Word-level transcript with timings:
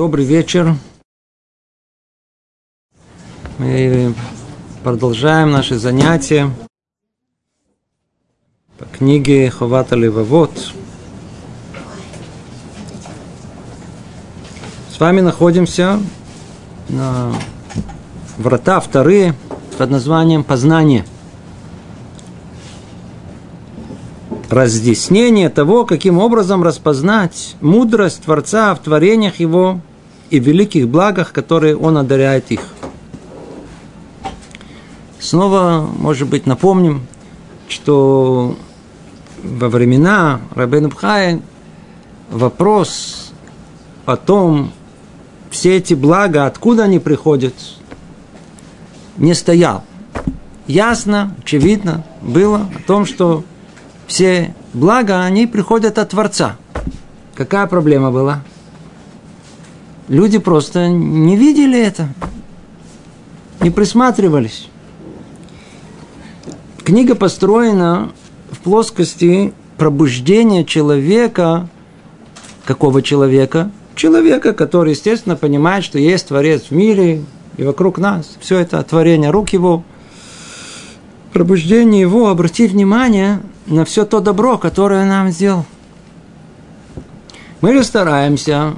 Добрый 0.00 0.24
вечер. 0.24 0.76
Мы 3.58 4.14
продолжаем 4.82 5.50
наши 5.50 5.76
занятия 5.76 6.50
по 8.78 8.86
книге 8.86 9.50
Ховата 9.50 9.96
Левовод. 9.96 10.72
С 14.90 14.98
вами 14.98 15.20
находимся 15.20 16.00
на 16.88 17.34
врата 18.38 18.80
вторые 18.80 19.34
под 19.76 19.90
названием 19.90 20.44
«Познание». 20.44 21.04
разъяснение 24.48 25.50
того, 25.50 25.84
каким 25.84 26.18
образом 26.18 26.62
распознать 26.62 27.54
мудрость 27.60 28.22
Творца 28.22 28.74
в 28.74 28.80
творениях 28.80 29.38
Его 29.38 29.80
и 30.30 30.38
великих 30.38 30.88
благах, 30.88 31.32
которые 31.32 31.76
Он 31.76 31.98
одаряет 31.98 32.50
их. 32.50 32.60
Снова, 35.18 35.88
может 35.98 36.28
быть, 36.28 36.46
напомним, 36.46 37.06
что 37.68 38.56
во 39.42 39.68
времена 39.68 40.40
Рабен 40.54 40.88
Бхая 40.88 41.40
вопрос 42.30 43.32
о 44.06 44.16
том, 44.16 44.72
все 45.50 45.76
эти 45.76 45.94
блага, 45.94 46.46
откуда 46.46 46.84
они 46.84 46.98
приходят, 46.98 47.54
не 49.16 49.34
стоял. 49.34 49.84
Ясно, 50.66 51.34
очевидно 51.42 52.04
было 52.22 52.68
о 52.74 52.82
том, 52.86 53.04
что 53.04 53.44
все 54.06 54.54
блага, 54.72 55.22
они 55.22 55.46
приходят 55.46 55.98
от 55.98 56.10
Творца. 56.10 56.56
Какая 57.34 57.66
проблема 57.66 58.10
была? 58.10 58.42
Люди 60.10 60.38
просто 60.38 60.88
не 60.88 61.36
видели 61.36 61.78
это, 61.78 62.08
не 63.60 63.70
присматривались. 63.70 64.68
Книга 66.82 67.14
построена 67.14 68.10
в 68.50 68.58
плоскости 68.58 69.54
пробуждения 69.76 70.64
человека. 70.64 71.68
Какого 72.64 73.02
человека? 73.02 73.70
Человека, 73.94 74.52
который, 74.52 74.94
естественно, 74.94 75.36
понимает, 75.36 75.84
что 75.84 76.00
есть 76.00 76.26
Творец 76.26 76.64
в 76.64 76.72
мире 76.72 77.22
и 77.56 77.62
вокруг 77.62 77.98
нас. 77.98 78.36
Все 78.40 78.58
это 78.58 78.82
творение 78.82 79.30
рук 79.30 79.50
его. 79.50 79.84
Пробуждение 81.32 82.00
его, 82.00 82.30
обратить 82.30 82.72
внимание 82.72 83.42
на 83.66 83.84
все 83.84 84.04
то 84.04 84.18
добро, 84.18 84.58
которое 84.58 85.04
нам 85.04 85.30
сделал. 85.30 85.66
Мы 87.60 87.74
же 87.74 87.84
стараемся 87.84 88.74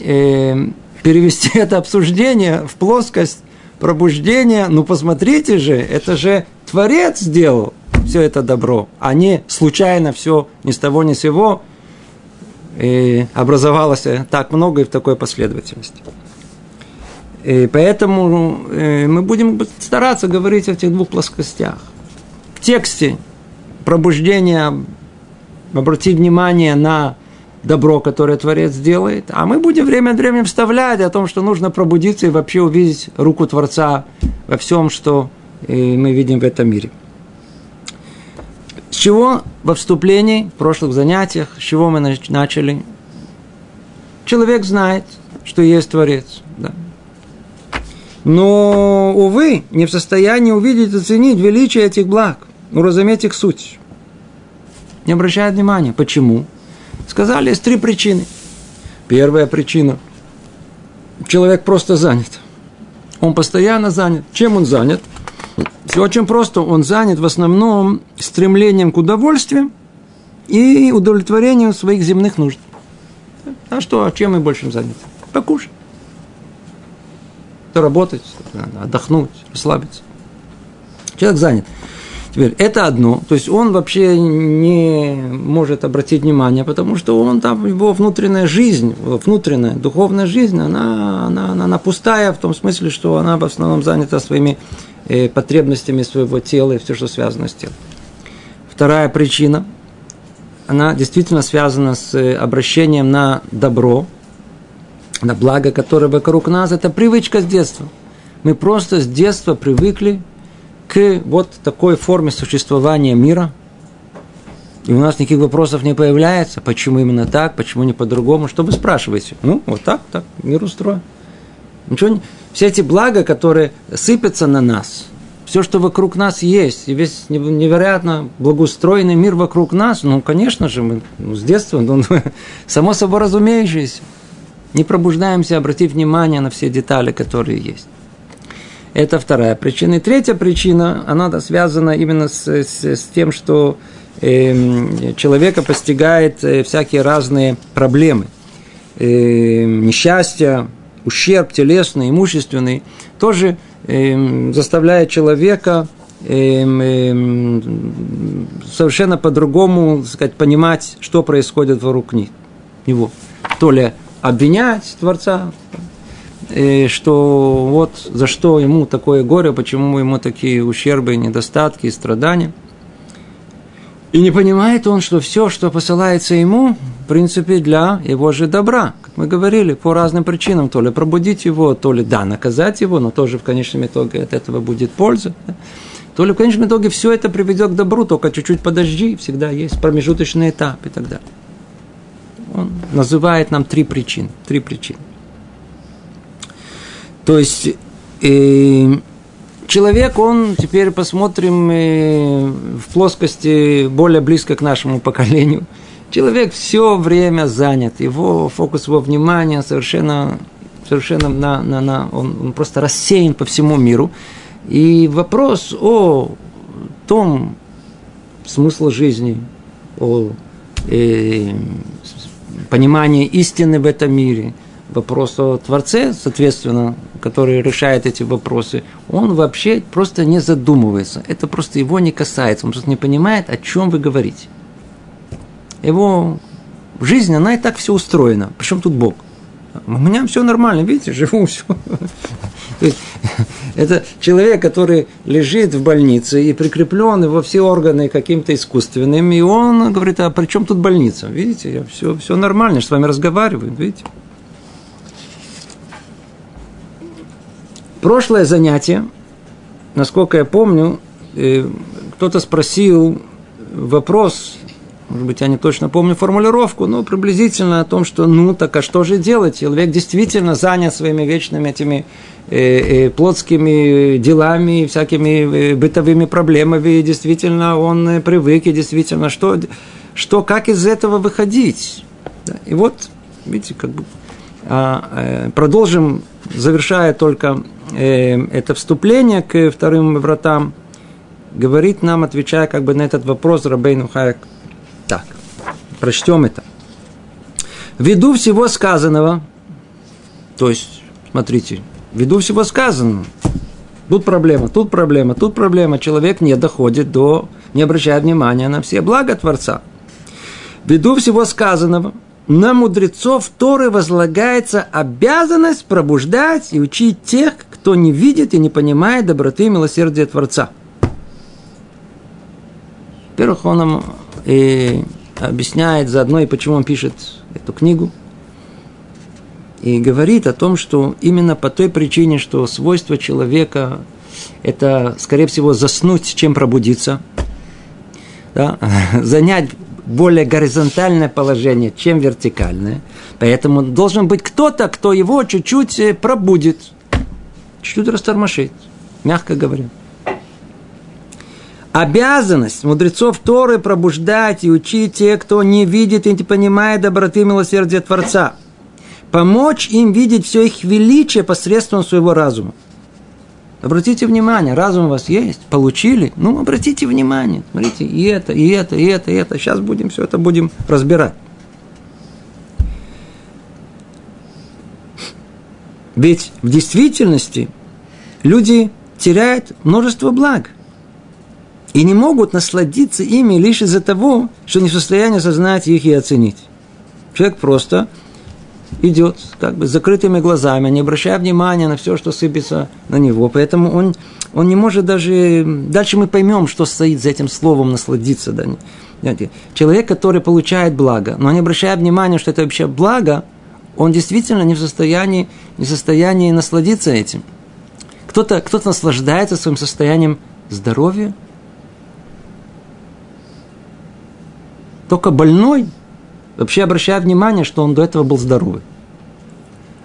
э, 0.00 0.56
перевести 1.02 1.50
это 1.58 1.78
обсуждение 1.78 2.66
в 2.66 2.74
плоскость 2.74 3.42
пробуждения. 3.78 4.66
Ну, 4.68 4.84
посмотрите 4.84 5.58
же, 5.58 5.74
это 5.74 6.16
же 6.16 6.46
Творец 6.70 7.20
сделал 7.20 7.72
все 8.06 8.22
это 8.22 8.42
добро, 8.42 8.88
а 8.98 9.14
не 9.14 9.42
случайно 9.46 10.12
все 10.12 10.48
ни 10.64 10.72
с 10.72 10.78
того 10.78 11.02
ни 11.02 11.12
с 11.12 11.20
сего 11.20 11.62
и 12.78 13.26
образовалось 13.34 14.06
так 14.30 14.52
много 14.52 14.82
и 14.82 14.84
в 14.84 14.88
такой 14.88 15.16
последовательности. 15.16 16.02
И 17.44 17.68
поэтому 17.72 18.66
э, 18.70 19.06
мы 19.06 19.22
будем 19.22 19.60
стараться 19.78 20.28
говорить 20.28 20.68
о 20.68 20.72
этих 20.72 20.92
двух 20.92 21.08
плоскостях. 21.08 21.78
В 22.54 22.60
тексте 22.60 23.16
пробуждения 23.84 24.84
обратить 25.72 26.16
внимание 26.16 26.74
на 26.74 27.16
добро, 27.62 28.00
которое 28.00 28.36
Творец 28.36 28.74
делает, 28.74 29.26
а 29.28 29.46
мы 29.46 29.58
будем 29.58 29.86
время 29.86 30.12
от 30.12 30.16
времени 30.16 30.42
вставлять 30.42 31.00
о 31.00 31.10
том, 31.10 31.26
что 31.26 31.42
нужно 31.42 31.70
пробудиться 31.70 32.26
и 32.26 32.30
вообще 32.30 32.62
увидеть 32.62 33.10
руку 33.16 33.46
Творца 33.46 34.04
во 34.46 34.56
всем, 34.56 34.88
что 34.90 35.30
э, 35.66 35.74
мы 35.74 36.12
видим 36.12 36.40
в 36.40 36.44
этом 36.44 36.68
мире. 36.68 36.90
С 38.90 38.96
чего 38.96 39.42
во 39.62 39.74
вступлении, 39.74 40.44
в 40.44 40.58
прошлых 40.58 40.92
занятиях, 40.92 41.48
с 41.58 41.62
чего 41.62 41.90
мы 41.90 42.00
начали? 42.00 42.82
Человек 44.24 44.64
знает, 44.64 45.04
что 45.44 45.62
есть 45.62 45.90
Творец. 45.90 46.42
Да. 46.56 46.72
Но, 48.24 49.12
увы, 49.14 49.64
не 49.70 49.86
в 49.86 49.90
состоянии 49.90 50.52
увидеть 50.52 50.92
и 50.92 50.96
оценить 50.96 51.38
величие 51.38 51.84
этих 51.84 52.06
благ, 52.06 52.46
ну, 52.70 52.82
разуметь 52.82 53.24
их 53.24 53.34
суть. 53.34 53.78
Не 55.06 55.14
обращает 55.14 55.54
внимания. 55.54 55.92
Почему? 55.92 56.44
Сказали, 57.10 57.48
есть 57.48 57.64
три 57.64 57.76
причины. 57.76 58.24
Первая 59.08 59.48
причина. 59.48 59.98
Человек 61.26 61.64
просто 61.64 61.96
занят. 61.96 62.38
Он 63.20 63.34
постоянно 63.34 63.90
занят. 63.90 64.22
Чем 64.32 64.56
он 64.56 64.64
занят? 64.64 65.02
Все 65.86 66.02
очень 66.04 66.24
просто. 66.24 66.60
Он 66.60 66.84
занят 66.84 67.18
в 67.18 67.24
основном 67.24 68.02
стремлением 68.16 68.92
к 68.92 68.96
удовольствию 68.96 69.72
и 70.46 70.92
удовлетворению 70.92 71.74
своих 71.74 72.04
земных 72.04 72.38
нужд. 72.38 72.60
А 73.70 73.80
что, 73.80 74.04
а 74.04 74.12
чем 74.12 74.34
мы 74.34 74.38
больше 74.38 74.70
заняты? 74.70 74.94
Покушать. 75.32 75.72
Работать, 77.74 78.22
отдохнуть, 78.80 79.30
расслабиться. 79.50 80.02
Человек 81.16 81.40
занят. 81.40 81.64
Теперь, 82.32 82.54
это 82.58 82.86
одно, 82.86 83.20
то 83.28 83.34
есть 83.34 83.48
он 83.48 83.72
вообще 83.72 84.16
не 84.16 85.14
может 85.14 85.84
обратить 85.84 86.22
внимание, 86.22 86.62
потому 86.62 86.94
что 86.94 87.20
он 87.20 87.40
там, 87.40 87.66
его 87.66 87.92
внутренняя 87.92 88.46
жизнь, 88.46 88.94
внутренняя 88.94 89.74
духовная 89.74 90.26
жизнь, 90.26 90.60
она, 90.60 91.26
она, 91.26 91.50
она, 91.50 91.64
она 91.64 91.78
пустая 91.78 92.32
в 92.32 92.38
том 92.38 92.54
смысле, 92.54 92.90
что 92.90 93.16
она 93.16 93.36
в 93.36 93.44
основном 93.44 93.82
занята 93.82 94.20
своими 94.20 94.58
э, 95.08 95.28
потребностями 95.28 96.02
своего 96.02 96.38
тела 96.38 96.72
и 96.72 96.78
все, 96.78 96.94
что 96.94 97.08
связано 97.08 97.48
с 97.48 97.54
телом. 97.54 97.74
Вторая 98.70 99.08
причина, 99.08 99.66
она 100.68 100.94
действительно 100.94 101.42
связана 101.42 101.96
с 101.96 102.14
э, 102.14 102.36
обращением 102.36 103.10
на 103.10 103.42
добро, 103.50 104.06
на 105.20 105.34
благо, 105.34 105.72
которое 105.72 106.06
вокруг 106.06 106.46
нас, 106.46 106.70
это 106.70 106.90
привычка 106.90 107.40
с 107.40 107.44
детства. 107.44 107.88
Мы 108.44 108.54
просто 108.54 109.00
с 109.00 109.06
детства 109.06 109.56
привыкли 109.56 110.22
к 110.90 111.22
вот 111.24 111.48
такой 111.62 111.96
форме 111.96 112.32
существования 112.32 113.14
мира, 113.14 113.52
и 114.86 114.92
у 114.92 114.98
нас 114.98 115.20
никаких 115.20 115.38
вопросов 115.38 115.84
не 115.84 115.94
появляется, 115.94 116.60
почему 116.60 116.98
именно 116.98 117.26
так, 117.26 117.54
почему 117.54 117.84
не 117.84 117.92
по-другому, 117.92 118.48
что 118.48 118.64
вы 118.64 118.72
спрашиваете? 118.72 119.36
Ну, 119.42 119.62
вот 119.66 119.82
так, 119.82 120.00
так, 120.10 120.24
мир 120.42 120.64
устроен. 120.64 121.00
Ничего 121.88 122.10
не... 122.10 122.20
Все 122.52 122.66
эти 122.66 122.80
блага, 122.80 123.22
которые 123.22 123.70
сыпятся 123.94 124.48
на 124.48 124.60
нас, 124.60 125.06
все, 125.44 125.62
что 125.62 125.78
вокруг 125.78 126.16
нас 126.16 126.42
есть, 126.42 126.88
и 126.88 126.94
весь 126.94 127.26
невероятно 127.28 128.28
благоустроенный 128.40 129.14
мир 129.14 129.36
вокруг 129.36 129.72
нас, 129.72 130.02
ну, 130.02 130.20
конечно 130.20 130.68
же, 130.68 130.82
мы 130.82 131.02
ну, 131.18 131.36
с 131.36 131.42
детства, 131.44 131.78
ну, 131.78 132.02
само 132.66 132.94
собой 132.94 133.20
разумеющееся, 133.20 134.02
не 134.74 134.82
пробуждаемся 134.82 135.56
обратить 135.56 135.92
внимание 135.92 136.40
на 136.40 136.50
все 136.50 136.68
детали, 136.68 137.12
которые 137.12 137.60
есть. 137.60 137.86
Это 138.92 139.20
вторая 139.20 139.54
причина. 139.54 139.94
И 139.94 140.00
третья 140.00 140.34
причина, 140.34 141.04
она 141.06 141.40
связана 141.40 141.90
именно 141.90 142.28
с, 142.28 142.48
с, 142.48 142.84
с 142.84 143.04
тем, 143.14 143.30
что 143.30 143.78
э, 144.20 145.14
человека 145.14 145.62
постигает 145.62 146.42
э, 146.42 146.64
всякие 146.64 147.02
разные 147.02 147.56
проблемы. 147.74 148.26
Э, 148.98 149.64
несчастья, 149.64 150.66
ущерб 151.04 151.52
телесный, 151.52 152.10
имущественный, 152.10 152.82
тоже 153.18 153.56
э, 153.86 154.52
заставляет 154.52 155.10
человека 155.10 155.86
совершенно 156.22 159.16
по-другому 159.16 160.04
сказать, 160.04 160.34
понимать, 160.34 160.98
что 161.00 161.22
происходит 161.22 161.82
вокруг 161.82 162.12
него. 162.84 163.10
То 163.58 163.70
ли 163.70 163.94
обвинять 164.20 164.98
Творца, 165.00 165.50
что 166.88 167.66
вот 167.70 167.92
за 168.12 168.26
что 168.26 168.58
ему 168.58 168.86
такое 168.86 169.22
горе, 169.22 169.52
почему 169.52 169.98
ему 169.98 170.18
такие 170.18 170.64
ущербы, 170.64 171.16
недостатки 171.16 171.86
и 171.86 171.90
страдания. 171.90 172.52
И 174.12 174.20
не 174.20 174.32
понимает 174.32 174.88
он, 174.88 175.00
что 175.00 175.20
все, 175.20 175.48
что 175.48 175.70
посылается 175.70 176.34
ему, 176.34 176.76
в 177.04 177.08
принципе, 177.08 177.58
для 177.58 178.00
его 178.04 178.32
же 178.32 178.48
добра. 178.48 178.94
Как 179.02 179.16
мы 179.16 179.28
говорили, 179.28 179.74
по 179.74 179.94
разным 179.94 180.24
причинам. 180.24 180.68
То 180.68 180.80
ли 180.80 180.90
пробудить 180.90 181.44
его, 181.44 181.74
то 181.74 181.92
ли, 181.92 182.04
да, 182.04 182.24
наказать 182.24 182.80
его, 182.80 182.98
но 182.98 183.12
тоже 183.12 183.38
в 183.38 183.44
конечном 183.44 183.86
итоге 183.86 184.22
от 184.22 184.32
этого 184.32 184.60
будет 184.60 184.90
польза. 184.90 185.32
То 186.16 186.24
ли 186.24 186.32
в 186.32 186.34
конечном 186.34 186.66
итоге 186.66 186.88
все 186.88 187.12
это 187.12 187.28
приведет 187.28 187.70
к 187.70 187.74
добру, 187.74 188.04
только 188.04 188.32
чуть-чуть 188.32 188.60
подожди, 188.60 189.14
всегда 189.14 189.50
есть 189.50 189.80
промежуточный 189.80 190.50
этап 190.50 190.84
и 190.84 190.88
так 190.88 191.04
далее. 191.04 191.26
Он 192.52 192.72
называет 192.92 193.52
нам 193.52 193.62
три 193.62 193.84
причины. 193.84 194.28
Три 194.44 194.58
причины. 194.58 194.98
То 197.24 197.38
есть 197.38 197.68
э, 198.22 198.94
человек, 199.66 200.18
он, 200.18 200.56
теперь 200.56 200.90
посмотрим 200.90 201.70
э, 201.70 202.46
в 202.46 202.92
плоскости 202.92 203.86
более 203.86 204.20
близко 204.20 204.56
к 204.56 204.62
нашему 204.62 205.00
поколению. 205.00 205.64
Человек 206.10 206.52
все 206.52 206.96
время 206.96 207.46
занят, 207.46 208.00
его 208.00 208.48
фокус 208.48 208.88
его 208.88 208.98
внимания 208.98 209.62
совершенно 209.62 210.38
совершенно 210.90 211.28
на, 211.28 211.62
на, 211.62 211.80
на, 211.80 212.08
он, 212.10 212.36
он 212.40 212.52
просто 212.52 212.80
рассеян 212.80 213.34
по 213.34 213.44
всему 213.44 213.76
миру. 213.76 214.10
И 214.68 215.08
вопрос 215.08 215.72
о 215.80 216.32
том 217.06 217.54
смысла 218.44 218.90
жизни, 218.90 219.38
о 220.00 220.30
э, 220.88 221.52
понимании 222.68 223.24
истины 223.26 223.78
в 223.78 223.86
этом 223.86 224.12
мире, 224.12 224.52
вопрос 224.94 225.38
о 225.38 225.58
Творце, 225.58 226.12
соответственно, 226.12 226.94
который 227.20 227.62
решает 227.62 228.06
эти 228.06 228.22
вопросы, 228.22 228.82
он 229.08 229.34
вообще 229.34 229.82
просто 229.90 230.24
не 230.24 230.40
задумывается. 230.40 231.22
Это 231.28 231.46
просто 231.46 231.78
его 231.78 231.98
не 232.00 232.12
касается. 232.12 232.66
Он 232.66 232.72
просто 232.72 232.88
не 232.90 232.96
понимает, 232.96 233.50
о 233.50 233.56
чем 233.56 233.90
вы 233.90 233.98
говорите. 233.98 234.48
Его 235.82 236.38
жизнь, 237.00 237.34
она 237.34 237.54
и 237.54 237.58
так 237.58 237.76
все 237.76 237.92
устроена. 237.92 238.50
Причем 238.58 238.80
тут 238.80 238.92
Бог? 238.92 239.14
У 239.86 239.92
меня 239.92 240.26
все 240.26 240.42
нормально, 240.42 240.82
видите, 240.82 241.12
живу 241.14 241.46
все. 241.46 241.64
Это 243.76 244.04
человек, 244.20 244.60
который 244.60 245.06
лежит 245.24 245.74
в 245.74 245.82
больнице 245.82 246.42
и 246.42 246.52
прикреплен 246.52 247.28
во 247.28 247.42
все 247.42 247.60
органы 247.60 248.08
каким-то 248.08 248.52
искусственным, 248.54 249.30
и 249.32 249.40
он 249.40 249.92
говорит, 249.92 250.20
а 250.20 250.30
при 250.30 250.46
чем 250.46 250.66
тут 250.66 250.78
больница? 250.78 251.28
Видите, 251.28 251.72
я 251.72 251.84
все, 251.84 252.16
все 252.16 252.36
нормально, 252.36 252.76
я 252.76 252.82
с 252.82 252.90
вами 252.90 253.06
разговариваю, 253.06 253.72
видите. 253.72 254.04
Прошлое 258.00 258.46
занятие, 258.46 259.04
насколько 259.94 260.38
я 260.38 260.46
помню, 260.46 261.00
э, 261.36 261.66
кто-то 262.16 262.40
спросил 262.40 263.20
вопрос, 263.74 264.56
может 265.10 265.26
быть, 265.26 265.40
я 265.42 265.48
не 265.48 265.58
точно 265.58 265.90
помню 265.90 266.14
формулировку, 266.14 266.86
но 266.86 267.02
приблизительно 267.02 267.80
о 267.80 267.84
том, 267.84 268.04
что 268.04 268.26
ну 268.26 268.54
так 268.54 268.74
а 268.76 268.80
что 268.80 269.04
же 269.04 269.18
делать? 269.18 269.60
Человек 269.60 269.90
действительно 269.90 270.54
занят 270.54 270.94
своими 270.94 271.24
вечными 271.24 271.68
этими 271.68 272.06
э, 272.48 273.06
э, 273.06 273.10
плотскими 273.10 274.16
делами, 274.16 274.86
всякими 274.86 275.72
э, 275.72 275.74
бытовыми 275.74 276.24
проблемами, 276.24 277.00
и 277.00 277.02
действительно 277.02 277.78
он 277.78 278.08
э, 278.08 278.20
привык, 278.20 278.66
и 278.66 278.72
действительно, 278.72 279.28
что, 279.28 279.58
что 280.14 280.42
как 280.42 280.70
из 280.70 280.86
этого 280.86 281.18
выходить? 281.18 282.04
И 282.64 282.72
вот, 282.72 282.94
видите, 283.44 283.74
как 283.74 283.90
бы 283.90 284.04
а, 284.66 285.50
продолжим, 285.54 286.22
завершая 286.54 287.14
только 287.14 287.62
это 287.94 288.74
вступление 288.74 289.42
к 289.42 289.70
вторым 289.70 290.18
вратам, 290.18 290.72
говорит 291.54 292.02
нам, 292.02 292.24
отвечая 292.24 292.66
как 292.66 292.84
бы 292.84 292.94
на 292.94 293.02
этот 293.02 293.24
вопрос 293.24 293.66
Рабейну 293.66 294.08
Хайек, 294.08 294.38
так, 295.06 295.24
прочтем 295.98 296.44
это. 296.44 296.62
Ввиду 297.98 298.34
всего 298.34 298.68
сказанного, 298.68 299.42
то 300.56 300.68
есть, 300.68 301.02
смотрите, 301.30 301.80
ввиду 302.12 302.38
всего 302.38 302.64
сказанного, 302.64 303.24
тут 304.08 304.24
проблема, 304.24 304.68
тут 304.68 304.90
проблема, 304.90 305.34
тут 305.34 305.54
проблема, 305.54 305.98
человек 305.98 306.40
не 306.40 306.56
доходит 306.56 307.12
до, 307.12 307.48
не 307.74 307.82
обращает 307.82 308.22
внимания 308.22 308.68
на 308.68 308.80
все 308.82 309.00
блага 309.00 309.34
Творца. 309.34 309.82
Ввиду 310.84 311.16
всего 311.16 311.44
сказанного, 311.44 312.14
на 312.46 312.74
мудрецов 312.74 313.48
Торы 313.58 313.90
возлагается 313.90 314.86
обязанность 314.90 315.84
пробуждать 315.84 316.72
и 316.72 316.80
учить 316.80 317.22
тех, 317.22 317.54
кто 317.80 317.94
не 317.94 318.12
видит 318.12 318.52
и 318.52 318.58
не 318.58 318.68
понимает 318.68 319.24
доброты 319.24 319.64
и 319.64 319.68
милосердия 319.70 320.26
Творца. 320.26 320.68
Во-первых, 323.30 323.64
он 323.64 323.78
нам 323.78 324.04
и 324.44 325.02
объясняет 325.38 326.10
заодно 326.10 326.40
и 326.40 326.46
почему 326.46 326.74
он 326.74 326.84
пишет 326.84 327.14
эту 327.54 327.72
книгу. 327.72 328.10
И 329.80 329.98
говорит 329.98 330.46
о 330.46 330.52
том, 330.52 330.76
что 330.76 331.14
именно 331.22 331.56
по 331.56 331.70
той 331.70 331.88
причине, 331.88 332.36
что 332.36 332.66
свойство 332.66 333.16
человека– 333.16 334.00
это, 334.62 335.16
скорее 335.18 335.46
всего, 335.46 335.72
заснуть, 335.72 336.34
чем 336.34 336.52
пробудиться, 336.52 337.22
да? 338.54 338.78
занять 339.22 339.70
более 340.04 340.44
горизонтальное 340.44 341.30
положение, 341.30 341.94
чем 341.96 342.18
вертикальное. 342.18 343.00
Поэтому 343.38 343.82
должен 343.82 344.28
быть 344.28 344.42
кто-то, 344.42 344.88
кто 344.88 345.14
его 345.14 345.44
чуть-чуть 345.44 345.98
э, 345.98 346.12
пробудит, 346.12 346.92
чуть-чуть 347.82 348.08
растормошит, 348.08 348.72
мягко 349.24 349.54
говоря. 349.54 349.88
Обязанность 351.92 352.84
мудрецов 352.84 353.38
Торы 353.38 353.78
пробуждать 353.78 354.62
и 354.62 354.70
учить 354.70 355.14
тех, 355.14 355.40
кто 355.40 355.62
не 355.64 355.84
видит 355.84 356.26
и 356.26 356.32
не 356.32 356.44
понимает 356.44 357.00
доброты 357.00 357.40
и 357.40 357.44
милосердия 357.44 358.00
Творца. 358.00 358.54
Помочь 359.32 359.88
им 359.88 360.12
видеть 360.12 360.46
все 360.46 360.62
их 360.66 360.84
величие 360.84 361.42
посредством 361.42 362.04
своего 362.04 362.32
разума. 362.32 362.74
Обратите 363.82 364.26
внимание, 364.26 364.74
разум 364.74 365.06
у 365.06 365.08
вас 365.08 365.28
есть, 365.28 365.60
получили, 365.70 366.32
ну, 366.36 366.60
обратите 366.60 367.06
внимание, 367.06 367.62
смотрите, 367.70 368.04
и 368.04 368.24
это, 368.24 368.52
и 368.52 368.68
это, 368.68 368.94
и 368.94 369.06
это, 369.06 369.30
и 369.30 369.34
это. 369.34 369.58
Сейчас 369.58 369.80
будем 369.80 370.10
все 370.10 370.24
это 370.24 370.36
будем 370.36 370.70
разбирать. 370.86 371.32
Ведь 376.20 376.52
в 376.60 376.68
действительности 376.68 377.70
люди 378.42 378.90
теряют 379.16 379.72
множество 379.84 380.32
благ 380.32 380.68
и 381.94 382.04
не 382.04 382.12
могут 382.12 382.52
насладиться 382.52 383.22
ими 383.22 383.54
лишь 383.54 383.80
из-за 383.80 384.02
того, 384.02 384.50
что 384.66 384.80
не 384.80 384.90
в 384.90 384.92
состоянии 384.92 385.38
осознать 385.38 385.88
их 385.88 386.04
и 386.04 386.12
оценить. 386.12 386.58
Человек 387.32 387.56
просто 387.56 388.06
идет 389.00 389.38
как 389.58 389.76
бы 389.76 389.86
с 389.86 389.90
закрытыми 389.90 390.40
глазами, 390.40 390.90
не 390.90 391.00
обращая 391.00 391.38
внимания 391.38 391.88
на 391.88 391.96
все, 391.96 392.18
что 392.18 392.32
сыпется 392.32 392.90
на 393.08 393.16
него. 393.16 393.48
Поэтому 393.48 393.90
он, 393.90 394.14
он 394.52 394.68
не 394.68 394.76
может 394.76 395.06
даже... 395.06 395.64
Дальше 395.88 396.18
мы 396.18 396.26
поймем, 396.26 396.66
что 396.66 396.84
стоит 396.84 397.22
за 397.22 397.30
этим 397.30 397.48
словом 397.48 397.92
насладиться. 397.92 398.52
Да? 398.52 398.66
Человек, 399.72 400.06
который 400.06 400.42
получает 400.42 400.92
благо, 400.94 401.36
но 401.38 401.50
не 401.50 401.60
обращая 401.60 401.96
внимания, 401.96 402.36
что 402.36 402.50
это 402.50 402.60
вообще 402.60 402.86
благо, 402.86 403.46
он 404.00 404.12
действительно 404.12 404.62
не 404.62 404.74
в 404.74 404.78
состоянии, 404.78 405.46
не 405.76 405.84
в 405.84 405.88
состоянии 405.88 406.50
насладиться 406.52 407.10
этим. 407.10 407.42
Кто-то 408.28 408.62
кто 408.62 408.80
наслаждается 408.82 409.56
своим 409.56 409.76
состоянием 409.76 410.38
здоровья. 410.70 411.34
Только 415.10 415.30
больной 415.30 415.86
вообще 416.56 416.82
обращая 416.82 417.20
внимание, 417.20 417.62
что 417.62 417.84
он 417.84 417.92
до 417.92 418.02
этого 418.02 418.22
был 418.22 418.38
здоровый. 418.38 418.80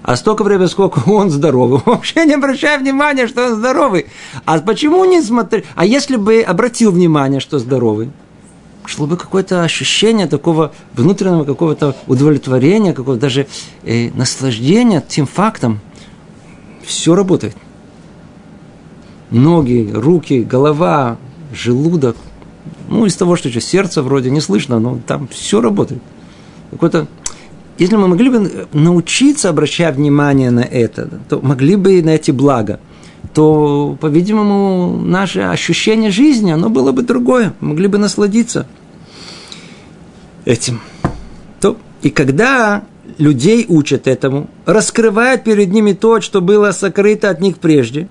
А 0.03 0.17
столько 0.17 0.43
времени, 0.43 0.67
сколько 0.67 1.01
он 1.09 1.29
здоровый, 1.29 1.79
вообще 1.85 2.25
не 2.25 2.33
обращая 2.33 2.77
внимания, 2.77 3.27
что 3.27 3.45
он 3.45 3.55
здоровый. 3.55 4.07
А 4.43 4.59
почему 4.59 5.05
не 5.05 5.21
смотри? 5.21 5.63
А 5.73 5.85
если 5.85 6.17
бы 6.17 6.41
обратил 6.41 6.91
внимание, 6.91 7.39
что 7.39 7.59
здоровый, 7.59 8.11
шло 8.87 9.07
бы 9.07 9.17
какое-то 9.17 9.63
ощущение 9.63 10.27
такого 10.27 10.73
внутреннего 10.93 11.43
какого-то 11.43 11.95
удовлетворения, 12.07 12.93
какого-то 12.93 13.21
даже 13.21 13.47
э, 13.83 14.09
наслаждения 14.11 15.03
тем 15.07 15.25
фактом, 15.25 15.79
все 16.83 17.15
работает. 17.15 17.55
Ноги, 19.31 19.91
руки, 19.93 20.43
голова, 20.43 21.17
желудок. 21.53 22.15
Ну, 22.87 23.05
из 23.05 23.15
того, 23.15 23.35
что 23.35 23.49
еще 23.49 23.61
сердце 23.61 24.03
вроде 24.03 24.29
не 24.29 24.41
слышно, 24.41 24.79
но 24.79 24.99
там 25.07 25.27
все 25.27 25.61
работает 25.61 26.01
какой-то 26.75 27.07
если 27.77 27.97
мы 27.97 28.07
могли 28.07 28.29
бы 28.29 28.67
научиться 28.71 29.49
обращать 29.49 29.95
внимание 29.95 30.49
на 30.49 30.61
это, 30.61 31.09
то 31.27 31.41
могли 31.41 31.75
бы 31.75 32.01
на 32.01 32.11
эти 32.11 32.31
блага, 32.31 32.79
то, 33.33 33.97
по-видимому, 33.99 34.99
наше 35.01 35.41
ощущение 35.41 36.11
жизни, 36.11 36.51
оно 36.51 36.69
было 36.69 36.91
бы 36.91 37.01
другое, 37.01 37.53
могли 37.59 37.87
бы 37.87 37.97
насладиться 37.97 38.67
этим. 40.45 40.81
То, 41.59 41.77
и 42.01 42.09
когда 42.09 42.83
людей 43.17 43.65
учат 43.67 44.07
этому, 44.07 44.49
раскрывают 44.65 45.43
перед 45.43 45.71
ними 45.71 45.93
то, 45.93 46.21
что 46.21 46.41
было 46.41 46.71
сокрыто 46.71 47.29
от 47.29 47.41
них 47.41 47.57
прежде, 47.57 48.07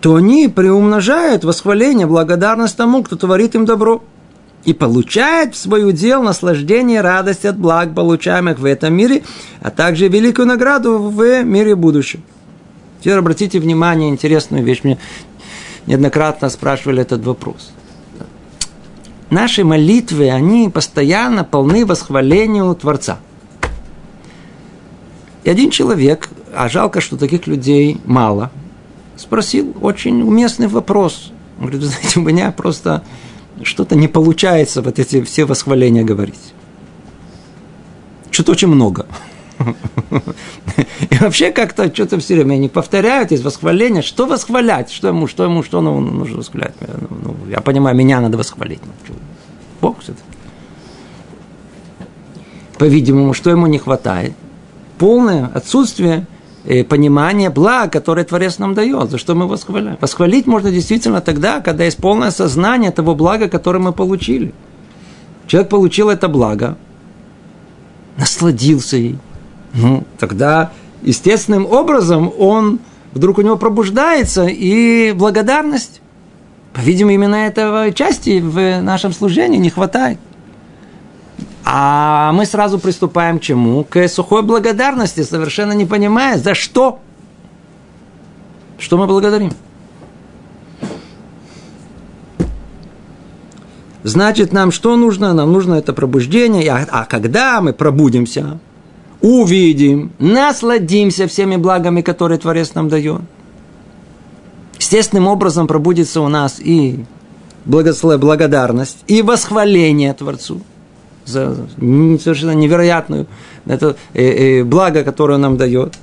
то 0.00 0.14
они 0.14 0.48
приумножают 0.48 1.44
восхваление, 1.44 2.06
благодарность 2.06 2.76
тому, 2.76 3.02
кто 3.02 3.16
творит 3.16 3.54
им 3.54 3.64
добро– 3.64 4.02
и 4.64 4.72
получает 4.72 5.54
в 5.54 5.58
свой 5.58 5.88
удел 5.88 6.22
наслаждение, 6.22 7.00
радость 7.00 7.44
от 7.44 7.56
благ, 7.58 7.94
получаемых 7.94 8.58
в 8.58 8.64
этом 8.64 8.94
мире, 8.94 9.22
а 9.62 9.70
также 9.70 10.08
великую 10.08 10.46
награду 10.46 10.98
в 10.98 11.42
мире 11.42 11.74
будущем. 11.74 12.22
Теперь 13.00 13.18
обратите 13.18 13.60
внимание, 13.60 14.08
интересную 14.08 14.64
вещь. 14.64 14.80
Мне 14.82 14.98
неоднократно 15.86 16.48
спрашивали 16.48 17.02
этот 17.02 17.24
вопрос. 17.24 17.70
Наши 19.30 19.62
молитвы, 19.62 20.30
они 20.30 20.70
постоянно 20.70 21.44
полны 21.44 21.84
восхвалению 21.84 22.74
Творца. 22.74 23.18
И 25.44 25.50
один 25.50 25.70
человек, 25.70 26.30
а 26.54 26.68
жалко, 26.68 27.00
что 27.00 27.16
таких 27.16 27.46
людей 27.46 28.00
мало, 28.04 28.50
спросил 29.16 29.76
очень 29.80 30.22
уместный 30.22 30.66
вопрос. 30.66 31.32
Он 31.58 31.66
говорит, 31.66 31.82
вы 31.82 31.86
знаете, 31.88 32.20
у 32.20 32.22
меня 32.22 32.50
просто 32.52 33.02
что-то 33.62 33.96
не 33.96 34.08
получается 34.08 34.82
вот 34.82 34.98
эти 34.98 35.22
все 35.22 35.44
восхваления 35.44 36.04
говорить. 36.04 36.54
Что-то 38.30 38.52
очень 38.52 38.68
много. 38.68 39.06
И 41.10 41.16
вообще 41.20 41.50
как-то 41.50 41.92
что-то 41.92 42.18
все 42.18 42.34
время 42.34 42.54
они 42.54 42.68
повторяют 42.68 43.32
из 43.32 43.42
восхваления. 43.42 44.02
Что 44.02 44.26
восхвалять? 44.26 44.90
Что 44.90 45.08
ему, 45.08 45.26
что 45.26 45.44
ему, 45.44 45.62
что 45.62 45.80
ну, 45.80 46.00
нужно 46.00 46.38
восхвалять? 46.38 46.74
Ну, 47.10 47.36
я 47.48 47.60
понимаю, 47.60 47.96
меня 47.96 48.20
надо 48.20 48.38
восхвалить. 48.38 48.80
Бог 49.80 50.00
все-таки. 50.00 50.22
По-видимому, 52.78 53.34
что 53.34 53.50
ему 53.50 53.66
не 53.66 53.78
хватает? 53.78 54.34
Полное 54.98 55.50
отсутствие 55.52 56.26
э, 56.64 56.84
понимания 56.84 57.50
блага, 57.50 57.90
которое 57.90 58.24
Творец 58.24 58.58
нам 58.58 58.74
дает, 58.74 59.10
за 59.10 59.18
что 59.18 59.34
мы 59.34 59.48
восхваляем. 59.48 59.98
Восхвалить 60.00 60.46
можно 60.46 60.70
действительно 60.70 61.20
тогда, 61.20 61.60
когда 61.60 61.84
есть 61.84 61.96
полное 61.98 62.30
сознание 62.30 62.92
того 62.92 63.14
блага, 63.14 63.48
которое 63.48 63.80
мы 63.80 63.92
получили. 63.92 64.54
Человек 65.48 65.70
получил 65.70 66.10
это 66.10 66.28
благо, 66.28 66.76
насладился 68.16 68.96
ей. 68.96 69.18
Ну, 69.80 70.04
тогда 70.18 70.72
естественным 71.02 71.66
образом 71.66 72.32
он 72.36 72.80
вдруг 73.12 73.38
у 73.38 73.42
него 73.42 73.56
пробуждается 73.56 74.46
и 74.46 75.12
благодарность. 75.12 76.00
По-видимому, 76.72 77.14
именно 77.14 77.36
этого 77.36 77.92
части 77.92 78.40
в 78.40 78.80
нашем 78.82 79.12
служении 79.12 79.58
не 79.58 79.70
хватает. 79.70 80.18
А 81.64 82.32
мы 82.32 82.44
сразу 82.44 82.78
приступаем 82.78 83.38
к 83.38 83.42
чему? 83.42 83.84
К 83.84 84.08
сухой 84.08 84.42
благодарности, 84.42 85.22
совершенно 85.22 85.72
не 85.72 85.86
понимая, 85.86 86.38
за 86.38 86.54
что. 86.54 87.00
Что 88.78 88.96
мы 88.96 89.06
благодарим? 89.06 89.52
Значит, 94.02 94.52
нам 94.52 94.72
что 94.72 94.96
нужно? 94.96 95.34
Нам 95.34 95.52
нужно 95.52 95.74
это 95.74 95.92
пробуждение. 95.92 96.70
А, 96.72 96.86
а 96.90 97.04
когда 97.04 97.60
мы 97.60 97.72
пробудимся, 97.72 98.58
увидим, 99.20 100.12
насладимся 100.18 101.26
всеми 101.26 101.56
благами, 101.56 102.02
которые 102.02 102.38
Творец 102.38 102.74
нам 102.74 102.88
дает. 102.88 103.20
Естественным 104.78 105.26
образом 105.26 105.66
пробудится 105.66 106.20
у 106.20 106.28
нас 106.28 106.60
и 106.60 107.04
благодарность, 107.64 108.98
и 109.06 109.22
восхваление 109.22 110.14
Творцу 110.14 110.62
за 111.24 111.56
совершенно 111.76 112.52
невероятную 112.52 113.26
это 113.66 113.96
э, 114.14 114.22
э, 114.60 114.64
благо, 114.64 115.04
которое 115.04 115.34
он 115.34 115.42
нам 115.42 115.56
дает. 115.56 115.94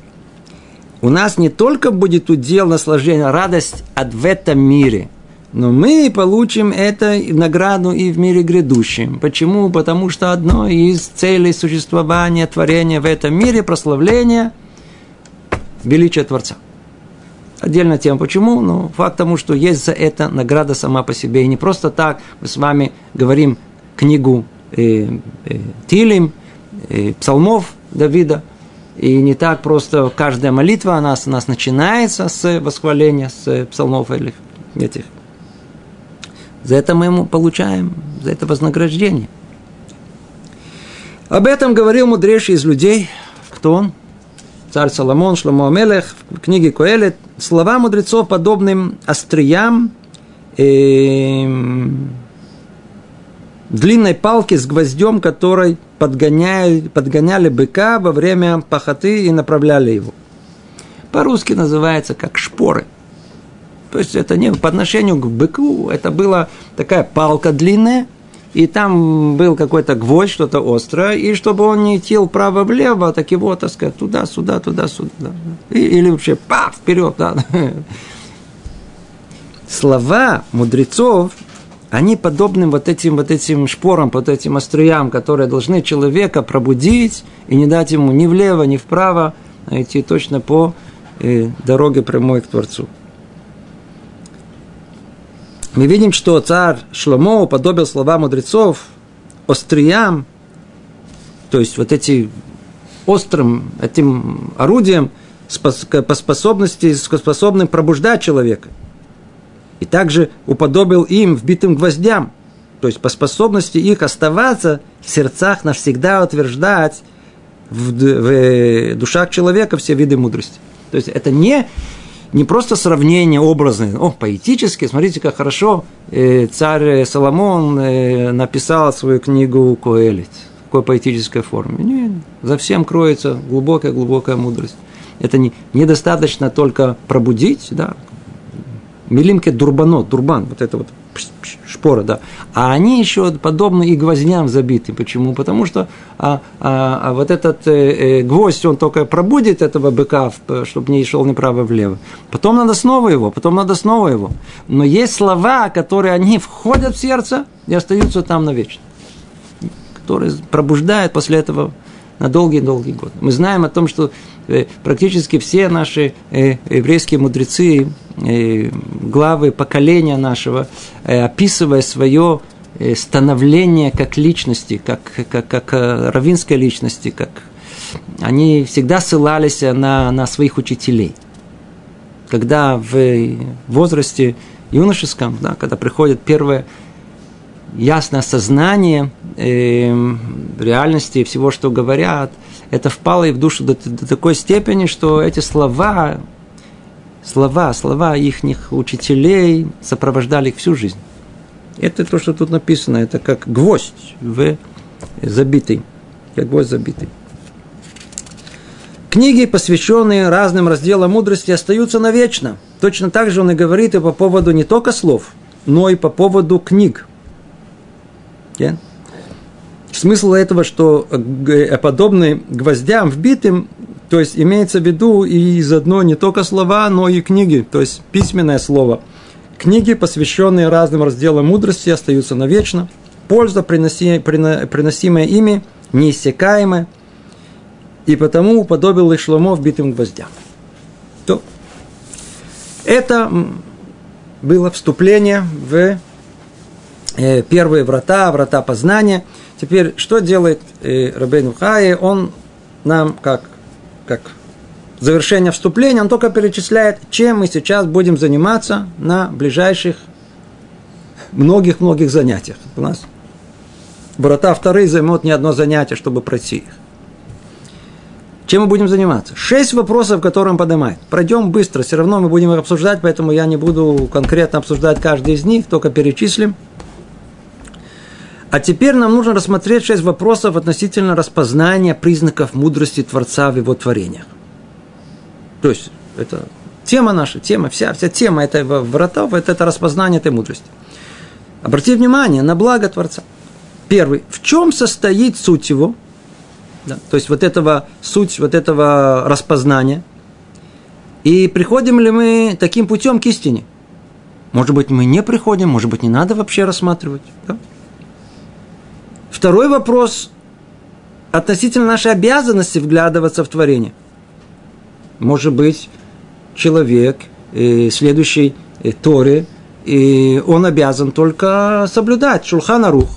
У 1.01 1.09
нас 1.09 1.37
не 1.37 1.49
только 1.49 1.91
будет 1.91 2.29
удел 2.29 2.67
наслаждение, 2.67 3.31
радость 3.31 3.83
от 3.95 4.13
в 4.13 4.25
этом 4.25 4.59
мире– 4.59 5.09
но 5.55 5.71
мы 5.71 6.11
получим 6.13 6.73
это 6.73 7.17
награду 7.29 7.91
и 7.91 8.11
в 8.11 8.19
мире 8.19 8.43
грядущем. 8.43 9.19
Почему? 9.21 9.69
Потому 9.69 10.09
что 10.09 10.33
одно 10.33 10.67
из 10.67 11.07
целей 11.07 11.53
существования 11.53 12.45
творения 12.45 12.99
в 12.99 13.05
этом 13.05 13.33
мире– 13.33 13.63
прославление 13.63 14.51
величия 15.85 16.25
Творца. 16.25 16.57
Отдельно 17.61 17.97
тем, 17.97 18.17
почему, 18.17 18.59
но 18.59 18.89
факт 18.97 19.15
тому, 19.15 19.37
что 19.37 19.53
есть 19.53 19.85
за 19.85 19.93
это 19.93 20.27
награда 20.27 20.73
сама 20.73 21.03
по 21.03 21.13
себе. 21.13 21.43
И 21.43 21.47
не 21.47 21.55
просто 21.55 21.89
так 21.89 22.19
мы 22.41 22.49
с 22.49 22.57
вами 22.57 22.91
говорим 23.13 23.57
книгу 23.95 24.43
э, 24.73 25.07
э, 25.45 25.59
Тилим, 25.87 26.33
э, 26.89 27.13
псалмов 27.13 27.75
Давида, 27.91 28.43
и 28.97 29.15
не 29.21 29.35
так 29.35 29.61
просто 29.61 30.11
каждая 30.13 30.51
молитва 30.51 30.97
у 30.97 31.01
нас, 31.01 31.27
у 31.27 31.29
нас 31.29 31.47
начинается 31.47 32.27
с 32.27 32.59
восхваления, 32.59 33.29
с 33.29 33.65
псалмов 33.67 34.11
этих 34.11 35.05
за 36.65 36.75
это 36.75 36.95
мы 36.95 37.05
ему 37.05 37.25
получаем, 37.25 37.93
за 38.23 38.31
это 38.31 38.47
вознаграждение. 38.47 39.29
Об 41.29 41.45
этом 41.45 41.75
говорил 41.75 42.07
мудрейший 42.07 42.55
из 42.55 42.65
людей. 42.65 43.07
Кто 43.51 43.73
он? 43.73 43.93
Царь 44.71 44.89
Соломон, 44.89 45.35
Шломо 45.35 45.67
Амелех, 45.67 46.15
в 46.29 46.39
книге 46.39 46.71
Коэлет. 46.71 47.15
Слова 47.37 47.77
мудрецов 47.77 48.27
подобным 48.27 48.97
остриям, 49.05 49.91
э, 50.57 51.45
длинной 53.69 54.15
палки 54.15 54.55
с 54.55 54.65
гвоздем, 54.65 55.21
которой 55.21 55.77
подгоняли, 55.99 56.81
подгоняли 56.87 57.49
быка 57.49 57.99
во 57.99 58.11
время 58.11 58.61
пахоты 58.61 59.25
и 59.25 59.31
направляли 59.31 59.91
его. 59.91 60.13
По-русски 61.11 61.53
называется 61.53 62.15
как 62.15 62.37
шпоры– 62.37 62.85
то 63.95 63.99
есть 63.99 64.13
это 64.13 64.35
не 64.35 64.51
по 64.51 64.67
отношению 64.67 65.15
к 65.15 65.25
быку, 65.27 65.89
это 65.89 66.11
была 66.11 66.49
такая 66.75 67.01
палка 67.05 67.53
длинная, 67.53 68.07
и 68.53 68.67
там 68.67 69.37
был 69.37 69.55
какой-то 69.55 69.95
гвоздь, 69.95 70.33
что-то 70.33 70.59
острое, 70.59 71.15
и 71.15 71.33
чтобы 71.33 71.63
он 71.63 71.85
не 71.85 71.95
идти 71.95 72.17
вправо-влево, 72.17 73.13
так 73.13 73.31
его, 73.31 73.55
так 73.55 73.71
сказать, 73.71 73.95
туда-сюда, 73.95 74.59
туда-сюда. 74.59 75.31
Или 75.69 76.09
вообще, 76.09 76.35
па, 76.35 76.73
вперед, 76.75 77.15
да. 77.17 77.37
Слова 79.69 80.43
мудрецов, 80.51 81.31
они 81.89 82.17
подобны 82.17 82.67
вот 82.67 82.89
этим, 82.89 83.15
вот 83.15 83.31
этим 83.31 83.65
шпорам, 83.65 84.09
вот 84.13 84.27
этим 84.27 84.57
остриям, 84.57 85.09
которые 85.09 85.47
должны 85.47 85.81
человека 85.81 86.41
пробудить 86.41 87.23
и 87.47 87.55
не 87.55 87.65
дать 87.65 87.93
ему 87.93 88.11
ни 88.11 88.27
влево, 88.27 88.63
ни 88.63 88.75
вправо, 88.75 89.33
а 89.67 89.81
идти 89.81 90.01
точно 90.01 90.41
по 90.41 90.73
э, 91.21 91.47
дороге 91.63 92.01
прямой 92.01 92.41
к 92.41 92.47
Творцу 92.47 92.89
мы 95.75 95.87
видим, 95.87 96.11
что 96.11 96.39
царь 96.39 96.79
Шломо 96.91 97.41
уподобил 97.41 97.85
слова 97.85 98.17
мудрецов 98.17 98.85
остриям, 99.47 100.25
то 101.51 101.59
есть 101.59 101.77
вот 101.77 101.91
эти 101.91 102.29
острым 103.05 103.71
этим 103.81 104.53
орудием 104.57 105.11
по 105.61 106.15
способности, 106.15 106.93
способным 106.93 107.67
пробуждать 107.67 108.21
человека. 108.21 108.69
И 109.79 109.85
также 109.85 110.31
уподобил 110.47 111.03
им 111.03 111.35
вбитым 111.35 111.75
гвоздям, 111.75 112.31
то 112.81 112.87
есть 112.87 112.99
по 112.99 113.09
способности 113.09 113.77
их 113.77 114.01
оставаться 114.01 114.81
в 115.01 115.09
сердцах 115.09 115.63
навсегда 115.63 116.23
утверждать 116.23 117.03
в, 117.69 117.91
в 117.91 118.95
душах 118.95 119.29
человека 119.29 119.77
все 119.77 119.93
виды 119.93 120.17
мудрости. 120.17 120.59
То 120.91 120.97
есть 120.97 121.09
это 121.09 121.31
не 121.31 121.67
не 122.35 122.43
просто 122.43 122.75
сравнение 122.75 123.39
образное, 123.39 123.97
о, 123.97 124.11
поэтически, 124.11 124.87
смотрите, 124.87 125.21
как 125.21 125.37
хорошо 125.37 125.85
э, 126.11 126.47
царь 126.47 127.05
Соломон 127.05 127.79
э, 127.79 128.33
написал 128.33 128.91
свою 128.91 129.21
книгу 129.21 129.73
Коэлит 129.81 130.27
в 130.27 130.63
такой 130.65 130.83
поэтической 130.83 131.41
форме. 131.43 131.81
Нет, 131.81 132.11
за 132.41 132.57
всем 132.57 132.83
кроется 132.83 133.39
глубокая-глубокая 133.49 134.35
мудрость. 134.35 134.75
Это 135.21 135.37
не, 135.37 135.53
недостаточно 135.71 136.49
только 136.49 136.97
пробудить, 137.07 137.69
да, 137.71 137.93
Милимке 139.09 139.51
дурбано, 139.51 140.03
дурбан, 140.03 140.43
вот 140.43 140.61
это 140.61 140.75
вот 140.75 140.87
шпора, 141.67 142.03
да. 142.03 142.19
А 142.53 142.71
они 142.71 142.99
еще 142.99 143.31
подобны 143.31 143.87
и 143.89 143.95
гвоздям 143.95 144.47
забиты. 144.47 144.93
Почему? 144.93 145.33
Потому 145.33 145.65
что 145.65 145.87
а, 146.17 146.41
а, 146.59 147.01
а 147.03 147.13
вот 147.13 147.31
этот 147.31 147.67
э, 147.67 148.19
э, 148.19 148.21
гвоздь, 148.21 148.65
он 148.65 148.77
только 148.77 149.05
пробудит 149.05 149.61
этого 149.61 149.91
быка, 149.91 150.31
чтобы 150.63 150.91
не 150.91 151.03
шел 151.03 151.25
направо 151.25 151.63
влево. 151.63 151.97
Потом 152.31 152.55
надо 152.55 152.73
снова 152.73 153.09
его, 153.09 153.31
потом 153.31 153.55
надо 153.55 153.75
снова 153.75 154.07
его. 154.07 154.31
Но 154.67 154.83
есть 154.83 155.13
слова, 155.13 155.69
которые 155.69 156.13
они 156.13 156.37
входят 156.37 156.95
в 156.95 156.99
сердце 156.99 157.45
и 157.67 157.73
остаются 157.73 158.21
там 158.21 158.45
навечно. 158.45 158.81
Которые 159.93 160.33
пробуждают 160.51 161.13
после 161.13 161.39
этого 161.39 161.71
на 162.19 162.29
долгие-долгие 162.29 162.93
годы. 162.93 163.13
Мы 163.21 163.31
знаем 163.31 163.65
о 163.65 163.69
том, 163.69 163.87
что 163.87 164.11
э, 164.47 164.65
практически 164.83 165.39
все 165.39 165.69
наши 165.69 166.13
э, 166.31 166.57
еврейские 166.69 167.19
мудрецы, 167.19 167.87
э, 168.17 168.69
главы 169.01 169.51
поколения 169.51 170.17
нашего, 170.17 170.67
описывая 171.03 171.81
свое 171.81 172.41
становление 172.95 173.91
как 173.91 174.17
личности, 174.17 174.81
как, 174.83 174.99
как, 175.29 175.47
как 175.47 175.71
равинской 175.71 176.57
личности, 176.57 177.09
как 177.09 177.29
они 178.19 178.65
всегда 178.65 178.99
ссылались 178.99 179.61
на, 179.61 180.11
на 180.11 180.27
своих 180.27 180.57
учителей. 180.57 181.13
Когда 182.27 182.75
в 182.75 183.37
возрасте 183.67 184.35
юношеском, 184.71 185.37
да, 185.41 185.55
когда 185.55 185.77
приходит 185.77 186.19
первое 186.21 186.65
ясное 187.77 188.21
сознание 188.21 189.11
э, 189.37 190.15
реальности 190.59 191.23
всего, 191.23 191.51
что 191.51 191.69
говорят, 191.69 192.31
это 192.71 192.89
впало 192.89 193.25
и 193.25 193.31
в 193.31 193.37
душу 193.37 193.63
до, 193.63 193.75
до 193.75 194.07
такой 194.07 194.35
степени, 194.35 194.85
что 194.85 195.21
эти 195.21 195.39
слова, 195.39 196.21
слова, 197.23 197.73
слова 197.73 198.15
их 198.15 198.71
учителей 198.71 199.67
сопровождали 199.81 200.49
их 200.49 200.57
всю 200.57 200.75
жизнь. 200.75 200.97
Это 201.77 202.05
то, 202.05 202.19
что 202.19 202.33
тут 202.33 202.49
написано, 202.49 202.97
это 202.97 203.19
как 203.19 203.43
гвоздь 203.47 204.15
в 204.21 204.57
забитый, 205.21 205.81
как 206.35 206.49
гвоздь 206.49 206.69
забитый. 206.69 207.09
Книги, 209.09 209.45
посвященные 209.45 210.27
разным 210.29 210.67
разделам 210.67 211.11
мудрости, 211.11 211.51
остаются 211.51 211.99
навечно. 211.99 212.57
Точно 212.81 213.09
так 213.09 213.31
же 213.31 213.41
он 213.41 213.51
и 213.51 213.55
говорит 213.55 213.95
и 213.95 214.01
по 214.01 214.11
поводу 214.11 214.51
не 214.51 214.65
только 214.65 214.91
слов, 214.91 215.31
но 215.65 215.89
и 215.89 215.95
по 215.95 216.09
поводу 216.09 216.59
книг– 216.59 217.07
Смысл 219.91 220.33
этого, 220.33 220.63
что 220.63 221.07
подобные 221.81 222.41
гвоздям 222.49 223.09
вбитым, 223.09 223.69
то 224.09 224.19
есть 224.19 224.37
имеется 224.37 224.79
в 224.79 224.85
виду 224.85 225.23
и 225.23 225.61
заодно 225.61 226.03
не 226.03 226.15
только 226.15 226.43
слова, 226.43 226.89
но 226.89 227.07
и 227.07 227.21
книги, 227.21 227.65
то 227.69 227.79
есть 227.79 228.01
письменное 228.11 228.59
слово. 228.59 229.01
Книги, 229.57 229.93
посвященные 229.93 230.67
разным 230.67 231.03
разделам 231.03 231.45
мудрости, 231.45 231.89
остаются 231.89 232.35
навечно. 232.35 232.89
Польза, 233.27 233.63
приносимая 233.63 235.25
ими, 235.25 235.63
неиссякаемая. 235.93 236.87
И 238.05 238.15
потому 238.15 238.59
уподобил 238.59 239.11
их 239.11 239.19
Шломо 239.19 239.55
вбитым 239.55 239.93
гвоздям. 239.93 240.27
То. 241.25 241.41
Это 242.83 243.31
было 244.41 244.69
вступление 244.69 245.41
в 245.41 245.73
э, 245.73 245.99
первые 247.15 247.83
врата, 247.83 248.31
врата 248.31 248.61
познания. 248.61 249.23
Теперь, 249.59 249.93
что 249.97 250.19
делает 250.19 250.59
э, 250.81 251.11
Рабейн 251.15 251.53
Хай? 251.57 251.93
Он 251.95 252.31
нам, 252.83 253.15
как, 253.21 253.41
как 254.05 254.21
завершение 254.99 255.51
вступления, 255.51 256.01
он 256.01 256.09
только 256.09 256.29
перечисляет, 256.29 256.99
чем 257.09 257.39
мы 257.39 257.47
сейчас 257.47 257.85
будем 257.85 258.17
заниматься 258.17 258.87
на 258.97 259.27
ближайших 259.27 259.97
многих-многих 261.31 262.09
занятиях. 262.09 262.57
У 262.75 262.81
нас 262.81 263.01
врата 264.17 264.53
вторые 264.53 264.87
займут 264.87 265.23
не 265.23 265.31
одно 265.31 265.53
занятие, 265.53 265.95
чтобы 265.95 266.21
пройти 266.21 266.57
их. 266.57 266.73
Чем 268.45 268.61
мы 268.61 268.67
будем 268.67 268.87
заниматься? 268.87 269.35
Шесть 269.35 269.73
вопросов, 269.73 270.21
которые 270.21 270.51
он 270.51 270.57
поднимает. 270.57 270.99
Пройдем 271.09 271.51
быстро, 271.51 271.81
все 271.81 271.95
равно 271.95 272.19
мы 272.19 272.29
будем 272.29 272.51
их 272.53 272.59
обсуждать, 272.59 272.99
поэтому 273.01 273.31
я 273.31 273.47
не 273.47 273.57
буду 273.57 274.07
конкретно 274.11 274.59
обсуждать 274.59 275.01
каждый 275.01 275.33
из 275.33 275.45
них, 275.45 275.65
только 275.65 275.89
перечислим. 275.89 276.55
А 278.51 278.59
теперь 278.59 278.95
нам 278.95 279.13
нужно 279.13 279.33
рассмотреть 279.33 279.85
шесть 279.85 280.03
вопросов 280.03 280.55
относительно 280.55 281.15
распознания 281.15 281.93
признаков 281.93 282.53
мудрости 282.53 283.03
Творца 283.03 283.51
в 283.51 283.57
его 283.57 283.73
творениях. 283.73 284.25
То 285.61 285.69
есть, 285.69 285.91
это 286.17 286.47
тема 286.83 287.11
наша, 287.11 287.39
тема, 287.39 287.69
вся, 287.69 287.93
вся 287.93 288.07
тема 288.07 288.43
этого 288.43 288.81
вратов, 288.81 289.33
это, 289.33 289.51
это 289.51 289.65
распознание 289.65 290.19
этой 290.19 290.31
мудрости. 290.31 290.65
Обратите 291.63 291.97
внимание 291.97 292.43
на 292.43 292.55
благо 292.55 292.87
Творца. 292.87 293.23
Первый. 293.89 294.23
В 294.29 294.41
чем 294.41 294.71
состоит 294.71 295.37
суть 295.37 295.69
его– 295.69 295.95
да? 296.85 296.97
То 297.09 297.15
есть 297.15 297.29
вот 297.29 297.43
этого 297.43 297.87
суть, 298.01 298.39
вот 298.39 298.53
этого 298.53 299.23
распознания. 299.25 300.03
И 301.23 301.47
приходим 301.47 301.99
ли 301.99 302.11
мы 302.11 302.57
таким 302.59 302.87
путем 302.87 303.19
к 303.19 303.25
истине? 303.25 303.63
Может 304.51 304.75
быть, 304.75 304.89
мы 304.89 305.05
не 305.05 305.23
приходим, 305.23 305.69
может 305.69 305.89
быть, 305.89 306.03
не 306.03 306.09
надо 306.09 306.35
вообще 306.35 306.65
рассматривать. 306.65 307.23
Да? 307.47 307.57
Второй 309.35 309.67
вопрос 309.67 310.31
относительно 311.33 311.87
нашей 311.87 312.13
обязанности 312.13 312.79
вглядываться 312.79 313.43
в 313.43 313.49
творение. 313.49 313.91
Может 315.19 315.51
быть, 315.51 315.89
человек, 316.55 317.17
э, 317.51 317.89
следующий 317.89 318.55
э, 318.81 318.93
Торе, 318.93 319.45
и 319.83 320.41
он 320.47 320.65
обязан 320.65 321.11
только 321.11 321.85
соблюдать 321.91 322.45
Шулхана 322.45 322.91
Рух. 322.91 323.09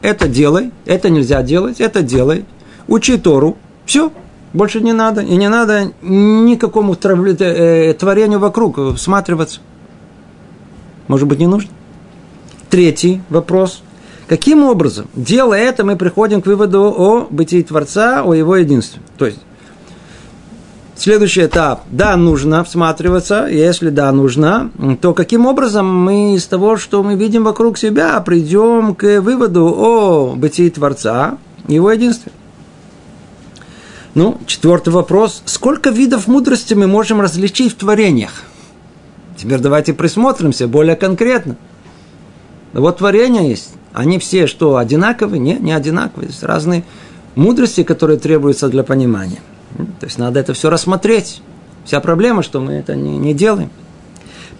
Это 0.00 0.28
делай, 0.28 0.70
это 0.86 1.10
нельзя 1.10 1.42
делать, 1.42 1.78
это 1.78 2.00
делай– 2.00 2.46
учи 2.88 3.18
Тору, 3.18 3.58
все, 3.84 4.10
больше 4.54 4.80
не 4.80 4.94
надо. 4.94 5.20
И 5.20 5.36
не 5.36 5.50
надо 5.50 5.92
никакому 6.00 6.94
э, 6.94 7.92
творению 7.92 8.38
вокруг 8.38 8.96
всматриваться. 8.96 9.60
Может 11.06 11.28
быть, 11.28 11.38
не 11.38 11.46
нужно? 11.46 11.70
Третий 12.70 13.20
вопрос. 13.28 13.82
Каким 14.28 14.64
образом, 14.64 15.06
делая 15.14 15.60
это, 15.60 15.84
мы 15.84 15.96
приходим 15.96 16.42
к 16.42 16.46
выводу 16.46 16.82
о 16.82 17.26
бытии 17.30 17.62
Творца, 17.62 18.22
о 18.24 18.34
его 18.34 18.56
единстве? 18.56 19.00
То 19.18 19.26
есть, 19.26 19.38
следующий 20.96 21.44
этап. 21.46 21.84
Да, 21.90 22.16
нужно 22.16 22.64
всматриваться. 22.64 23.46
Если 23.46 23.90
да, 23.90 24.10
нужно, 24.10 24.70
то 25.00 25.14
каким 25.14 25.46
образом 25.46 25.86
мы 25.86 26.34
из 26.34 26.44
того, 26.46 26.76
что 26.76 27.04
мы 27.04 27.14
видим 27.14 27.44
вокруг 27.44 27.78
себя, 27.78 28.20
придем 28.20 28.96
к 28.96 29.20
выводу 29.20 29.66
о 29.66 30.34
бытии 30.34 30.70
Творца, 30.70 31.38
его 31.68 31.92
единстве? 31.92 32.32
Ну, 34.14 34.38
четвертый 34.46 34.92
вопрос. 34.92 35.42
Сколько 35.44 35.90
видов 35.90 36.26
мудрости 36.26 36.74
мы 36.74 36.88
можем 36.88 37.20
различить 37.20 37.74
в 37.74 37.76
творениях? 37.76 38.42
Теперь 39.36 39.60
давайте 39.60 39.92
присмотримся 39.92 40.66
более 40.66 40.96
конкретно. 40.96 41.56
Вот 42.72 42.98
творения 42.98 43.42
есть. 43.42 43.75
Они 43.96 44.18
все 44.18 44.46
что, 44.46 44.76
одинаковые? 44.76 45.40
Нет, 45.40 45.60
не 45.60 45.72
одинаковые. 45.72 46.28
Есть 46.28 46.42
разные 46.42 46.84
мудрости, 47.34 47.82
которые 47.82 48.18
требуются 48.18 48.68
для 48.68 48.82
понимания. 48.82 49.38
То 50.00 50.04
есть 50.04 50.18
надо 50.18 50.38
это 50.38 50.52
все 50.52 50.68
рассмотреть. 50.68 51.40
Вся 51.86 52.00
проблема, 52.00 52.42
что 52.42 52.60
мы 52.60 52.74
это 52.74 52.94
не, 52.94 53.16
не 53.16 53.32
делаем. 53.32 53.70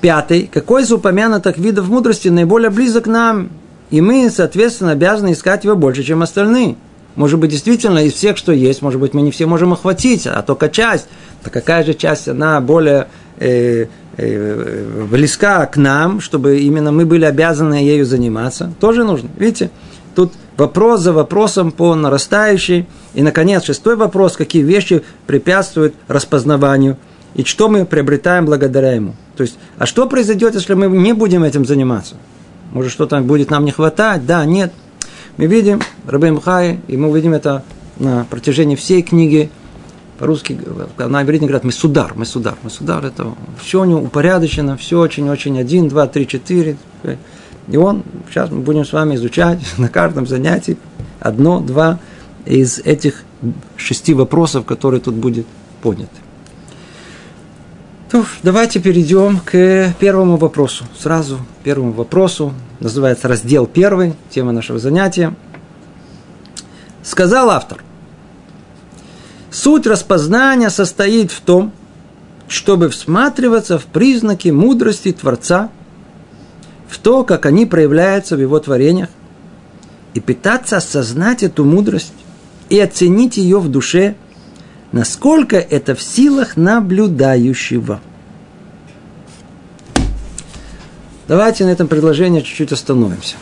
Пятый. 0.00 0.48
Какой 0.50 0.84
из 0.84 0.90
упомянутых 0.90 1.58
видов 1.58 1.86
мудрости 1.88 2.28
наиболее 2.28 2.70
близок 2.70 3.04
к 3.04 3.08
нам? 3.08 3.50
И 3.90 4.00
мы, 4.00 4.30
соответственно, 4.30 4.92
обязаны 4.92 5.32
искать 5.32 5.64
его 5.64 5.76
больше, 5.76 6.02
чем 6.02 6.22
остальные. 6.22 6.76
Может 7.14 7.38
быть, 7.38 7.50
действительно, 7.50 7.98
из 7.98 8.14
всех, 8.14 8.38
что 8.38 8.52
есть, 8.52 8.80
может 8.80 8.98
быть, 8.98 9.12
мы 9.12 9.20
не 9.20 9.32
все 9.32 9.44
можем 9.44 9.74
охватить, 9.74 10.26
а 10.26 10.40
только 10.40 10.70
часть. 10.70 11.08
А 11.44 11.50
какая 11.50 11.84
же 11.84 11.92
часть, 11.92 12.26
она 12.26 12.58
более 12.62 13.08
э, 13.38 13.86
близка 14.16 15.66
к 15.66 15.76
нам, 15.76 16.20
чтобы 16.20 16.60
именно 16.60 16.92
мы 16.92 17.04
были 17.04 17.24
обязаны 17.24 17.74
ею 17.74 18.04
заниматься, 18.06 18.72
тоже 18.80 19.04
нужно. 19.04 19.28
Видите, 19.36 19.70
тут 20.14 20.32
вопрос 20.56 21.00
за 21.00 21.12
вопросом 21.12 21.70
по 21.70 21.94
нарастающей. 21.94 22.86
И, 23.14 23.22
наконец, 23.22 23.64
шестой 23.64 23.96
вопрос, 23.96 24.36
какие 24.36 24.62
вещи 24.62 25.02
препятствуют 25.26 25.94
распознаванию 26.08 26.96
и 27.34 27.44
что 27.44 27.68
мы 27.68 27.84
приобретаем 27.84 28.46
благодаря 28.46 28.92
ему. 28.92 29.14
То 29.36 29.42
есть, 29.42 29.58
а 29.76 29.84
что 29.84 30.08
произойдет, 30.08 30.54
если 30.54 30.72
мы 30.72 30.86
не 30.86 31.12
будем 31.12 31.44
этим 31.44 31.66
заниматься? 31.66 32.14
Может, 32.72 32.92
что-то 32.92 33.20
будет 33.20 33.50
нам 33.50 33.64
не 33.64 33.72
хватать? 33.72 34.24
Да, 34.26 34.44
нет– 34.44 34.72
мы 35.36 35.46
видим 35.46 35.80
Рабейм 36.06 36.40
Хай, 36.40 36.80
и 36.88 36.96
мы 36.96 37.10
увидим 37.10 37.34
это 37.34 37.62
на 37.98 38.24
протяжении 38.24 38.74
всей 38.74 39.02
книги. 39.02 39.50
По-русски, 40.18 40.58
на 40.98 41.22
иврите 41.22 41.44
говорят 41.44 41.64
мы 41.64 41.72
судар, 41.72 42.12
мы 42.14 42.24
судар, 42.24 42.56
мы 42.62 42.70
судар, 42.70 43.04
это 43.04 43.34
все 43.60 43.82
у 43.82 43.84
него 43.84 44.00
упорядочено, 44.00 44.76
все 44.76 44.98
очень-очень 44.98 45.58
один, 45.58 45.88
два, 45.88 46.06
три, 46.06 46.26
четыре. 46.26 46.76
И 47.68 47.76
он, 47.76 48.02
сейчас 48.30 48.50
мы 48.50 48.60
будем 48.60 48.84
с 48.84 48.92
вами 48.92 49.16
изучать 49.16 49.60
на 49.78 49.88
каждом 49.88 50.26
занятии 50.26 50.78
одно, 51.20 51.60
два 51.60 51.98
из 52.44 52.78
этих 52.78 53.24
шести 53.76 54.14
вопросов, 54.14 54.64
которые 54.64 55.00
тут 55.00 55.14
будет 55.14 55.46
подняты. 55.82 56.10
То, 58.10 58.24
давайте 58.42 58.80
перейдем 58.80 59.40
к 59.44 59.92
первому 59.98 60.36
вопросу. 60.36 60.84
Сразу 60.96 61.40
первому 61.64 61.92
вопросу. 61.92 62.54
Называется 62.78 63.26
раздел 63.26 63.66
первый, 63.66 64.14
тема 64.30 64.52
нашего 64.52 64.78
занятия. 64.78 65.34
Сказал 67.02 67.50
автор. 67.50 67.82
Суть 69.56 69.86
распознания 69.86 70.68
состоит 70.68 71.32
в 71.32 71.40
том, 71.40 71.72
чтобы 72.46 72.90
всматриваться 72.90 73.78
в 73.78 73.86
признаки 73.86 74.48
мудрости 74.48 75.12
Творца, 75.12 75.70
в 76.88 76.98
то, 76.98 77.24
как 77.24 77.46
они 77.46 77.64
проявляются 77.64 78.36
в 78.36 78.40
его 78.40 78.58
творениях, 78.60 79.08
и 80.14 80.20
пытаться 80.20 80.76
осознать 80.76 81.42
эту 81.42 81.64
мудрость 81.64 82.12
и 82.68 82.78
оценить 82.78 83.36
ее 83.38 83.58
в 83.58 83.68
душе– 83.68 84.14
насколько 84.92 85.56
это 85.56 85.94
в 85.94 86.02
силах 86.02 86.56
наблюдающего. 86.56 88.00
Давайте 91.28 91.64
на 91.64 91.70
этом 91.70 91.88
предложении 91.88 92.40
чуть-чуть 92.40 92.72
остановимся. 92.72 93.36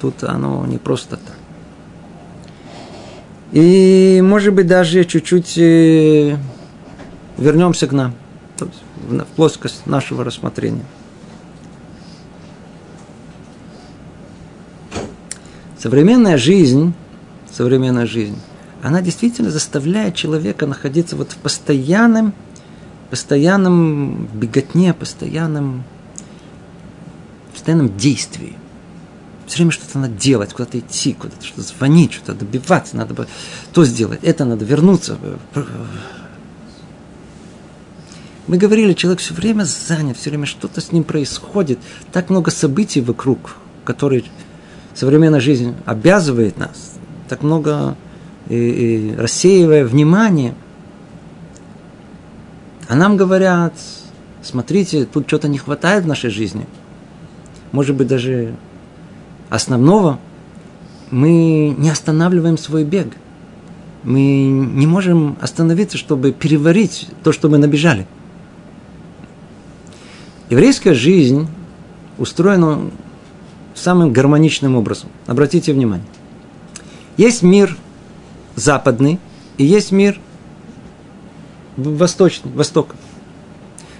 Тут 0.00 0.24
оно 0.24 0.64
не 0.66 0.78
просто 0.78 1.16
так. 1.16 1.33
И, 3.54 4.20
может 4.22 4.52
быть, 4.52 4.66
даже 4.66 5.04
чуть-чуть 5.04 5.56
э, 5.56 6.36
вернемся 7.38 7.86
к 7.86 7.92
нам, 7.92 8.14
в 8.58 9.24
плоскость 9.36 9.86
нашего 9.86 10.24
рассмотрения. 10.24 10.84
Современная 15.78 16.36
жизнь, 16.36 16.92
современная 17.50 18.06
жизнь– 18.06 18.36
она 18.84 19.00
действительно 19.00 19.50
заставляет 19.50 20.14
человека 20.14 20.66
находиться 20.66 21.16
вот 21.16 21.32
в 21.32 21.38
постоянном, 21.38 22.34
постоянном 23.08 24.28
беготне, 24.34 24.92
постоянном, 24.92 25.84
постоянном 27.54 27.96
действии. 27.96 28.58
Все 29.46 29.58
время 29.58 29.72
что-то 29.72 29.98
надо 29.98 30.14
делать, 30.14 30.52
куда-то 30.52 30.78
идти, 30.78 31.12
куда-то 31.12 31.44
что-то 31.44 31.62
звонить, 31.62 32.12
что-то 32.12 32.34
добиваться, 32.34 32.96
надо 32.96 33.14
бы 33.14 33.26
то 33.72 33.84
сделать, 33.84 34.20
это 34.22 34.44
надо 34.44 34.64
вернуться. 34.64 35.18
Мы 38.46 38.58
говорили, 38.58 38.92
человек 38.92 39.20
все 39.20 39.34
время 39.34 39.64
занят, 39.64 40.16
все 40.16 40.30
время 40.30 40.46
что-то 40.46 40.80
с 40.80 40.92
ним 40.92 41.04
происходит, 41.04 41.78
так 42.12 42.30
много 42.30 42.50
событий 42.50 43.00
вокруг, 43.00 43.56
которые 43.84 44.24
современная 44.94 45.40
жизнь 45.40 45.74
обязывает 45.86 46.58
нас, 46.58 46.94
так 47.28 47.42
много 47.42 47.96
и, 48.48 48.54
и 48.54 49.16
рассеивая 49.16 49.84
внимание, 49.84 50.54
а 52.88 52.96
нам 52.96 53.16
говорят, 53.16 53.74
смотрите, 54.42 55.06
тут 55.06 55.26
что-то 55.26 55.48
не 55.48 55.58
хватает 55.58 56.04
в 56.04 56.06
нашей 56.06 56.30
жизни. 56.30 56.66
Может 57.72 57.96
быть, 57.96 58.08
даже 58.08 58.54
основного, 59.54 60.18
мы 61.10 61.74
не 61.78 61.90
останавливаем 61.90 62.58
свой 62.58 62.84
бег. 62.84 63.08
Мы 64.02 64.20
не 64.20 64.86
можем 64.86 65.36
остановиться, 65.40 65.96
чтобы 65.96 66.32
переварить 66.32 67.08
то, 67.22 67.32
что 67.32 67.48
мы 67.48 67.58
набежали. 67.58 68.06
Еврейская 70.50 70.94
жизнь 70.94 71.48
устроена 72.18 72.90
самым 73.74 74.12
гармоничным 74.12 74.76
образом. 74.76 75.08
Обратите 75.26 75.72
внимание. 75.72 76.06
Есть 77.16 77.42
мир 77.42 77.76
западный 78.56 79.18
и 79.56 79.64
есть 79.64 79.90
мир 79.90 80.18
восточный, 81.76 82.52
восток. 82.52 82.94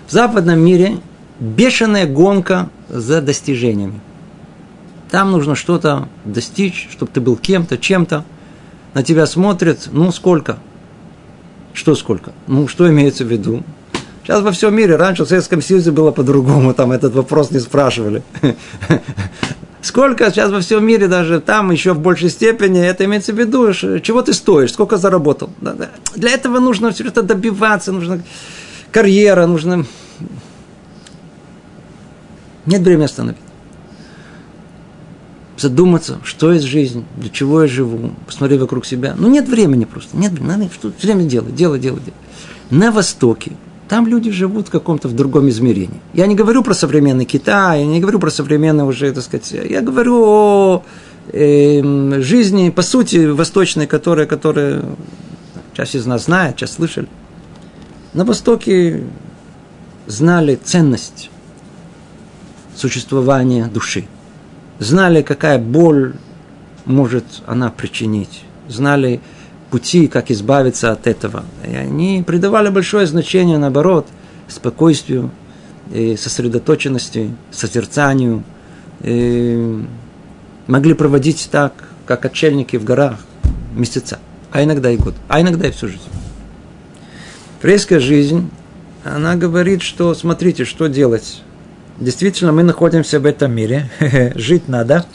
В 0.06 0.12
западном 0.12 0.60
мире 0.60 0.98
бешеная 1.40 2.06
гонка 2.06 2.68
за 2.88 3.22
достижениями. 3.22 4.00
Там 5.14 5.30
нужно 5.30 5.54
что-то 5.54 6.08
достичь, 6.24 6.88
чтобы 6.90 7.12
ты 7.14 7.20
был 7.20 7.36
кем-то, 7.36 7.78
чем-то. 7.78 8.24
На 8.94 9.04
тебя 9.04 9.26
смотрят, 9.26 9.88
ну 9.92 10.10
сколько? 10.10 10.58
Что 11.72 11.94
сколько? 11.94 12.32
Ну, 12.48 12.66
что 12.66 12.90
имеется 12.90 13.24
в 13.24 13.28
виду? 13.28 13.62
Сейчас 14.24 14.42
во 14.42 14.50
всем 14.50 14.74
мире, 14.74 14.96
раньше 14.96 15.24
в 15.24 15.28
Советском 15.28 15.62
Союзе 15.62 15.92
было 15.92 16.10
по-другому, 16.10 16.74
там 16.74 16.90
этот 16.90 17.14
вопрос 17.14 17.52
не 17.52 17.60
спрашивали. 17.60 18.24
Сколько 19.82 20.32
сейчас 20.32 20.50
во 20.50 20.58
всем 20.58 20.84
мире, 20.84 21.06
даже 21.06 21.40
там 21.40 21.70
еще 21.70 21.92
в 21.92 22.00
большей 22.00 22.28
степени, 22.28 22.84
это 22.84 23.04
имеется 23.04 23.32
в 23.32 23.38
виду, 23.38 23.72
чего 23.72 24.20
ты 24.20 24.32
стоишь, 24.32 24.72
сколько 24.72 24.96
заработал. 24.96 25.48
Для 26.16 26.30
этого 26.32 26.58
нужно 26.58 26.90
все 26.90 27.04
это 27.04 27.22
добиваться, 27.22 27.92
нужно 27.92 28.20
карьера, 28.90 29.46
нужно... 29.46 29.86
Нет 32.66 32.82
времени 32.82 33.04
остановить. 33.04 33.43
Задуматься, 35.56 36.18
что 36.24 36.52
есть 36.52 36.64
жизнь, 36.64 37.04
для 37.16 37.30
чего 37.30 37.62
я 37.62 37.68
живу, 37.68 38.10
посмотреть 38.26 38.60
вокруг 38.60 38.84
себя. 38.84 39.14
Ну, 39.16 39.28
нет 39.28 39.48
времени 39.48 39.84
просто, 39.84 40.16
нет 40.16 40.40
надо 40.40 40.68
что 40.72 40.92
время 41.00 41.24
делать, 41.24 41.54
делать, 41.54 41.80
делать. 41.80 42.04
делать. 42.04 42.20
На 42.70 42.90
Востоке 42.90 43.52
там 43.88 44.06
люди 44.06 44.30
живут 44.30 44.68
в 44.68 44.70
каком-то 44.70 45.08
в 45.08 45.14
другом 45.14 45.48
измерении. 45.48 46.00
Я 46.14 46.26
не 46.26 46.34
говорю 46.34 46.62
про 46.62 46.74
современный 46.74 47.24
Китай, 47.24 47.80
я 47.80 47.86
не 47.86 48.00
говорю 48.00 48.18
про 48.18 48.30
современный 48.30 48.84
уже, 48.84 49.12
так 49.12 49.22
сказать, 49.22 49.52
я 49.52 49.80
говорю 49.80 50.24
о 50.24 50.84
э, 51.32 52.20
жизни, 52.20 52.70
по 52.70 52.82
сути, 52.82 53.26
восточной, 53.26 53.86
которая, 53.86 54.26
которая 54.26 54.82
часть 55.74 55.94
из 55.94 56.06
нас 56.06 56.24
знает, 56.24 56.56
часть 56.56 56.74
слышали. 56.74 57.08
На 58.14 58.24
Востоке 58.24 59.04
знали 60.06 60.58
ценность 60.62 61.30
существования 62.74 63.66
души. 63.66 64.06
Знали, 64.78 65.22
какая 65.22 65.58
боль 65.58 66.14
может 66.84 67.24
она 67.46 67.70
причинить. 67.70 68.42
Знали, 68.68 69.20
пути, 69.70 70.08
как 70.08 70.30
избавиться 70.30 70.92
от 70.92 71.06
этого. 71.06 71.44
И 71.68 71.74
они 71.74 72.22
придавали 72.26 72.68
большое 72.68 73.06
значение, 73.06 73.58
наоборот, 73.58 74.06
спокойствию, 74.48 75.30
сосредоточенности, 75.90 77.30
созерцанию. 77.50 78.42
И 79.02 79.84
могли 80.66 80.94
проводить 80.94 81.48
так, 81.50 81.72
как 82.06 82.24
отшельники 82.24 82.76
в 82.76 82.84
горах, 82.84 83.18
месяца, 83.74 84.18
а 84.50 84.62
иногда 84.62 84.90
и 84.90 84.96
год, 84.96 85.14
а 85.28 85.40
иногда 85.40 85.68
и 85.68 85.70
всю 85.70 85.88
жизнь. 85.88 86.02
Фрейская 87.60 88.00
жизнь, 88.00 88.50
она 89.04 89.36
говорит, 89.36 89.82
что 89.82 90.14
смотрите, 90.14 90.64
что 90.64 90.86
делать. 90.86 91.42
Действительно, 91.98 92.52
мы 92.52 92.62
находимся 92.62 93.20
в 93.20 93.26
этом 93.26 93.52
мире, 93.52 93.90
жить 94.34 94.68
надо. 94.68 95.06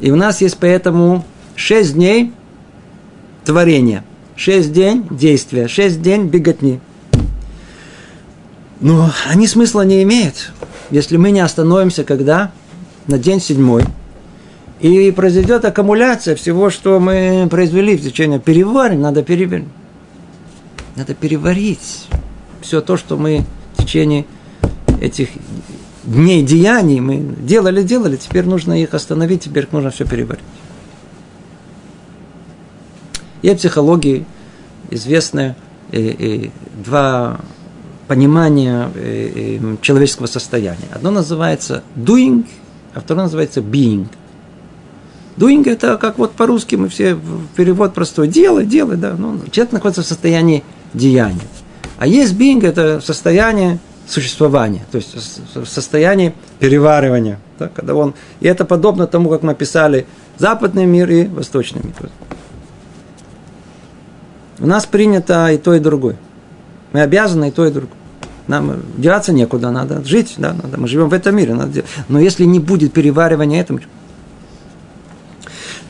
И 0.00 0.10
у 0.10 0.16
нас 0.16 0.40
есть 0.40 0.56
поэтому 0.58 1.24
шесть 1.54 1.94
дней– 1.94 2.32
творения. 3.44 4.04
Шесть 4.36 4.72
день 4.72 5.06
действия, 5.10 5.68
шесть 5.68 6.02
день 6.02 6.26
беготни. 6.26 6.80
Но 8.80 9.10
они 9.28 9.46
смысла 9.46 9.82
не 9.82 10.02
имеют, 10.02 10.52
если 10.90 11.16
мы 11.16 11.30
не 11.30 11.40
остановимся, 11.40 12.04
когда 12.04 12.50
на 13.06 13.18
день 13.18 13.40
седьмой, 13.40 13.84
и 14.80 15.10
произойдет 15.12 15.64
аккумуляция 15.64 16.34
всего, 16.34 16.68
что 16.68 16.98
мы 16.98 17.46
произвели 17.50 17.96
в 17.96 18.02
течение 18.02 18.40
переварим, 18.40 19.00
надо 19.00 19.22
переварить. 19.22 19.68
Надо 20.96 21.14
переварить 21.14 22.08
все 22.60 22.80
то, 22.80 22.96
что 22.96 23.16
мы 23.16 23.44
в 23.76 23.84
течение 23.84 24.26
этих 25.00 25.28
дней 26.06 26.42
деяний 26.42 27.00
мы 27.00 27.16
делали, 27.18 27.82
делали, 27.82 28.16
теперь 28.16 28.44
нужно 28.44 28.80
их 28.80 28.94
остановить, 28.94 29.44
теперь 29.44 29.68
нужно 29.72 29.90
все 29.90 30.04
переварить. 30.04 30.44
И 33.42 33.50
в 33.50 33.56
психологии 33.56 34.24
известны 34.90 35.54
э, 35.92 36.00
э, 36.00 36.50
два 36.84 37.40
понимания 38.08 38.90
э, 38.94 39.58
э, 39.60 39.76
человеческого 39.80 40.26
состояния. 40.26 40.88
Одно 40.92 41.10
называется 41.10 41.82
doing, 41.96 42.46
а 42.94 43.00
второе 43.00 43.24
называется 43.24 43.60
being. 43.60 44.06
Doing 45.36 45.68
это 45.68 45.96
как 45.96 46.18
вот 46.18 46.32
по-русски 46.32 46.76
мы 46.76 46.88
все 46.88 47.18
перевод 47.56 47.92
простой. 47.92 48.28
Делай, 48.28 48.66
делай, 48.66 48.96
да. 48.96 49.14
Ну, 49.18 49.40
человек 49.50 49.72
находится 49.72 50.02
в 50.02 50.06
состоянии 50.06 50.62
деяния. 50.92 51.40
А 51.98 52.06
есть 52.06 52.34
being 52.34 52.64
это 52.64 53.00
состояние 53.00 53.78
существования, 54.06 54.84
то 54.90 54.98
есть 54.98 55.14
состояние 55.66 56.34
переваривания. 56.58 57.38
Да, 57.58 57.68
когда 57.68 57.94
он, 57.94 58.14
и 58.40 58.46
это 58.46 58.64
подобно 58.64 59.06
тому, 59.06 59.30
как 59.30 59.42
мы 59.42 59.54
писали 59.54 60.06
западный 60.38 60.86
мир 60.86 61.10
и 61.10 61.26
восточный 61.26 61.82
мир. 61.82 62.10
У 64.58 64.66
нас 64.66 64.86
принято 64.86 65.48
и 65.48 65.58
то, 65.58 65.74
и 65.74 65.80
другое. 65.80 66.16
Мы 66.92 67.00
обязаны 67.00 67.48
и 67.48 67.50
то, 67.50 67.66
и 67.66 67.70
другое. 67.70 67.96
Нам 68.46 68.82
деваться 68.96 69.32
некуда, 69.32 69.70
надо 69.70 70.04
жить, 70.04 70.34
да, 70.36 70.52
надо, 70.52 70.78
мы 70.78 70.86
живем 70.86 71.08
в 71.08 71.14
этом 71.14 71.34
мире. 71.36 71.54
Надо. 71.54 71.84
Но 72.08 72.20
если 72.20 72.44
не 72.44 72.60
будет 72.60 72.92
переваривания 72.92 73.60
этому, 73.60 73.80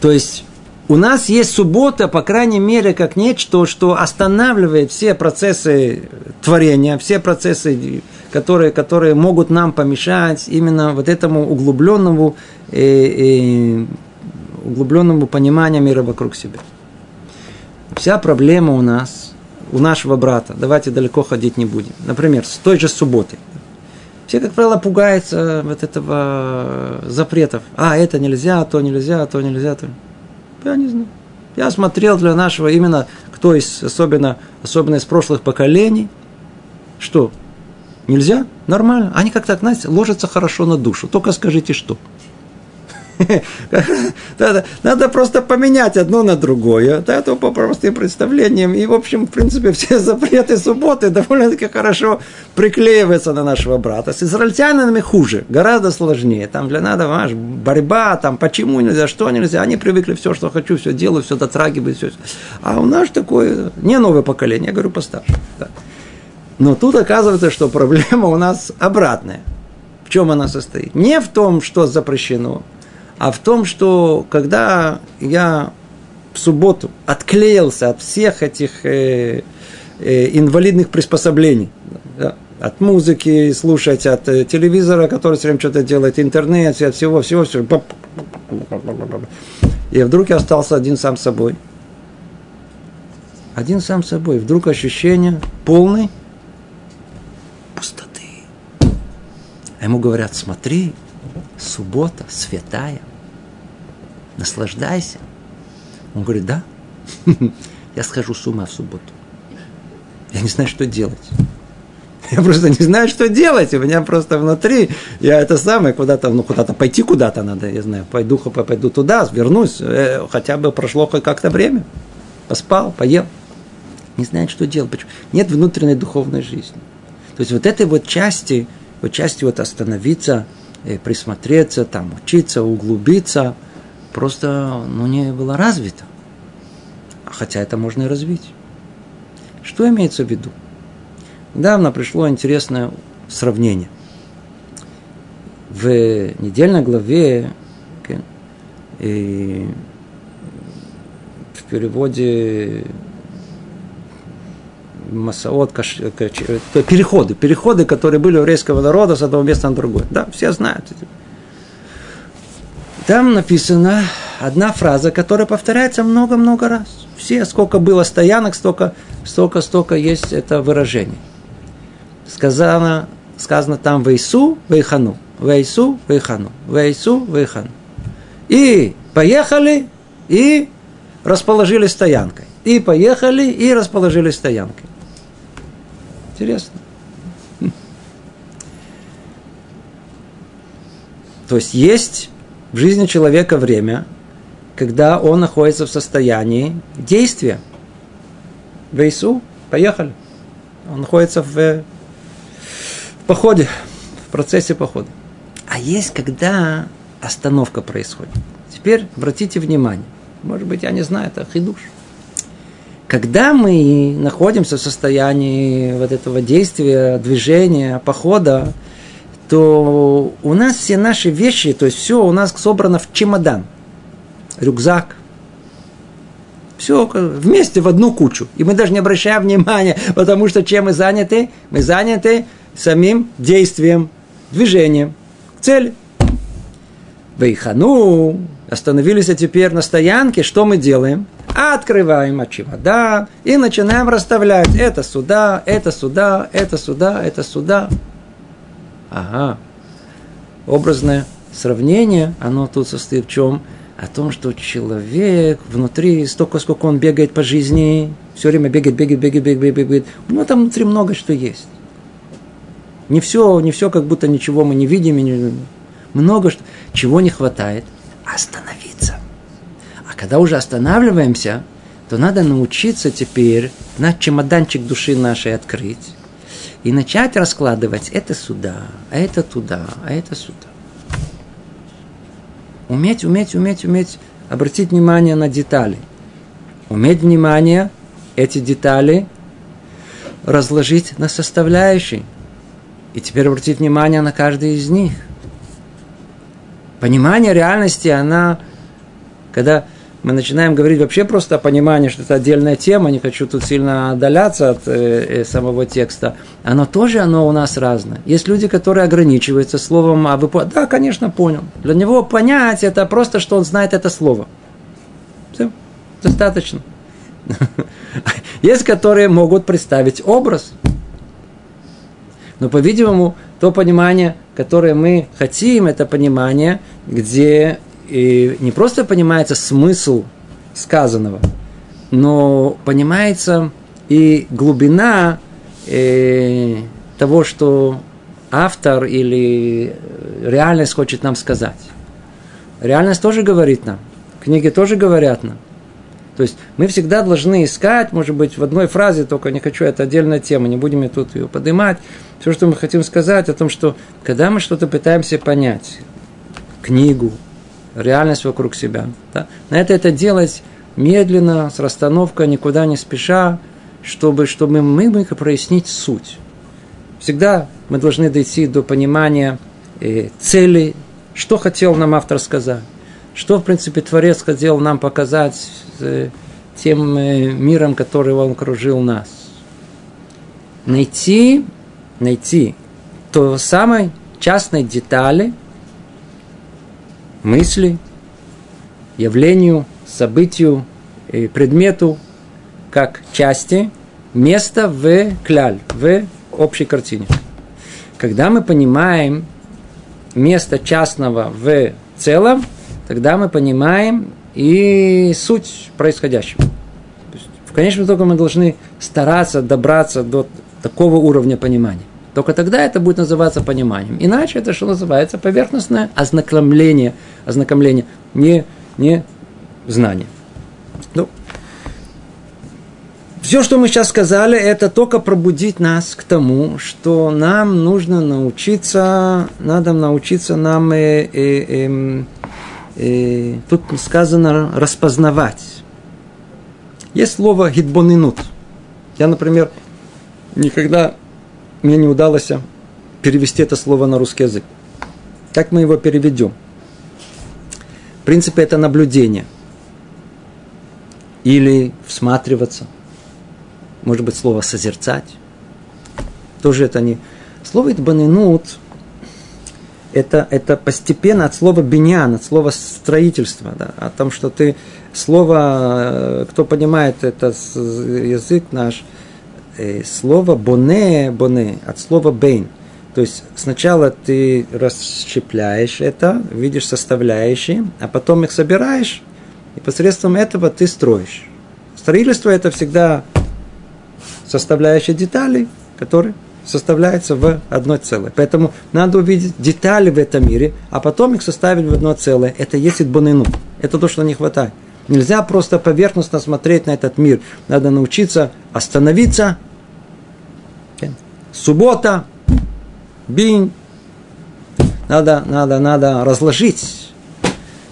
то 0.01 0.11
есть 0.11 0.45
у 0.89 0.97
нас 0.97 1.29
есть 1.29 1.53
суббота, 1.53 2.09
по 2.09 2.23
крайней 2.23 2.61
мере, 2.61 2.93
как 2.93 3.17
нечто, 3.17 3.65
что 3.65 3.99
останавливает 3.99 4.91
все 4.91 5.15
процессы 5.15 6.09
творения, 6.43 6.99
все 6.99 7.19
процессы, 7.19 8.03
которые, 8.31 8.71
которые 8.71 9.15
могут 9.15 9.49
нам 9.49 9.73
помешать 9.73 10.45
именно 10.49 10.93
вот 10.93 11.09
этому 11.09 11.49
углубленному, 11.49 12.37
э, 12.71 12.81
э, 12.81 13.87
углубленному 14.65 15.27
пониманию 15.27 15.83
мира 15.83 16.03
вокруг 16.03 16.37
себя. 16.37 16.59
Вся 17.97 18.19
проблема 18.19 18.75
у 18.75 18.83
нас, 18.83 19.33
у 19.73 19.79
нашего 19.79 20.17
брата, 20.17 20.55
давайте 20.55 20.91
далеко 20.91 21.23
ходить 21.23 21.57
не 21.57 21.65
будем. 21.65 21.93
Например, 22.07 22.45
с 22.45 22.57
той 22.63 22.79
же 22.79 22.89
субботы. 22.89 23.39
Все, 24.27 24.41
как 24.41 24.53
правило, 24.53 24.77
пугаются 24.77 25.63
вот 25.65 25.83
этого 25.83 27.01
запретов. 27.07 27.63
А, 27.77 27.97
это 27.97 28.19
нельзя, 28.19 28.65
то 28.65 28.81
нельзя, 28.81 29.25
то 29.27 29.41
нельзя. 29.41 29.75
То... 29.75 29.87
Я 30.65 30.77
не 30.77 30.89
знаю. 30.89 31.07
Я 31.57 31.71
смотрел 31.71 32.19
для 32.19 32.35
нашего 32.35 32.69
именно, 32.69 33.07
кто 33.33 33.55
из, 33.55 33.83
особенно, 33.83 34.39
особенно 34.63 34.97
из 34.97 35.05
прошлых 35.05 35.43
поколений, 35.43 36.09
что 36.99 37.31
нельзя, 38.09 38.47
нормально. 38.67 39.13
Они 39.15 39.31
как-то, 39.31 39.57
знаете, 39.57 39.89
ложатся 39.89 40.27
хорошо 40.27 40.67
на 40.67 40.77
душу. 40.77 41.07
Только 41.07 41.33
скажите, 41.33 41.73
что. 41.73 41.97
надо, 44.83 45.09
просто 45.09 45.43
поменять 45.43 45.97
одно 45.97 46.23
на 46.23 46.37
другое. 46.37 47.01
Да, 47.01 47.17
это 47.17 47.35
по 47.37 47.51
простым 47.53 47.95
представлениям. 47.95 48.75
И, 48.75 48.87
в 48.87 48.93
общем, 48.93 49.27
в 49.27 49.31
принципе, 49.31 49.73
все 49.73 49.99
запреты 49.99 50.57
субботы 50.57 51.11
довольно-таки 51.11 51.69
хорошо 51.69 52.21
приклеиваются 52.55 53.33
на 53.33 53.45
нашего 53.45 53.79
брата. 53.79 54.13
С 54.13 54.23
израильтянами 54.23 55.01
хуже, 55.01 55.45
гораздо 55.49 55.91
сложнее. 55.91 56.47
Там 56.47 56.69
для 56.69 56.81
надо, 56.81 57.05
понимаешь, 57.05 57.33
борьба, 57.33 58.17
там 58.17 58.37
почему 58.37 58.81
нельзя, 58.81 59.09
что 59.09 59.31
нельзя. 59.31 59.63
Они 59.63 59.77
привыкли 59.77 60.15
все, 60.15 60.35
что 60.35 60.51
хочу, 60.51 60.77
все 60.77 60.93
делаю, 60.93 61.23
все 61.23 61.37
дотрагиваю, 61.37 61.95
все. 61.95 62.11
А 62.63 62.81
у 62.81 62.87
нас 62.87 63.11
такое, 63.11 63.71
не 63.77 63.99
новое 63.99 64.23
поколение, 64.23 64.69
я 64.69 64.73
говорю 64.73 64.91
постарше. 64.91 65.35
Да. 65.59 65.69
Но 66.59 66.75
тут 66.75 66.95
оказывается, 66.95 67.51
что 67.51 67.69
проблема 67.69 68.29
у 68.29 68.37
нас 68.37 68.73
обратная. 68.79 69.41
В 70.05 70.11
чем 70.11 70.31
она 70.31 70.49
состоит? 70.49 70.95
Не 70.95 71.21
в 71.21 71.29
том, 71.29 71.61
что 71.61 71.87
запрещено, 71.87 72.63
а 73.19 73.31
в 73.31 73.39
том, 73.39 73.65
что 73.65 74.27
когда 74.29 75.01
я 75.21 75.73
в 76.33 76.39
субботу 76.39 76.91
отклеился 77.07 77.91
от 77.91 78.01
всех 78.01 78.43
этих 78.43 78.85
э, 78.85 79.43
э, 80.01 80.39
инвалидных 80.39 80.91
приспособлений, 80.91 81.71
да, 82.19 82.35
от 82.61 82.81
музыки 82.81 83.53
слушать, 83.53 84.07
от 84.07 84.29
э, 84.29 84.45
телевизора, 84.45 85.07
который 85.07 85.39
все 85.39 85.49
время 85.49 85.61
что-то 85.61 85.83
делает, 85.83 86.19
интернет, 86.19 86.81
от 86.83 86.95
всего, 86.95 87.23
всего, 87.23 87.45
всего, 87.45 87.83
И 89.91 90.03
вдруг 90.03 90.31
я 90.31 90.37
остался 90.37 90.75
один 90.75 90.97
сам 90.97 91.17
собой. 91.17 91.55
Один 93.55 93.81
сам 93.81 94.03
собой. 94.03 94.41
Вдруг 94.41 94.67
ощущение 94.67 95.41
полной 95.65 96.11
пустоты. 97.77 98.23
А 99.81 99.85
ему 99.85 100.01
говорят, 100.01 100.35
смотри, 100.35 100.93
суббота 101.59 102.25
святая, 102.29 103.01
наслаждайся. 104.37 105.19
Он 106.15 106.23
говорит, 106.23 106.47
да, 106.47 106.63
я 107.97 108.03
схожу 108.03 108.35
с 108.35 108.47
ума 108.47 108.67
в 108.67 108.73
субботу. 108.73 109.05
Я 110.33 110.41
не 110.41 110.49
знаю, 110.49 110.69
что 110.69 110.87
делать. 110.87 111.31
Я 112.31 112.43
просто 112.43 112.71
не 112.71 112.85
знаю, 112.85 113.09
что 113.09 113.29
делать. 113.29 113.75
У 113.75 113.79
меня 113.79 114.01
просто 114.03 114.39
внутри, 114.39 114.91
я 115.21 115.41
это 115.41 115.59
самое, 115.59 115.95
куда-то, 115.95 116.31
ну, 116.31 116.43
куда-то 116.43 116.73
пойти 116.73 117.03
куда-то 117.03 117.43
надо, 117.43 117.69
я 117.71 117.83
знаю, 117.83 118.07
пойду, 118.11 118.39
пойду 118.39 118.91
туда, 118.91 119.29
вернусь, 119.31 119.77
э, 119.81 120.27
хотя 120.31 120.57
бы 120.57 120.73
прошло 120.73 121.07
хоть 121.07 121.23
как-то 121.23 121.51
время. 121.51 121.85
Поспал, 122.49 122.93
поел. 122.93 123.27
Не 124.17 124.25
знает, 124.25 124.51
что 124.51 124.67
делать. 124.67 124.91
Почему? 124.91 125.11
Нет 125.33 125.51
внутренней 125.51 125.95
духовной 125.95 126.43
жизни. 126.43 126.81
То 127.37 127.41
есть 127.41 127.53
вот 127.53 127.67
этой 127.67 127.87
вот 127.87 128.07
части, 128.07 128.67
вот 129.03 129.13
части 129.13 129.45
вот 129.45 129.61
остановиться, 129.61 130.47
присмотреться, 131.03 131.85
там, 131.85 132.13
учиться, 132.23 132.63
углубиться, 132.63 133.55
просто, 134.13 134.85
ну, 134.89 135.07
не 135.07 135.33
было 135.33 135.57
развито. 135.57 136.05
Хотя 137.25 137.61
это 137.61 137.77
можно 137.77 138.03
и 138.05 138.07
развить. 138.07 138.53
Что 139.63 139.89
имеется 139.89 140.25
в 140.25 140.31
виду? 140.31 140.51
Недавно 141.55 141.91
пришло 141.91 142.29
интересное 142.29 142.91
сравнение. 143.29 143.89
В 145.71 145.89
недельной 146.41 146.83
главе 146.83 147.51
и 149.01 149.69
в 151.55 151.63
переводе 151.65 152.87
Масаот, 155.15 155.73
каш, 155.73 156.01
каш, 156.17 156.33
переходы, 156.89 157.35
переходы, 157.35 157.85
которые 157.85 158.21
были 158.21 158.37
у 158.37 158.41
еврейского 158.41 158.81
народа 158.81 159.17
с 159.17 159.23
одного 159.23 159.43
места 159.43 159.69
на 159.71 159.77
другое. 159.77 160.05
Да, 160.11 160.27
все 160.33 160.53
знают. 160.53 160.85
Там 163.07 163.35
написана 163.35 164.03
одна 164.41 164.73
фраза, 164.73 165.11
которая 165.11 165.47
повторяется 165.47 166.03
много-много 166.03 166.69
раз. 166.69 167.07
Все, 167.17 167.45
сколько 167.45 167.79
было 167.79 168.03
стоянок, 168.03 168.55
столько, 168.55 168.95
столько, 169.25 169.61
столько 169.61 169.95
есть 169.95 170.33
это 170.33 170.63
выражение 170.63 171.19
сказано, 172.27 173.09
сказано 173.37 173.77
там 173.77 174.03
«Вейсу, 174.03 174.59
вейхану». 174.69 175.17
«Вейсу, 175.41 175.99
вейхану». 176.09 176.53
«Вейсу, 176.69 177.25
вейхану». 177.25 177.69
И 178.49 178.95
поехали, 179.13 179.89
и 180.29 180.69
расположились 181.25 181.91
стоянкой. 181.91 182.47
И 182.65 182.81
поехали, 182.81 183.51
и 183.51 183.73
расположились 183.75 184.37
стоянкой. 184.37 184.85
Интересно. 186.35 186.81
То 191.49 191.57
есть 191.57 191.75
есть 191.75 192.31
в 192.73 192.77
жизни 192.77 193.07
человека 193.07 193.57
время, 193.57 194.05
когда 194.75 195.21
он 195.21 195.39
находится 195.39 195.87
в 195.87 195.91
состоянии 195.91 196.81
действия. 196.97 197.61
Вейсу, 198.91 199.41
поехали. 199.71 200.13
Он 200.91 201.03
находится 201.03 201.43
в 201.43 201.85
походе, 203.29 203.69
в 204.27 204.33
процессе 204.33 204.75
похода. 204.75 205.09
А 205.69 205.79
есть, 205.79 206.13
когда 206.13 206.89
остановка 207.21 207.81
происходит. 207.81 208.35
Теперь 208.73 209.07
обратите 209.17 209.61
внимание. 209.61 210.07
Может 210.43 210.67
быть, 210.67 210.83
я 210.83 210.91
не 210.91 211.03
знаю, 211.03 211.29
это 211.29 211.47
хидуш. 211.51 211.79
Когда 213.07 213.53
мы 213.53 214.17
находимся 214.19 214.77
в 214.77 214.81
состоянии 214.81 215.93
вот 215.93 216.11
этого 216.11 216.41
действия, 216.41 217.19
движения, 217.19 218.01
похода, 218.05 218.73
то 219.49 220.33
у 220.43 220.55
нас 220.55 220.77
все 220.77 220.97
наши 220.97 221.31
вещи, 221.31 221.75
то 221.75 221.85
есть 221.85 221.99
все 221.99 222.25
у 222.25 222.33
нас 222.33 222.55
собрано 222.57 222.99
в 222.99 223.13
чемодан, 223.13 223.65
рюкзак, 224.59 225.17
все 226.79 227.07
вместе 227.07 227.81
в 227.81 227.89
одну 227.89 228.13
кучу. 228.13 228.49
И 228.57 228.65
мы 228.65 228.75
даже 228.75 228.93
не 228.93 228.99
обращаем 228.99 229.43
внимания, 229.43 229.97
потому 230.15 230.49
что 230.49 230.63
чем 230.63 230.87
мы 230.87 230.93
заняты? 230.93 231.51
Мы 231.71 231.83
заняты 231.83 232.47
самим 232.75 233.29
действием, 233.39 234.11
движением 234.51 235.15
к 235.59 235.61
цели. 235.61 235.95
Вейхану, 237.39 238.41
остановились 238.69 239.27
теперь 239.37 239.73
на 239.73 239.83
стоянке, 239.83 240.43
что 240.43 240.65
мы 240.65 240.77
делаем? 240.79 241.27
Открываем 241.55 242.45
чемодан 242.51 243.29
и 243.45 243.57
начинаем 243.57 244.09
расставлять 244.09 244.75
это 244.75 245.05
сюда, 245.05 245.63
это 245.67 245.93
сюда, 245.93 246.49
это 246.53 246.77
сюда, 246.77 247.25
это 247.25 247.45
сюда. 247.45 247.89
Ага. 249.09 249.59
Образное 250.67 251.27
сравнение, 251.53 252.35
оно 252.41 252.67
тут 252.67 252.89
состоит 252.89 253.27
в 253.27 253.29
чем? 253.29 253.63
О 253.97 254.09
том, 254.09 254.33
что 254.33 254.53
человек 254.53 255.61
внутри, 255.69 256.27
столько, 256.27 256.59
сколько 256.59 256.87
он 256.87 256.99
бегает 256.99 257.33
по 257.33 257.45
жизни, 257.45 258.13
все 258.35 258.49
время 258.49 258.69
бегает, 258.69 258.97
бегает, 258.97 259.21
бегает, 259.21 259.45
бегает, 259.45 259.75
бегает, 259.75 260.07
у 260.29 260.33
него 260.33 260.45
там 260.45 260.63
внутри 260.63 260.85
много 260.85 261.15
что 261.15 261.33
есть. 261.33 261.69
Не 263.09 263.21
все, 263.21 263.61
не 263.61 263.71
все, 263.71 263.91
как 263.91 264.05
будто 264.05 264.27
ничего 264.27 264.65
мы 264.65 264.75
не 264.75 264.87
видим, 264.87 265.19
не, 265.19 265.53
много 266.15 266.51
что, 266.51 266.65
чего 266.93 267.21
не 267.21 267.31
хватает. 267.31 267.85
Остановиться. 268.25 268.84
Когда 270.25 270.39
уже 270.39 270.57
останавливаемся, 270.57 271.63
то 272.09 272.17
надо 272.17 272.43
научиться 272.43 273.11
теперь 273.11 273.71
наш 273.99 274.15
чемоданчик 274.19 274.87
души 274.87 275.15
нашей 275.15 275.55
открыть 275.55 276.15
и 276.83 276.93
начать 276.93 277.37
раскладывать 277.37 278.09
это 278.09 278.35
сюда, 278.35 278.85
а 279.11 279.19
это 279.19 279.43
туда, 279.43 279.85
а 280.03 280.15
это 280.15 280.35
сюда. 280.35 280.55
Уметь, 282.89 283.23
уметь, 283.23 283.55
уметь, 283.55 283.85
уметь 283.85 284.19
обратить 284.49 284.93
внимание 284.93 285.35
на 285.35 285.51
детали. 285.51 285.99
Уметь 286.89 287.21
внимание, 287.21 287.91
эти 288.35 288.61
детали 288.61 289.27
разложить 290.45 291.19
на 291.19 291.29
составляющие. 291.29 292.23
И 293.13 293.21
теперь 293.21 293.47
обратить 293.47 293.79
внимание 293.79 294.23
на 294.23 294.33
каждый 294.33 294.77
из 294.77 294.89
них. 294.89 295.13
Понимание 297.01 297.53
реальности, 297.53 298.09
она, 298.09 298.59
когда 299.53 299.85
мы 300.25 300.33
начинаем 300.33 300.75
говорить 300.75 301.01
вообще 301.01 301.25
просто 301.25 301.55
о 301.55 301.59
понимании, 301.59 302.09
что 302.09 302.23
это 302.23 302.35
отдельная 302.35 302.77
тема, 302.77 303.11
не 303.11 303.21
хочу 303.21 303.47
тут 303.47 303.63
сильно 303.63 304.11
отдаляться 304.13 304.71
от 304.71 304.89
э, 304.89 305.43
э 305.43 305.45
самого 305.45 305.87
текста, 305.87 306.35
оно 306.65 306.87
тоже 306.87 307.21
оно 307.21 307.47
у 307.47 307.53
нас 307.53 307.77
разное. 307.77 308.21
Есть 308.27 308.49
люди, 308.49 308.67
которые 308.67 309.05
ограничиваются 309.05 309.79
словом, 309.79 310.27
а 310.27 310.37
вы 310.37 310.51
да, 310.75 310.87
конечно, 310.87 311.31
понял. 311.31 311.61
Для 311.83 311.95
него 311.95 312.25
понять 312.25 312.83
это 312.83 313.07
просто, 313.07 313.39
что 313.39 313.57
он 313.57 313.65
знает 313.65 313.95
это 313.95 314.11
слово. 314.11 314.47
Все, 315.53 315.71
достаточно. 316.23 316.81
Есть, 318.63 318.85
которые 318.85 319.29
могут 319.29 319.67
представить 319.67 320.23
образ– 320.25 320.73
но, 322.61 322.69
по-видимому, 322.69 323.35
то 323.61 323.73
понимание, 323.73 324.37
которое 324.55 324.95
мы 324.95 325.29
хотим, 325.39 325.87
это 325.87 326.07
понимание, 326.07 326.81
где 327.07 327.79
и 328.09 328.57
не 328.61 328.73
просто 328.73 329.05
понимается 329.05 329.55
смысл 329.55 330.25
сказанного, 330.75 331.41
но 332.11 332.77
понимается 332.85 333.71
и 334.09 334.47
глубина 334.51 335.39
э, 335.87 336.77
того, 337.19 337.45
что 337.45 338.01
автор 338.51 339.05
или 339.05 339.97
реальность 340.43 340.95
хочет 340.95 341.23
нам 341.23 341.37
сказать. 341.37 341.79
Реальность 342.81 343.23
тоже 343.23 343.43
говорит 343.43 343.87
нам, 343.87 343.99
книги 344.41 344.69
тоже 344.69 344.97
говорят 344.97 345.43
нам. 345.43 345.59
То 346.37 346.43
есть 346.43 346.57
мы 346.77 346.89
всегда 346.89 347.23
должны 347.23 347.65
искать, 347.65 348.13
может 348.13 348.35
быть, 348.35 348.59
в 348.59 348.65
одной 348.65 348.89
фразе, 348.89 349.25
только 349.25 349.53
не 349.53 349.61
хочу, 349.61 349.85
это 349.85 350.03
отдельная 350.03 350.41
тема, 350.41 350.67
не 350.67 350.77
будем 350.77 351.09
тут 351.09 351.35
ее 351.37 351.47
поднимать. 351.47 351.99
Все, 352.41 352.53
что 352.53 352.67
мы 352.67 352.75
хотим 352.75 353.05
сказать 353.05 353.49
о 353.49 353.55
том, 353.55 353.69
что 353.69 353.97
когда 354.25 354.51
мы 354.51 354.59
что-то 354.59 354.89
пытаемся 354.89 355.39
понять, 355.39 355.99
книгу, 356.83 357.33
реальность 357.95 358.45
вокруг 358.45 358.75
себя, 358.75 359.07
да, 359.33 359.47
это 359.71 359.93
это 359.95 360.11
делать 360.11 360.63
медленно, 360.97 361.71
с 361.71 361.79
расстановкой, 361.79 362.47
никуда 362.47 362.87
не 362.87 362.97
спеша, 362.97 363.59
чтобы, 364.03 364.47
чтобы 364.47 364.83
мы 364.83 365.11
могли 365.11 365.25
прояснить 365.25 365.87
суть. 365.87 366.39
Всегда 367.19 367.69
мы 367.89 367.99
должны 367.99 368.31
дойти 368.31 368.67
до 368.67 368.83
понимания 368.83 369.59
э, 370.01 370.29
цели, 370.39 370.95
что 371.35 371.57
хотел 371.57 371.95
нам 371.95 372.15
автор 372.15 372.39
сказать, 372.39 372.83
что, 373.35 373.59
в 373.59 373.65
принципе, 373.65 374.01
Творец 374.03 374.43
хотел 374.43 374.79
нам 374.79 374.99
показать 374.99 375.71
э, 376.01 376.29
тем 376.77 377.17
э, 377.17 377.53
миром, 377.53 377.95
который 377.95 378.35
он 378.35 378.53
окружил 378.53 379.01
нас. 379.01 379.29
Найти 380.87 381.65
найти 382.21 382.75
то 383.33 383.59
самой 383.59 384.11
частной 384.39 384.83
детали, 384.83 385.53
мысли, 387.45 387.99
явлению, 389.17 389.85
событию, 390.07 390.85
предмету, 391.29 392.19
как 392.91 393.23
части, 393.33 393.91
место 394.35 394.89
в 394.89 395.31
кляль, 395.45 395.79
в 395.95 396.25
общей 396.51 396.85
картине. 396.85 397.27
Когда 398.19 398.51
мы 398.51 398.63
понимаем 398.63 399.45
место 400.35 400.79
частного 400.79 401.53
в 401.57 401.93
целом, 402.17 402.65
тогда 403.07 403.37
мы 403.37 403.49
понимаем 403.49 404.33
и 404.55 405.33
суть 405.37 405.91
происходящего. 405.97 406.63
в 407.67 407.73
конечном 407.73 408.07
итоге 408.07 408.25
мы 408.25 408.37
должны 408.37 408.77
стараться 409.01 409.61
добраться 409.61 410.23
до 410.23 410.47
такого 410.81 411.17
уровня 411.17 411.57
понимания. 411.57 412.05
Только 412.35 412.53
тогда 412.53 412.85
это 412.85 412.99
будет 412.99 413.19
называться 413.19 413.63
пониманием. 413.63 414.17
Иначе 414.21 414.59
это 414.59 414.73
что 414.73 414.87
называется 414.87 415.39
поверхностное 415.39 416.11
ознакомление, 416.17 417.15
ознакомление, 417.47 418.05
не, 418.35 418.65
не 418.99 419.25
знание. 419.87 420.27
Ну, 421.15 421.29
все, 423.41 423.63
что 423.63 423.79
мы 423.79 423.87
сейчас 423.87 424.09
сказали, 424.09 424.59
это 424.59 424.91
только 424.91 425.21
пробудить 425.21 425.79
нас 425.79 426.17
к 426.17 426.25
тому, 426.25 426.79
что 426.79 427.31
нам 427.31 427.85
нужно 427.85 428.21
научиться, 428.21 429.49
надо 429.61 429.93
научиться 429.93 430.57
нам, 430.57 430.91
э, 430.91 431.29
э, 431.33 431.87
э, 431.87 432.25
э, 432.97 433.59
тут 433.71 433.83
сказано, 434.01 434.73
распознавать. 434.75 435.63
Есть 437.13 437.35
слово 437.35 437.71
гидбонинут. 437.71 438.39
Я, 439.19 439.29
например, 439.29 439.71
никогда 440.57 441.15
мне 441.85 441.97
не 441.97 442.09
удалось 442.09 442.51
перевести 443.23 443.63
это 443.63 443.77
слово 443.77 444.07
на 444.07 444.19
русский 444.19 444.43
язык. 444.43 444.65
Как 445.53 445.71
мы 445.71 445.83
его 445.83 445.97
переведем? 445.97 446.53
В 448.23 448.25
принципе, 448.25 448.63
это 448.63 448.77
наблюдение. 448.77 449.45
Или 451.45 451.93
всматриваться– 452.07 452.87
может 454.05 454.25
быть, 454.25 454.37
слово 454.37 454.61
«созерцать». 454.61 455.25
Тоже 456.63 456.85
это 456.85 457.01
не... 457.01 457.19
Слово 457.63 457.93
«итбанинут» 457.93 458.79
это, 460.13 460.47
это 460.51 460.77
постепенно 460.77 461.45
от 461.45 461.55
слова 461.55 461.81
«бенян», 461.81 462.35
от 462.35 462.45
слова 462.45 462.71
«строительство», 462.71 463.73
да, 463.77 463.91
о 463.97 464.11
том, 464.11 464.31
что 464.31 464.51
ты... 464.51 464.77
Слово, 465.13 466.45
кто 466.51 466.65
понимает 466.65 467.23
это 467.23 467.47
язык 467.47 468.65
наш, 468.73 469.01
э, 469.01 469.05
слово 470.05 470.55
«боне», 470.55 471.31
«боне» 471.31 471.79
от 471.87 471.99
слова 471.99 472.31
«бейн». 472.31 472.69
То 473.15 473.21
есть 473.21 473.45
сначала 473.55 474.11
ты 474.11 474.67
расщепляешь 474.73 476.01
это, 476.01 476.43
видишь 476.51 476.87
составляющие, 476.87 477.87
а 478.01 478.09
потом 478.09 478.45
их 478.45 478.51
собираешь, 478.51 479.23
и 479.77 479.81
посредством 479.81 480.37
этого 480.37 480.69
ты 480.71 480.87
строишь. 480.87 481.49
Строительство 481.97 482.51
это 482.51 482.71
всегда 482.71 483.23
составляющие 484.47 485.15
деталей, 485.15 485.69
которые 485.97 486.35
составляются 486.65 487.37
в 487.37 487.61
одно 487.69 487.97
целое. 487.99 488.33
Поэтому 488.35 488.73
надо 488.93 489.19
увидеть 489.19 489.55
детали 489.59 490.11
в 490.11 490.19
этом 490.19 490.49
мире, 490.49 490.73
а 490.91 490.99
потом 491.01 491.35
их 491.35 491.43
составить 491.43 491.87
в 491.87 491.95
одно 491.95 492.15
целое. 492.15 492.55
Это 492.59 492.77
есть 492.77 493.05
бонину. 493.05 493.45
Это 493.81 493.99
то, 493.99 494.09
что 494.09 494.23
не 494.23 494.35
хватает. 494.35 494.73
Нельзя 495.09 495.43
просто 495.43 495.79
поверхностно 495.79 496.41
смотреть 496.41 496.87
на 496.87 496.93
этот 496.93 497.19
мир. 497.19 497.41
Надо 497.69 497.91
научиться 497.91 498.53
остановиться. 498.73 499.59
Суббота, 501.53 502.25
бинь. 503.29 503.71
Надо, 505.09 505.45
надо, 505.47 505.79
надо 505.79 506.25
разложить 506.25 507.13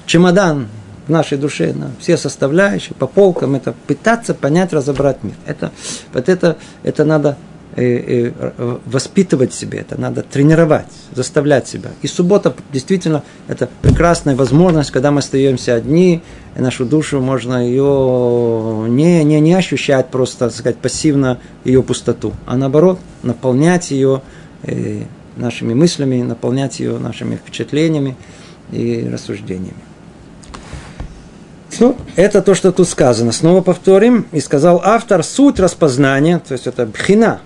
чемодан 0.06 0.68
в 1.06 1.10
нашей 1.10 1.38
душе 1.38 1.72
на 1.72 1.90
все 1.98 2.16
составляющие, 2.16 2.94
по 2.94 3.06
полкам, 3.06 3.54
это 3.54 3.74
пытаться 3.86 4.34
понять, 4.34 4.72
разобрать 4.72 5.22
мир. 5.22 5.34
Это, 5.46 5.72
вот 6.12 6.28
это, 6.28 6.56
это 6.82 7.04
надо 7.04 7.36
воспитывать 7.74 9.54
себе, 9.54 9.78
это 9.78 9.98
надо 9.98 10.22
тренировать, 10.22 10.86
заставлять 11.14 11.66
себя. 11.66 11.90
И 12.02 12.06
суббота 12.06 12.54
действительно 12.70 13.22
это 13.48 13.68
прекрасная 13.80 14.36
возможность, 14.36 14.90
когда 14.90 15.10
мы 15.10 15.20
остаемся 15.20 15.74
одни, 15.74 16.22
и 16.54 16.60
нашу 16.60 16.84
душу 16.84 17.20
можно 17.20 17.66
ее 17.66 18.86
не, 18.90 19.24
не, 19.24 19.40
не 19.40 19.54
ощущать 19.54 20.08
просто, 20.08 20.46
так 20.46 20.52
сказать, 20.52 20.76
пассивно 20.76 21.38
ее 21.64 21.82
пустоту, 21.82 22.34
а 22.44 22.56
наоборот 22.56 22.98
наполнять 23.22 23.90
ее 23.90 24.20
э, 24.64 25.04
нашими 25.36 25.72
мыслями, 25.72 26.20
наполнять 26.22 26.78
ее 26.78 26.98
нашими 26.98 27.36
впечатлениями 27.36 28.16
и 28.70 29.08
рассуждениями. 29.10 29.80
Ну, 31.80 31.96
это 32.16 32.42
то, 32.42 32.54
что 32.54 32.70
тут 32.70 32.86
сказано. 32.86 33.32
Снова 33.32 33.62
повторим. 33.62 34.26
И 34.30 34.40
сказал 34.40 34.80
автор, 34.84 35.24
суть 35.24 35.58
распознания, 35.58 36.38
то 36.38 36.52
есть 36.52 36.66
это 36.66 36.84
бхина, 36.84 37.40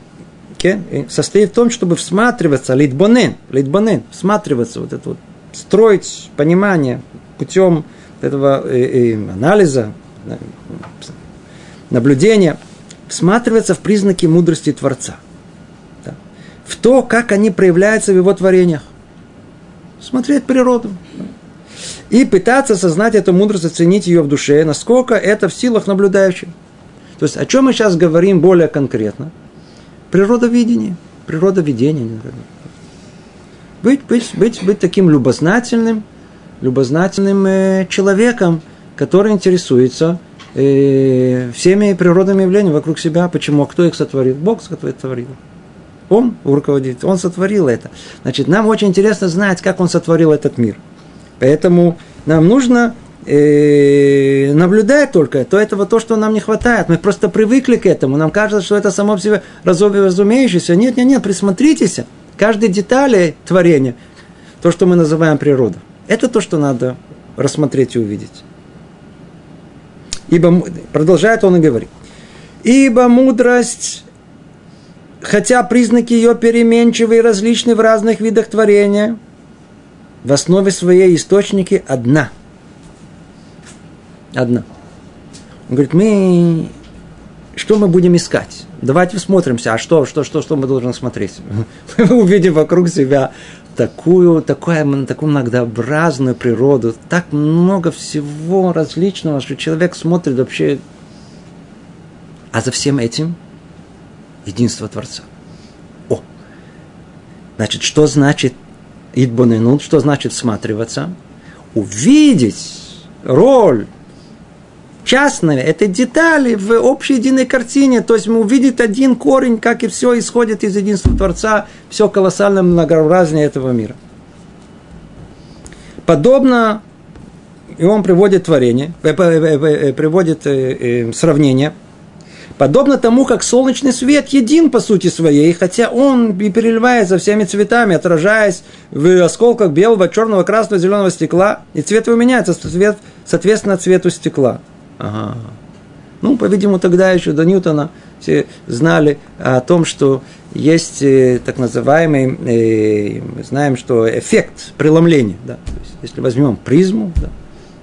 состоит 1.09 1.51
в 1.51 1.55
том, 1.55 1.71
чтобы 1.71 1.97
всматриваться, 1.97 2.75
литбонен, 2.75 3.35
литбонен, 3.51 4.03
всматриваться, 4.11 4.81
вот 4.81 4.93
это 4.93 5.11
вот, 5.11 5.19
строить 5.53 6.31
понимание 6.37 7.01
путем 7.39 7.85
этого 8.21 8.63
э, 8.67 9.13
э, 9.13 9.15
анализа, 9.15 9.93
наблюдения, 11.91 12.59
всматриваться 13.09 13.75
в 13.75 13.79
признаки 13.79 14.27
мудрости 14.27 14.73
Творца. 14.73 15.17
Да. 16.05 16.15
В 16.65 16.77
то, 16.77 17.03
как 17.03 17.33
они 17.33 17.51
проявляются 17.51 18.13
в 18.13 18.17
его 18.17 18.33
творениях. 18.33 18.83
Смотреть 20.01 20.45
природу 20.45 20.91
и 22.11 22.25
пытаться 22.25 22.75
осознать 22.75 23.15
эту 23.15 23.33
мудрость, 23.33 23.65
оценить 23.65 24.07
ее 24.07 24.23
в 24.23 24.29
душе, 24.29 24.65
насколько 24.65 25.15
это 25.15 25.49
в 25.49 25.55
силах 25.55 25.87
наблюдающих. 25.87 26.49
То 27.19 27.25
есть, 27.25 27.37
о 27.37 27.47
чем 27.47 27.65
мы 27.65 27.73
сейчас 27.73 27.97
говорим 27.97 28.41
более 28.41 28.69
конкретно? 28.69 29.31
Природовидение, 30.11 30.97
природоведение. 31.27 32.09
Быть, 33.83 34.03
быть, 34.05 34.33
быть, 34.35 34.65
быть 34.65 34.79
таким 34.79 35.11
любознательным, 35.11 36.03
любознательным 36.61 37.47
э, 37.47 37.87
человеком, 37.89 38.63
который 38.97 39.33
интересуется 39.33 40.19
э, 40.55 41.51
всеми 41.55 41.93
природными 41.93 42.43
явлениями 42.43 42.75
вокруг 42.75 42.99
себя. 42.99 43.29
Почему? 43.29 43.67
Кто 43.67 43.85
их 43.85 43.95
сотворил? 43.95 44.35
Бог 44.35 44.63
сотворил. 44.63 45.29
Он 46.09 46.37
руководит, 46.45 47.05
он 47.05 47.19
сотворил 47.19 47.69
это. 47.69 47.91
Значит, 48.23 48.49
нам 48.49 48.67
очень 48.67 48.89
интересно 48.89 49.29
знать, 49.29 49.61
как 49.61 49.81
он 49.81 49.89
сотворил 49.89 50.33
этот 50.33 50.57
мир– 50.57 50.77
Поэтому 51.39 51.99
нам 52.25 52.49
нужно 52.49 52.95
э, 53.27 54.53
наблюдать 54.53 55.13
только, 55.13 55.45
то 55.45 55.59
этого 55.59 55.87
то, 55.87 56.01
что 56.01 56.17
нам 56.17 56.35
не 56.35 56.41
хватает. 56.41 56.89
Мы 56.89 56.99
просто 56.99 57.29
привыкли 57.29 57.77
к 57.77 57.87
этому. 57.87 58.17
Нам 58.17 58.31
кажется, 58.31 58.65
что 58.65 58.77
это 58.77 58.91
само 58.91 59.15
по 59.15 59.21
себе 59.21 59.43
разумеющееся. 59.65 60.77
Нет, 60.77 60.97
нет, 60.97 61.07
нет, 61.07 61.23
присмотритесь. 61.23 62.01
Каждой 62.37 62.69
детали 62.69 63.35
творения, 63.45 63.95
то, 64.63 64.71
что 64.71 64.87
мы 64.87 64.97
называем 64.97 65.39
природой. 65.39 65.81
Это 66.09 66.29
то, 66.29 66.41
что 66.41 66.59
надо 66.59 66.97
рассмотреть 67.37 67.97
и 67.97 67.99
увидеть. 67.99 68.45
Ибо, 70.29 70.63
продолжает 70.93 71.45
он 71.45 71.57
и 71.57 71.61
говорит, 71.61 71.89
ибо 72.63 73.09
мудрость, 73.09 74.05
хотя 75.21 75.63
признаки 75.63 76.13
ее 76.13 76.35
переменчивы 76.35 77.19
и 77.19 77.21
различны 77.21 77.75
в 77.75 77.81
разных 77.81 78.21
видах 78.21 78.47
творения– 78.47 79.19
в 80.27 80.33
основе 80.33 80.73
своей 80.73 81.15
источники 81.15 81.85
одна. 81.87 82.31
Одна. 84.37 84.65
Он 85.69 85.77
говорит, 85.77 85.95
мы 85.95 86.69
что 87.57 87.79
мы 87.79 87.89
будем 87.89 88.15
искать? 88.15 88.67
Давайте 88.83 89.19
смотримся, 89.19 89.73
а 89.73 89.79
что, 89.79 90.05
что, 90.05 90.25
что, 90.25 90.43
что 90.43 90.57
мы 90.57 90.67
должны 90.67 90.93
смотреть? 90.93 91.41
Мы 91.97 92.21
увидим 92.21 92.53
вокруг 92.53 92.91
себя 92.91 93.33
такую, 93.77 94.43
такую, 94.43 95.07
такую 95.07 95.31
многообразную 95.31 96.35
природу, 96.35 96.95
так 97.09 97.33
много 97.33 97.91
всего 97.91 98.75
различного, 98.75 99.41
что 99.41 99.57
человек 99.57 99.95
смотрит 99.95 100.37
вообще. 100.37 100.79
А 102.53 102.61
за 102.61 102.71
всем 102.73 102.99
этим 102.99 103.37
единство 104.45 104.87
Творца. 104.87 105.23
О! 106.11 106.21
Значит, 107.57 107.83
что 107.83 108.07
значит 108.07 108.53
Идбоненут, 109.15 109.81
что 109.81 109.99
значит 109.99 110.33
всматриваться? 110.33 111.09
Увидеть 111.75 112.99
роль 113.25 113.87
частные, 115.07 115.63
это 115.63 115.87
детали 115.87 116.55
в 116.57 116.73
общей 116.73 117.15
единой 117.15 117.47
картине. 117.47 118.03
То 118.03 118.15
есть 118.15 118.27
мы 118.27 118.41
увидим 118.41 118.75
один 118.79 119.17
корень, 119.17 119.59
как 119.59 119.83
и 119.85 119.87
все 119.87 120.19
исходит 120.19 120.65
из 120.65 120.77
единства 120.77 121.17
Творца, 121.17 121.67
все 121.89 122.09
колоссальное 122.09 122.63
многообразие 122.63 123.45
этого 123.45 123.71
мира. 123.71 123.95
Подобно, 126.05 126.83
и 127.79 127.85
он 127.85 128.03
приводит 128.03 128.45
творение, 128.45 128.93
э, 129.03 129.15
э, 129.17 129.89
э, 129.89 129.93
приводит 129.95 130.43
сравнение, 131.17 131.73
Подобно 132.59 132.97
тому, 132.97 133.27
как 133.27 133.43
солнечный 133.43 133.93
свет 133.93 134.29
един 134.29 134.71
по 134.71 134.81
сути 134.81 135.09
своей, 135.09 135.53
хотя 135.53 135.91
он 135.91 136.39
и 136.39 136.51
переливается 136.51 137.19
всеми 137.19 137.45
цветами, 137.45 137.95
отражаясь 137.95 138.63
в 138.91 139.23
осколках 139.23 139.73
белого, 139.73 140.09
черного, 140.09 140.43
красного, 140.43 140.81
зеленого 140.81 141.11
стекла, 141.11 141.61
и 141.75 141.83
цвет 141.83 142.07
его 142.07 142.17
меняется, 142.17 142.55
цвет, 142.55 142.97
соответственно, 143.27 143.77
цвету 143.77 144.09
стекла. 144.09 144.63
Ага. 144.99 145.37
Ну, 146.23 146.37
по-видимому, 146.37 146.79
тогда 146.79 147.13
еще 147.13 147.33
до 147.33 147.45
Ньютона 147.45 147.91
все 148.21 148.47
знали 148.67 149.19
о 149.39 149.61
том, 149.61 149.85
что 149.85 150.23
есть 150.55 151.03
э, 151.03 151.41
так 151.45 151.59
называемый, 151.59 152.37
э, 152.47 153.21
мы 153.21 153.45
знаем, 153.45 153.77
что 153.77 154.09
эффект 154.09 154.73
преломления. 154.79 155.37
Да? 155.45 155.55
То 155.55 155.81
есть, 155.81 155.97
если 156.03 156.21
возьмем 156.21 156.57
призму, 156.57 157.13
да, 157.17 157.29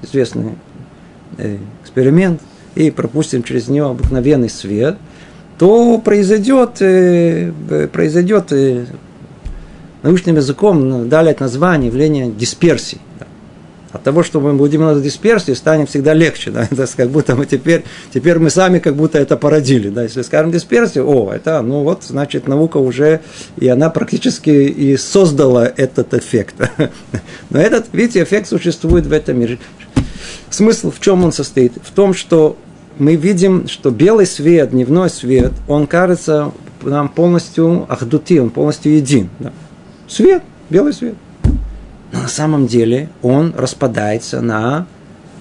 известный 0.02 0.56
э, 1.38 1.58
эксперимент, 1.84 2.42
и 2.76 2.90
пропустим 2.90 3.44
через 3.44 3.68
нее 3.68 3.86
обыкновенный 3.86 4.50
свет, 4.50 4.98
то 5.60 6.00
произойдет, 6.00 6.80
произойдет 7.92 8.52
научным 10.02 10.38
языком 10.38 11.08
дали 11.08 11.36
название 11.40 11.90
явление 11.90 12.32
дисперсии. 12.32 12.98
От 13.94 14.02
того, 14.02 14.24
что 14.24 14.42
мы 14.42 14.54
будем 14.54 14.82
на 14.82 15.00
дисперсии, 15.00 15.52
станет 15.52 15.88
всегда 15.88 16.14
легче. 16.16 16.50
Да? 16.50 16.68
Это 16.72 16.88
как 16.98 17.10
будто 17.10 17.36
мы 17.36 17.46
теперь, 17.46 17.86
теперь 18.12 18.40
мы 18.40 18.50
сами 18.50 18.80
как 18.80 18.96
будто 18.96 19.20
это 19.20 19.38
породили. 19.38 19.90
Да? 19.90 20.02
Если 20.04 20.24
скажем 20.24 20.52
дисперсию, 20.52 21.08
о, 21.08 21.32
это, 21.32 21.62
ну 21.62 21.84
вот, 21.84 22.04
значит, 22.04 22.48
наука 22.48 22.78
уже, 22.78 23.22
и 23.58 23.68
она 23.68 23.92
практически 23.92 24.50
и 24.50 24.98
создала 24.98 25.66
этот 25.66 26.16
эффект. 26.16 26.56
Но 27.52 27.60
этот, 27.60 27.86
видите, 27.94 28.24
эффект 28.24 28.48
существует 28.48 29.06
в 29.06 29.14
этом 29.14 29.40
мире. 29.40 29.60
Смысл 30.50 30.90
в 30.90 31.00
чем 31.00 31.24
он 31.24 31.32
состоит? 31.32 31.74
В 31.84 31.92
том, 31.92 32.16
что 32.16 32.58
мы 32.98 33.16
видим, 33.16 33.68
что 33.68 33.92
белый 33.92 34.26
свет, 34.26 34.72
дневной 34.72 35.12
свет, 35.12 35.52
он 35.68 35.86
кажется 35.86 36.52
нам 36.82 37.10
полностью 37.10 37.86
ахдути, 37.90 38.40
он 38.40 38.50
полностью 38.50 38.96
един. 38.96 39.30
Да? 39.40 39.54
Свет, 40.08 40.42
белый 40.70 40.94
свет. 40.94 41.16
На 42.14 42.28
самом 42.28 42.68
деле 42.68 43.10
он 43.24 43.54
распадается 43.58 44.40
на 44.40 44.86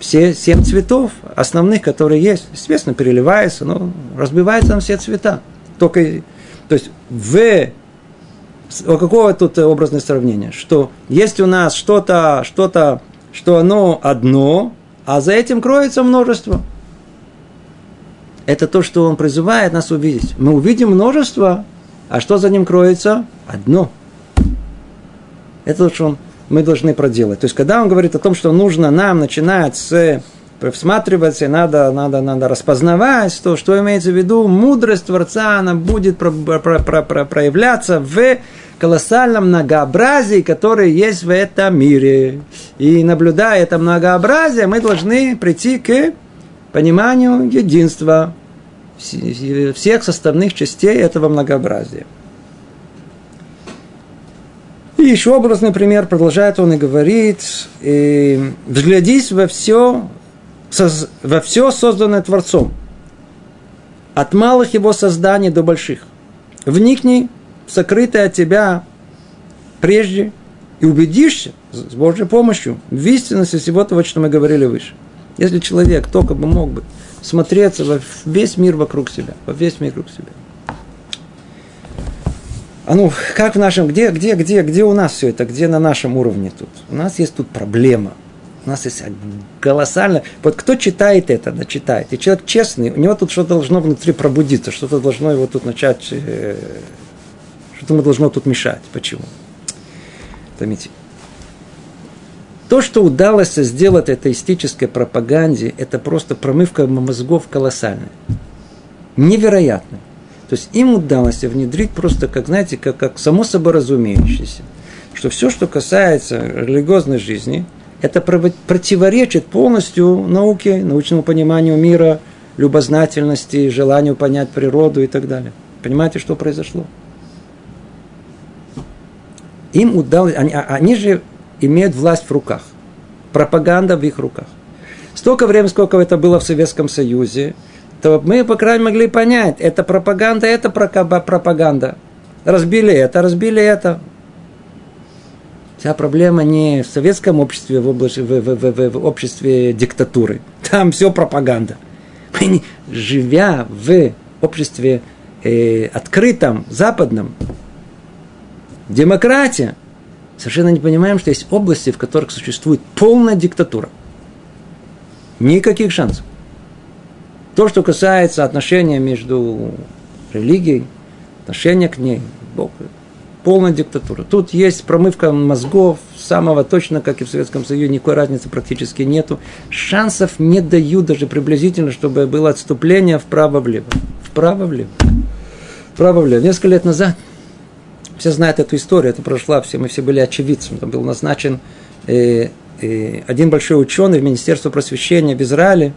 все 0.00 0.34
семь 0.34 0.64
цветов 0.64 1.12
основных, 1.36 1.82
которые 1.82 2.20
есть. 2.20 2.48
Естественно, 2.52 2.94
переливается, 2.94 3.64
но 3.66 3.90
разбивается 4.16 4.74
на 4.74 4.80
все 4.80 4.96
цвета. 4.96 5.42
Только, 5.78 6.22
то 6.68 6.74
есть 6.74 6.90
в 7.10 7.68
какое 8.86 9.34
тут 9.34 9.58
образное 9.58 10.00
сравнение? 10.00 10.50
Что 10.50 10.90
есть 11.10 11.40
у 11.40 11.46
нас 11.46 11.74
что-то, 11.74 12.42
что-то, 12.42 13.02
что 13.32 13.58
оно 13.58 14.00
одно, 14.02 14.72
а 15.04 15.20
за 15.20 15.32
этим 15.32 15.60
кроется 15.60 16.02
множество. 16.02 16.62
Это 18.46 18.66
то, 18.66 18.82
что 18.82 19.08
он 19.08 19.16
призывает 19.16 19.74
нас 19.74 19.90
увидеть. 19.90 20.36
Мы 20.38 20.52
увидим 20.52 20.90
множество, 20.90 21.64
а 22.08 22.20
что 22.20 22.38
за 22.38 22.48
ним 22.48 22.64
кроется? 22.64 23.26
Одно. 23.46 23.90
Это 25.64 25.88
то, 25.88 25.94
что 25.94 26.06
он 26.06 26.18
мы 26.52 26.62
должны 26.62 26.94
проделать. 26.94 27.40
То 27.40 27.46
есть, 27.46 27.56
когда 27.56 27.82
он 27.82 27.88
говорит 27.88 28.14
о 28.14 28.18
том, 28.18 28.34
что 28.34 28.52
нужно 28.52 28.90
нам 28.90 29.18
начинать 29.18 29.76
с 29.76 30.22
всматриваться, 30.70 31.48
надо, 31.48 31.90
надо, 31.90 32.20
надо 32.20 32.46
распознавать, 32.46 33.40
то, 33.42 33.56
что 33.56 33.76
имеется 33.80 34.12
в 34.12 34.16
виду, 34.16 34.46
мудрость 34.46 35.06
Творца, 35.06 35.58
она 35.58 35.74
будет 35.74 36.18
про, 36.18 36.30
про, 36.30 36.78
про, 36.78 37.02
про, 37.02 37.24
проявляться 37.24 37.98
в 37.98 38.36
колоссальном 38.78 39.48
многообразии, 39.48 40.42
которое 40.42 40.88
есть 40.88 41.24
в 41.24 41.30
этом 41.30 41.76
мире. 41.76 42.42
И 42.78 43.02
наблюдая 43.02 43.62
это 43.62 43.78
многообразие, 43.78 44.68
мы 44.68 44.80
должны 44.80 45.36
прийти 45.36 45.78
к 45.78 46.12
пониманию 46.70 47.50
единства 47.50 48.34
всех 48.98 50.04
составных 50.04 50.54
частей 50.54 50.96
этого 50.96 51.28
многообразия. 51.28 52.06
И 54.98 55.02
еще 55.02 55.34
образный 55.34 55.72
пример, 55.72 56.06
продолжает 56.06 56.60
он 56.60 56.74
и 56.74 56.76
говорит, 56.76 57.40
и, 57.80 58.52
взглядись 58.66 59.32
во 59.32 59.46
все, 59.46 60.08
во 61.22 61.40
все 61.40 61.70
созданное 61.70 62.22
Творцом, 62.22 62.72
от 64.14 64.34
малых 64.34 64.74
его 64.74 64.92
созданий 64.92 65.50
до 65.50 65.62
больших. 65.62 66.06
Вникни 66.66 67.28
в 67.66 67.72
сокрытое 67.72 68.26
от 68.26 68.34
тебя 68.34 68.84
прежде 69.80 70.32
и 70.80 70.86
убедишься 70.86 71.52
с 71.72 71.94
Божьей 71.94 72.26
помощью 72.26 72.78
в 72.90 73.06
истинности 73.06 73.56
всего 73.56 73.84
того, 73.84 74.04
что 74.04 74.20
мы 74.20 74.28
говорили 74.28 74.66
выше. 74.66 74.94
Если 75.38 75.58
человек 75.58 76.06
только 76.08 76.34
бы 76.34 76.46
мог 76.46 76.70
бы 76.70 76.82
смотреться 77.22 77.84
во 77.84 78.00
весь 78.24 78.56
мир 78.58 78.76
вокруг 78.76 79.10
себя, 79.10 79.34
во 79.46 79.52
весь 79.52 79.80
мир 79.80 79.90
вокруг 79.90 80.10
себя, 80.10 80.28
а 82.84 82.94
ну, 82.94 83.12
как 83.36 83.54
в 83.54 83.58
нашем, 83.58 83.86
где, 83.86 84.10
где, 84.10 84.34
где, 84.34 84.62
где 84.62 84.84
у 84.84 84.92
нас 84.92 85.12
все 85.12 85.28
это, 85.28 85.44
где 85.44 85.68
на 85.68 85.78
нашем 85.78 86.16
уровне 86.16 86.52
тут? 86.56 86.68
У 86.90 86.94
нас 86.96 87.18
есть 87.18 87.34
тут 87.34 87.48
проблема. 87.48 88.12
У 88.64 88.70
нас 88.70 88.84
есть 88.84 89.02
колоссально. 89.60 90.22
Вот 90.42 90.56
кто 90.56 90.74
читает 90.76 91.30
это, 91.30 91.52
да, 91.52 91.64
читает. 91.64 92.08
И 92.12 92.18
человек 92.18 92.44
честный, 92.44 92.90
у 92.90 92.96
него 92.96 93.14
тут 93.14 93.30
что-то 93.30 93.50
должно 93.54 93.80
внутри 93.80 94.12
пробудиться, 94.12 94.70
что-то 94.70 95.00
должно 95.00 95.32
его 95.32 95.46
тут 95.46 95.64
начать, 95.64 96.08
э, 96.10 96.56
что-то 97.76 97.94
ему 97.94 98.02
должно 98.02 98.30
тут 98.30 98.46
мешать. 98.46 98.82
Почему? 98.92 99.22
Поймите. 100.58 100.90
То, 102.68 102.80
что 102.80 103.04
удалось 103.04 103.54
сделать 103.54 104.08
атеистической 104.08 104.88
пропаганде, 104.88 105.74
это 105.76 105.98
просто 105.98 106.34
промывка 106.34 106.86
мозгов 106.86 107.48
колоссальная. 107.48 108.08
Невероятная. 109.16 110.00
То 110.52 110.56
есть 110.56 110.68
им 110.74 110.92
удалось 110.96 111.40
внедрить 111.40 111.92
просто, 111.92 112.28
как 112.28 112.48
знаете, 112.48 112.76
как, 112.76 112.98
как 112.98 113.18
само 113.18 113.42
собой 113.42 113.72
разумеющееся, 113.72 114.60
что 115.14 115.30
все, 115.30 115.48
что 115.48 115.66
касается 115.66 116.46
религиозной 116.46 117.16
жизни, 117.16 117.64
это 118.02 118.20
противоречит 118.20 119.46
полностью 119.46 120.26
науке, 120.28 120.84
научному 120.84 121.22
пониманию 121.22 121.78
мира, 121.78 122.20
любознательности, 122.58 123.70
желанию 123.70 124.14
понять 124.14 124.50
природу 124.50 125.02
и 125.02 125.06
так 125.06 125.26
далее. 125.26 125.52
Понимаете, 125.82 126.18
что 126.18 126.36
произошло? 126.36 126.84
Им 129.72 129.96
удалось, 129.96 130.34
они, 130.36 130.52
а, 130.52 130.66
они 130.68 130.96
же 130.96 131.22
имеют 131.62 131.94
власть 131.94 132.26
в 132.26 132.30
руках, 132.30 132.60
пропаганда 133.32 133.96
в 133.96 134.02
их 134.02 134.18
руках. 134.18 134.48
Столько 135.14 135.46
времени, 135.46 135.68
сколько 135.68 135.98
это 135.98 136.18
было 136.18 136.38
в 136.38 136.42
Советском 136.42 136.90
Союзе, 136.90 137.54
то 138.02 138.20
мы, 138.22 138.44
по 138.44 138.56
крайней 138.56 138.84
мере, 138.84 138.94
могли 138.94 139.06
понять, 139.06 139.60
это 139.60 139.84
пропаганда, 139.84 140.48
это 140.48 140.70
пропаганда. 140.70 141.96
Разбили 142.44 142.92
это, 142.92 143.22
разбили 143.22 143.62
это. 143.62 144.00
Вся 145.78 145.94
проблема 145.94 146.42
не 146.42 146.82
в 146.82 146.86
советском 146.86 147.38
обществе, 147.38 147.78
в, 147.80 147.88
области, 147.88 148.18
в, 148.18 148.40
в, 148.40 148.56
в, 148.56 148.90
в 148.90 149.04
обществе 149.06 149.72
диктатуры. 149.72 150.40
Там 150.68 150.90
все 150.90 151.12
пропаганда. 151.12 151.76
Мы, 152.40 152.62
живя 152.90 153.66
в 153.68 154.12
обществе 154.40 155.00
э, 155.44 155.86
открытом, 155.86 156.64
западном, 156.68 157.34
демократия, 158.88 159.76
совершенно 160.38 160.70
не 160.70 160.80
понимаем, 160.80 161.20
что 161.20 161.30
есть 161.30 161.46
области, 161.50 161.90
в 161.92 161.98
которых 161.98 162.32
существует 162.32 162.80
полная 162.96 163.36
диктатура. 163.36 163.88
Никаких 165.38 165.92
шансов. 165.92 166.24
То, 167.54 167.68
что 167.68 167.82
касается 167.82 168.44
отношения 168.44 168.98
между 168.98 169.72
религией, 170.32 170.84
отношения 171.42 171.88
к 171.88 171.98
ней, 171.98 172.20
Бог, 172.56 172.70
полная 173.44 173.72
диктатура. 173.72 174.22
Тут 174.22 174.54
есть 174.54 174.84
промывка 174.84 175.32
мозгов, 175.32 175.98
самого 176.16 176.64
точно, 176.64 177.00
как 177.00 177.20
и 177.20 177.24
в 177.24 177.28
Советском 177.28 177.64
Союзе, 177.64 177.88
никакой 177.88 178.14
разницы 178.14 178.48
практически 178.48 179.02
нету. 179.02 179.38
Шансов 179.68 180.38
не 180.38 180.60
дают 180.60 181.06
даже 181.06 181.26
приблизительно, 181.26 181.92
чтобы 181.92 182.26
было 182.26 182.50
отступление 182.50 183.18
вправо-влево. 183.18 183.86
Вправо-влево. 184.24 184.88
Вправо-влево. 185.94 186.40
Несколько 186.40 186.68
лет 186.68 186.84
назад, 186.84 187.16
все 188.16 188.30
знают 188.30 188.60
эту 188.60 188.76
историю, 188.76 189.12
это 189.12 189.22
прошла, 189.22 189.60
все, 189.60 189.78
мы 189.78 189.88
все 189.88 190.00
были 190.00 190.20
очевидцами. 190.20 190.78
Там 190.78 190.90
был 190.90 191.02
назначен 191.02 191.60
э, 192.06 192.48
э, 192.80 193.22
один 193.26 193.50
большой 193.50 193.82
ученый 193.82 194.20
в 194.20 194.22
Министерство 194.22 194.70
просвещения 194.70 195.36
в 195.36 195.42
Израиле, 195.42 195.92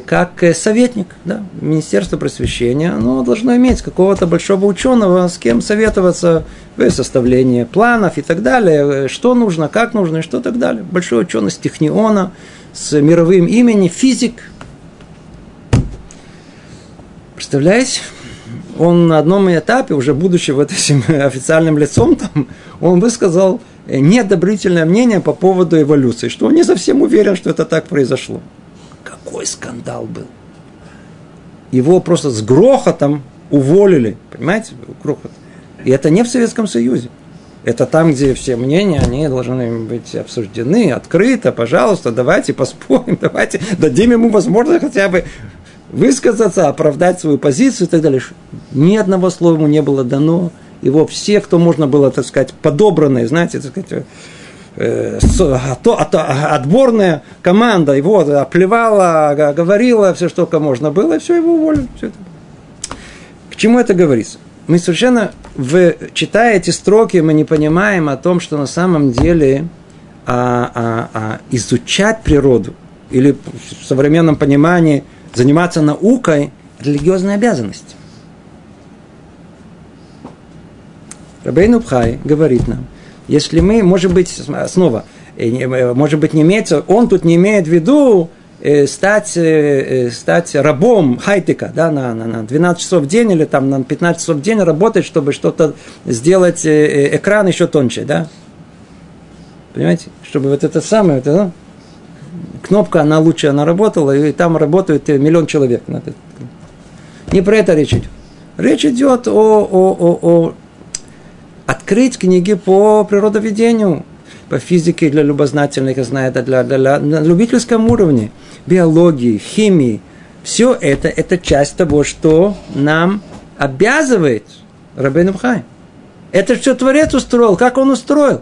как 0.00 0.42
э, 0.42 0.52
советник, 0.52 1.06
да, 1.24 1.42
Министерство 1.58 2.18
просвещения, 2.18 2.92
оно 2.92 3.22
должно 3.22 3.56
иметь 3.56 3.80
какого-то 3.80 4.26
большого 4.26 4.66
ученого, 4.66 5.26
с 5.26 5.38
кем 5.38 5.62
советоваться 5.62 6.44
в 6.76 6.90
составлении 6.90 7.64
планов 7.64 8.18
и 8.18 8.22
так 8.22 8.42
далее, 8.42 9.04
э, 9.04 9.08
что 9.08 9.34
нужно, 9.34 9.68
как 9.68 9.94
нужно 9.94 10.18
и 10.18 10.22
что 10.22 10.40
так 10.40 10.58
далее. 10.58 10.82
Большой 10.82 11.22
ученый 11.22 11.50
с 11.50 11.56
техниона, 11.56 12.32
с 12.74 12.92
мировым 13.00 13.46
именем, 13.46 13.88
физик. 13.88 14.34
Представляете? 17.34 18.02
Он 18.78 19.08
на 19.08 19.18
одном 19.18 19.50
этапе, 19.50 19.94
уже 19.94 20.12
будучи 20.12 20.50
вот 20.50 20.72
этим 20.72 21.02
официальным 21.08 21.78
лицом, 21.78 22.16
там, 22.16 22.48
он 22.82 23.00
высказал 23.00 23.62
неодобрительное 23.86 24.84
мнение 24.84 25.20
по 25.20 25.32
поводу 25.32 25.80
эволюции, 25.80 26.28
что 26.28 26.46
он 26.46 26.54
не 26.54 26.64
совсем 26.64 27.00
уверен, 27.00 27.34
что 27.34 27.48
это 27.48 27.64
так 27.64 27.86
произошло 27.86 28.42
какой 29.24 29.46
скандал 29.46 30.04
был. 30.04 30.26
его 31.70 32.00
просто 32.00 32.30
с 32.30 32.42
грохотом 32.42 33.22
уволили. 33.50 34.16
Понимаете? 34.30 34.72
Грохот. 35.02 35.30
И 35.84 35.90
это 35.90 36.10
не 36.10 36.22
в 36.22 36.28
Советском 36.28 36.66
Союзе. 36.66 37.08
Это 37.62 37.84
там, 37.84 38.12
где 38.12 38.32
все 38.34 38.56
мнения, 38.56 39.00
они 39.00 39.28
должны 39.28 39.80
быть 39.80 40.14
обсуждены 40.14 40.92
открыто. 40.92 41.52
Пожалуйста, 41.52 42.10
давайте 42.10 42.54
поспорим, 42.54 43.18
давайте 43.20 43.60
дадим 43.78 44.12
ему 44.12 44.30
возможность 44.30 44.80
хотя 44.80 45.08
бы 45.08 45.24
высказаться, 45.90 46.68
оправдать 46.68 47.20
свою 47.20 47.36
позицию 47.36 47.86
и 47.86 47.90
так 47.90 48.00
далее. 48.00 48.22
Ни 48.72 48.96
одного 48.96 49.28
слова 49.28 49.56
ему 49.56 49.66
не 49.66 49.82
было 49.82 50.04
дано. 50.04 50.52
Его 50.80 51.06
все, 51.06 51.40
кто 51.40 51.58
можно 51.58 51.86
было, 51.86 52.10
так 52.10 52.24
сказать, 52.24 52.54
подобранные, 52.54 53.28
знаете, 53.28 53.60
так 53.60 53.72
сказать, 53.72 54.06
отборная 54.76 57.22
команда 57.42 57.92
его 57.92 58.20
оплевала, 58.20 59.52
говорила 59.54 60.14
все, 60.14 60.28
что 60.28 60.44
только 60.44 60.60
можно 60.60 60.90
было, 60.90 61.14
и 61.14 61.18
все, 61.18 61.36
его 61.36 61.54
уволили. 61.54 61.88
К 63.50 63.56
чему 63.56 63.78
это 63.78 63.94
говорится? 63.94 64.38
Мы 64.66 64.78
совершенно, 64.78 65.32
в, 65.56 65.94
читая 66.14 66.56
эти 66.56 66.70
строки, 66.70 67.18
мы 67.18 67.34
не 67.34 67.44
понимаем 67.44 68.08
о 68.08 68.16
том, 68.16 68.40
что 68.40 68.56
на 68.56 68.66
самом 68.66 69.12
деле 69.12 69.68
а, 70.26 70.70
а, 70.74 71.10
а, 71.12 71.40
изучать 71.50 72.22
природу 72.22 72.72
или 73.10 73.32
в 73.32 73.84
современном 73.84 74.36
понимании 74.36 75.04
заниматься 75.34 75.82
наукой– 75.82 76.52
религиозная 76.80 77.34
обязанность. 77.34 77.96
Рабейну 81.44 81.80
Пхай 81.80 82.18
говорит 82.24 82.68
нам, 82.68 82.86
если 83.30 83.60
мы, 83.60 83.82
может 83.84 84.12
быть, 84.12 84.42
снова, 84.66 85.04
э, 85.36 85.48
э, 85.48 85.94
может 85.94 86.18
быть, 86.18 86.34
не 86.34 86.42
имеется, 86.42 86.82
он 86.88 87.08
тут 87.08 87.24
не 87.24 87.36
имеет 87.36 87.68
в 87.68 87.70
виду 87.70 88.28
э, 88.60 88.88
стать, 88.88 89.38
стать 90.12 90.54
рабом 90.56 91.16
хайтека, 91.16 91.70
да, 91.72 91.92
на, 91.92 92.12
на, 92.12 92.26
на 92.26 92.42
12 92.42 92.82
часов 92.82 93.04
в 93.04 93.06
день 93.06 93.30
или 93.30 93.44
там 93.44 93.70
на 93.70 93.84
15 93.84 94.20
часов 94.20 94.36
в 94.38 94.42
день 94.42 94.58
работать, 94.60 95.04
чтобы 95.04 95.32
что-то 95.32 95.74
сделать, 96.06 96.66
экран 96.66 97.46
еще 97.46 97.68
тоньше, 97.68 98.04
да. 98.04 98.26
Понимаете? 99.74 100.06
Чтобы 100.24 100.50
вот 100.50 100.64
это 100.64 100.80
самое, 100.80 101.20
вот 101.20 101.26
это, 101.28 101.52
кнопка, 102.62 103.02
она 103.02 103.20
лучше, 103.20 103.46
она 103.46 103.64
работала, 103.64 104.16
и 104.16 104.32
там 104.32 104.56
работает 104.56 105.06
миллион 105.06 105.46
человек. 105.46 105.84
Не 107.30 107.42
про 107.42 107.58
это 107.58 107.74
речь 107.74 107.92
идет. 107.92 108.10
Речь 108.56 108.84
идет 108.84 109.28
о, 109.28 109.30
о, 109.30 109.96
о, 109.98 110.18
о 110.20 110.54
открыть 111.70 112.18
книги 112.18 112.54
по 112.54 113.04
природоведению, 113.04 114.04
по 114.48 114.58
физике 114.58 115.08
для 115.08 115.22
любознательных, 115.22 115.98
я 115.98 116.04
знаю, 116.04 116.30
это 116.30 116.42
для, 116.42 116.64
для, 116.64 116.78
для, 116.78 116.98
на 116.98 117.20
любительском 117.20 117.88
уровне, 117.88 118.32
биологии, 118.66 119.38
химии. 119.38 120.00
Все 120.42 120.76
это, 120.80 121.06
это 121.06 121.38
часть 121.38 121.76
того, 121.76 122.02
что 122.02 122.56
нам 122.74 123.22
обязывает 123.56 124.42
Рабейн 124.96 125.32
Хай. 125.38 125.62
Это 126.32 126.56
все 126.56 126.74
Творец 126.74 127.14
устроил. 127.14 127.56
Как 127.56 127.78
он 127.78 127.90
устроил? 127.90 128.40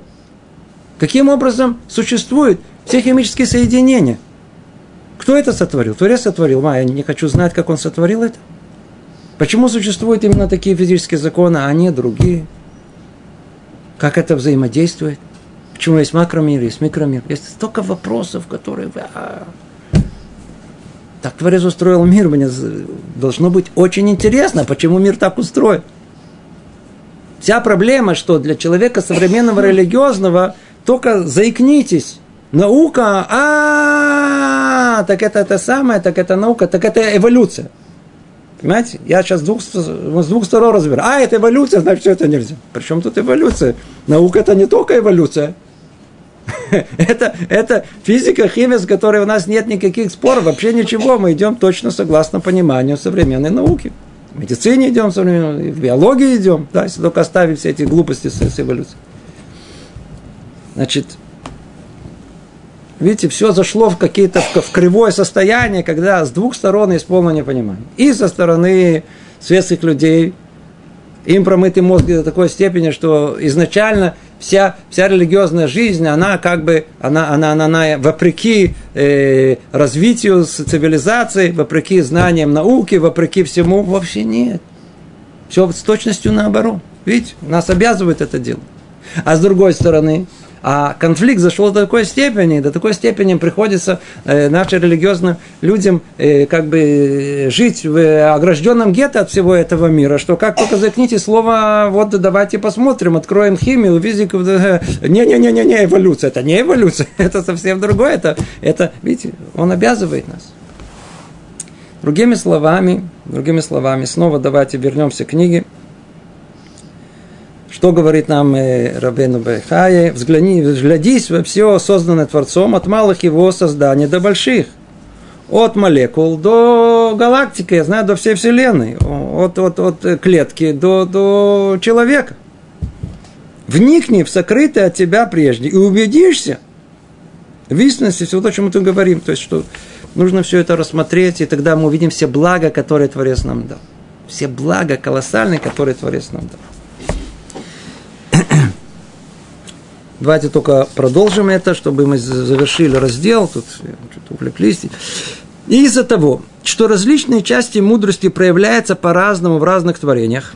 Каким 0.98 1.28
образом 1.28 1.78
существуют 1.86 2.60
все 2.86 3.02
химические 3.02 3.46
соединения? 3.46 4.18
Кто 5.18 5.36
это 5.36 5.52
сотворил? 5.52 5.94
Творец 5.94 6.22
сотворил. 6.22 6.62
Ма, 6.62 6.78
я 6.78 6.84
не 6.84 7.02
хочу 7.02 7.28
знать, 7.28 7.52
как 7.52 7.68
он 7.68 7.76
сотворил 7.76 8.22
это. 8.22 8.38
Почему 9.36 9.68
существуют 9.68 10.24
именно 10.24 10.48
такие 10.48 10.74
физические 10.74 11.18
законы, 11.18 11.58
а 11.58 11.72
не 11.74 11.90
другие? 11.90 12.46
Как 13.98 14.16
это 14.16 14.36
взаимодействует? 14.36 15.18
Почему 15.74 15.98
есть 15.98 16.14
макромир, 16.14 16.62
есть 16.62 16.80
микромир? 16.80 17.22
Есть 17.28 17.50
столько 17.50 17.82
вопросов, 17.82 18.46
которые... 18.46 18.90
А, 19.14 19.46
так 21.20 21.34
Творец 21.34 21.64
устроил 21.64 22.04
мир, 22.04 22.28
мне 22.28 22.48
должно 23.16 23.50
быть 23.50 23.66
очень 23.74 24.08
интересно, 24.08 24.64
почему 24.64 24.98
мир 24.98 25.16
так 25.16 25.36
устроен. 25.36 25.82
Вся 27.40 27.60
проблема, 27.60 28.14
что 28.14 28.38
для 28.38 28.54
человека 28.54 29.00
современного 29.00 29.60
религиозного 29.60 30.54
только 30.84 31.22
заикнитесь. 31.22 32.20
Наука, 32.50 33.26
а, 33.28 35.04
так 35.04 35.22
это 35.22 35.40
это 35.40 35.58
самое, 35.58 36.00
так 36.00 36.18
это 36.18 36.36
наука, 36.36 36.66
так 36.66 36.84
это 36.84 37.16
эволюция. 37.16 37.70
Понимаете? 38.60 39.00
Я 39.06 39.22
сейчас 39.22 39.42
двух, 39.42 39.62
с 39.62 40.26
двух 40.26 40.44
сторон 40.44 40.74
разбираю. 40.74 41.08
А, 41.08 41.20
это 41.20 41.36
эволюция, 41.36 41.80
значит, 41.80 42.00
все 42.00 42.10
это 42.12 42.26
нельзя. 42.26 42.56
Причем 42.72 43.00
тут 43.00 43.16
эволюция? 43.16 43.76
Наука 44.06 44.40
это 44.40 44.54
не 44.54 44.66
только 44.66 44.98
эволюция. 44.98 45.54
это, 46.98 47.36
это 47.48 47.84
физика, 48.02 48.48
химия, 48.48 48.78
с 48.78 48.86
которой 48.86 49.22
у 49.22 49.26
нас 49.26 49.46
нет 49.46 49.66
никаких 49.66 50.10
споров, 50.10 50.44
вообще 50.44 50.72
ничего. 50.72 51.18
Мы 51.18 51.32
идем 51.32 51.54
точно 51.56 51.90
согласно 51.90 52.40
пониманию 52.40 52.96
современной 52.96 53.50
науки. 53.50 53.92
В 54.32 54.40
медицине 54.40 54.88
идем, 54.88 55.10
в 55.10 55.80
биологии 55.80 56.36
идем, 56.36 56.68
да, 56.72 56.84
если 56.84 57.00
только 57.00 57.20
оставить 57.20 57.60
все 57.60 57.70
эти 57.70 57.82
глупости 57.82 58.28
с, 58.28 58.40
с 58.40 58.60
эволюцией. 58.60 58.98
Значит, 60.74 61.06
Видите, 63.00 63.28
все 63.28 63.52
зашло 63.52 63.90
в 63.90 63.96
какие-то 63.96 64.40
в 64.40 64.70
кривое 64.72 65.12
состояние, 65.12 65.82
когда 65.84 66.24
с 66.24 66.30
двух 66.30 66.54
сторон 66.54 66.92
есть 66.92 67.06
полное 67.06 67.32
непонимание. 67.32 67.84
И 67.96 68.12
со 68.12 68.26
стороны 68.28 69.04
светских 69.40 69.82
людей, 69.84 70.34
им 71.24 71.44
промытый 71.44 71.82
мозг 71.82 72.06
до 72.06 72.24
такой 72.24 72.48
степени, 72.48 72.90
что 72.90 73.36
изначально 73.38 74.16
вся, 74.40 74.76
вся 74.90 75.08
религиозная 75.08 75.68
жизнь, 75.68 76.06
она 76.06 76.38
как 76.38 76.64
бы, 76.64 76.86
она, 77.00 77.30
она, 77.30 77.52
она, 77.52 77.66
она 77.66 77.98
вопреки 77.98 78.74
э, 78.94 79.56
развитию 79.70 80.44
цивилизации, 80.44 81.52
вопреки 81.52 82.00
знаниям 82.00 82.52
науки, 82.52 82.96
вопреки 82.96 83.44
всему, 83.44 83.82
вообще 83.82 84.24
нет. 84.24 84.60
Все 85.48 85.70
с 85.70 85.82
точностью 85.82 86.32
наоборот. 86.32 86.78
Видите, 87.04 87.34
нас 87.42 87.70
обязывает 87.70 88.20
это 88.20 88.38
делать. 88.38 88.62
А 89.24 89.36
с 89.36 89.40
другой 89.40 89.72
стороны, 89.72 90.26
а 90.62 90.94
конфликт 90.98 91.40
зашел 91.40 91.70
до 91.70 91.82
такой 91.82 92.04
степени, 92.04 92.60
до 92.60 92.70
такой 92.70 92.94
степени 92.94 93.34
приходится 93.34 94.00
э, 94.24 94.48
нашим 94.48 94.82
религиозным 94.82 95.36
людям 95.60 96.02
э, 96.18 96.46
как 96.46 96.66
бы 96.66 96.78
э, 96.78 97.50
жить 97.50 97.84
в 97.84 98.34
огражденном 98.34 98.92
гетто 98.92 99.20
от 99.20 99.30
всего 99.30 99.54
этого 99.54 99.86
мира, 99.86 100.18
что 100.18 100.36
как 100.36 100.56
только 100.56 100.76
закните 100.76 101.18
слово, 101.18 101.88
вот 101.90 102.10
давайте 102.10 102.58
посмотрим, 102.58 103.16
откроем 103.16 103.56
химию, 103.56 104.00
физику, 104.00 104.38
не-не-не-не, 104.38 105.84
эволюция, 105.84 106.28
это 106.28 106.42
не 106.42 106.60
эволюция, 106.60 107.06
это 107.18 107.42
совсем 107.42 107.80
другое, 107.80 108.14
это, 108.14 108.36
это, 108.60 108.92
видите, 109.02 109.32
он 109.54 109.72
обязывает 109.72 110.28
нас. 110.28 110.52
Другими 112.02 112.34
словами, 112.34 113.08
другими 113.24 113.60
словами, 113.60 114.04
снова 114.04 114.38
давайте 114.38 114.78
вернемся 114.78 115.24
к 115.24 115.28
книге. 115.28 115.64
Что 117.70 117.92
говорит 117.92 118.28
нам 118.28 118.54
э, 118.54 118.98
Рабену 118.98 119.40
Бехае? 119.40 120.12
Взгляни, 120.12 120.62
взглядись 120.62 121.30
во 121.30 121.42
все 121.42 121.78
созданное 121.78 122.26
Творцом 122.26 122.74
от 122.74 122.86
малых 122.86 123.22
его 123.22 123.52
создания 123.52 124.08
до 124.08 124.20
больших. 124.20 124.66
От 125.50 125.76
молекул 125.76 126.38
до 126.38 127.14
галактики, 127.18 127.74
я 127.74 127.84
знаю, 127.84 128.06
до 128.06 128.16
всей 128.16 128.34
Вселенной. 128.34 128.96
От, 128.96 129.58
от, 129.58 129.78
от 129.78 130.20
клетки 130.20 130.72
до, 130.72 131.04
до 131.04 131.78
человека. 131.80 132.36
Вникни 133.66 134.22
в 134.22 134.30
сокрытое 134.30 134.86
от 134.86 134.94
тебя 134.94 135.26
прежде 135.26 135.68
и 135.68 135.76
убедишься 135.76 136.58
в 137.68 137.78
истинности 137.78 138.24
всего 138.24 138.40
того, 138.40 138.50
о 138.50 138.52
чем 138.52 138.64
мы 138.66 138.70
тут 138.70 138.82
говорим. 138.82 139.20
То 139.20 139.32
есть, 139.32 139.42
что 139.42 139.62
нужно 140.14 140.42
все 140.42 140.58
это 140.58 140.74
рассмотреть, 140.74 141.42
и 141.42 141.46
тогда 141.46 141.76
мы 141.76 141.86
увидим 141.86 142.08
все 142.08 142.26
блага, 142.26 142.70
которые 142.70 143.08
Творец 143.08 143.44
нам 143.44 143.66
дал. 143.66 143.78
Все 144.26 144.48
блага 144.48 144.96
колоссальные, 144.96 145.60
которые 145.60 145.94
Творец 145.94 146.30
нам 146.32 146.42
дал. 146.42 146.60
Давайте 150.20 150.48
только 150.48 150.88
продолжим 150.94 151.48
это, 151.48 151.74
чтобы 151.74 152.06
мы 152.06 152.18
завершили 152.18 152.96
раздел. 152.96 153.48
Тут 153.48 153.64
что-то 153.66 154.34
увлеклись. 154.34 154.80
И 155.66 155.84
из-за 155.84 156.04
того, 156.04 156.42
что 156.62 156.88
различные 156.88 157.42
части 157.42 157.78
мудрости 157.78 158.28
проявляются 158.28 158.94
по-разному 158.94 159.58
в 159.58 159.64
разных 159.64 159.98
творениях, 159.98 160.54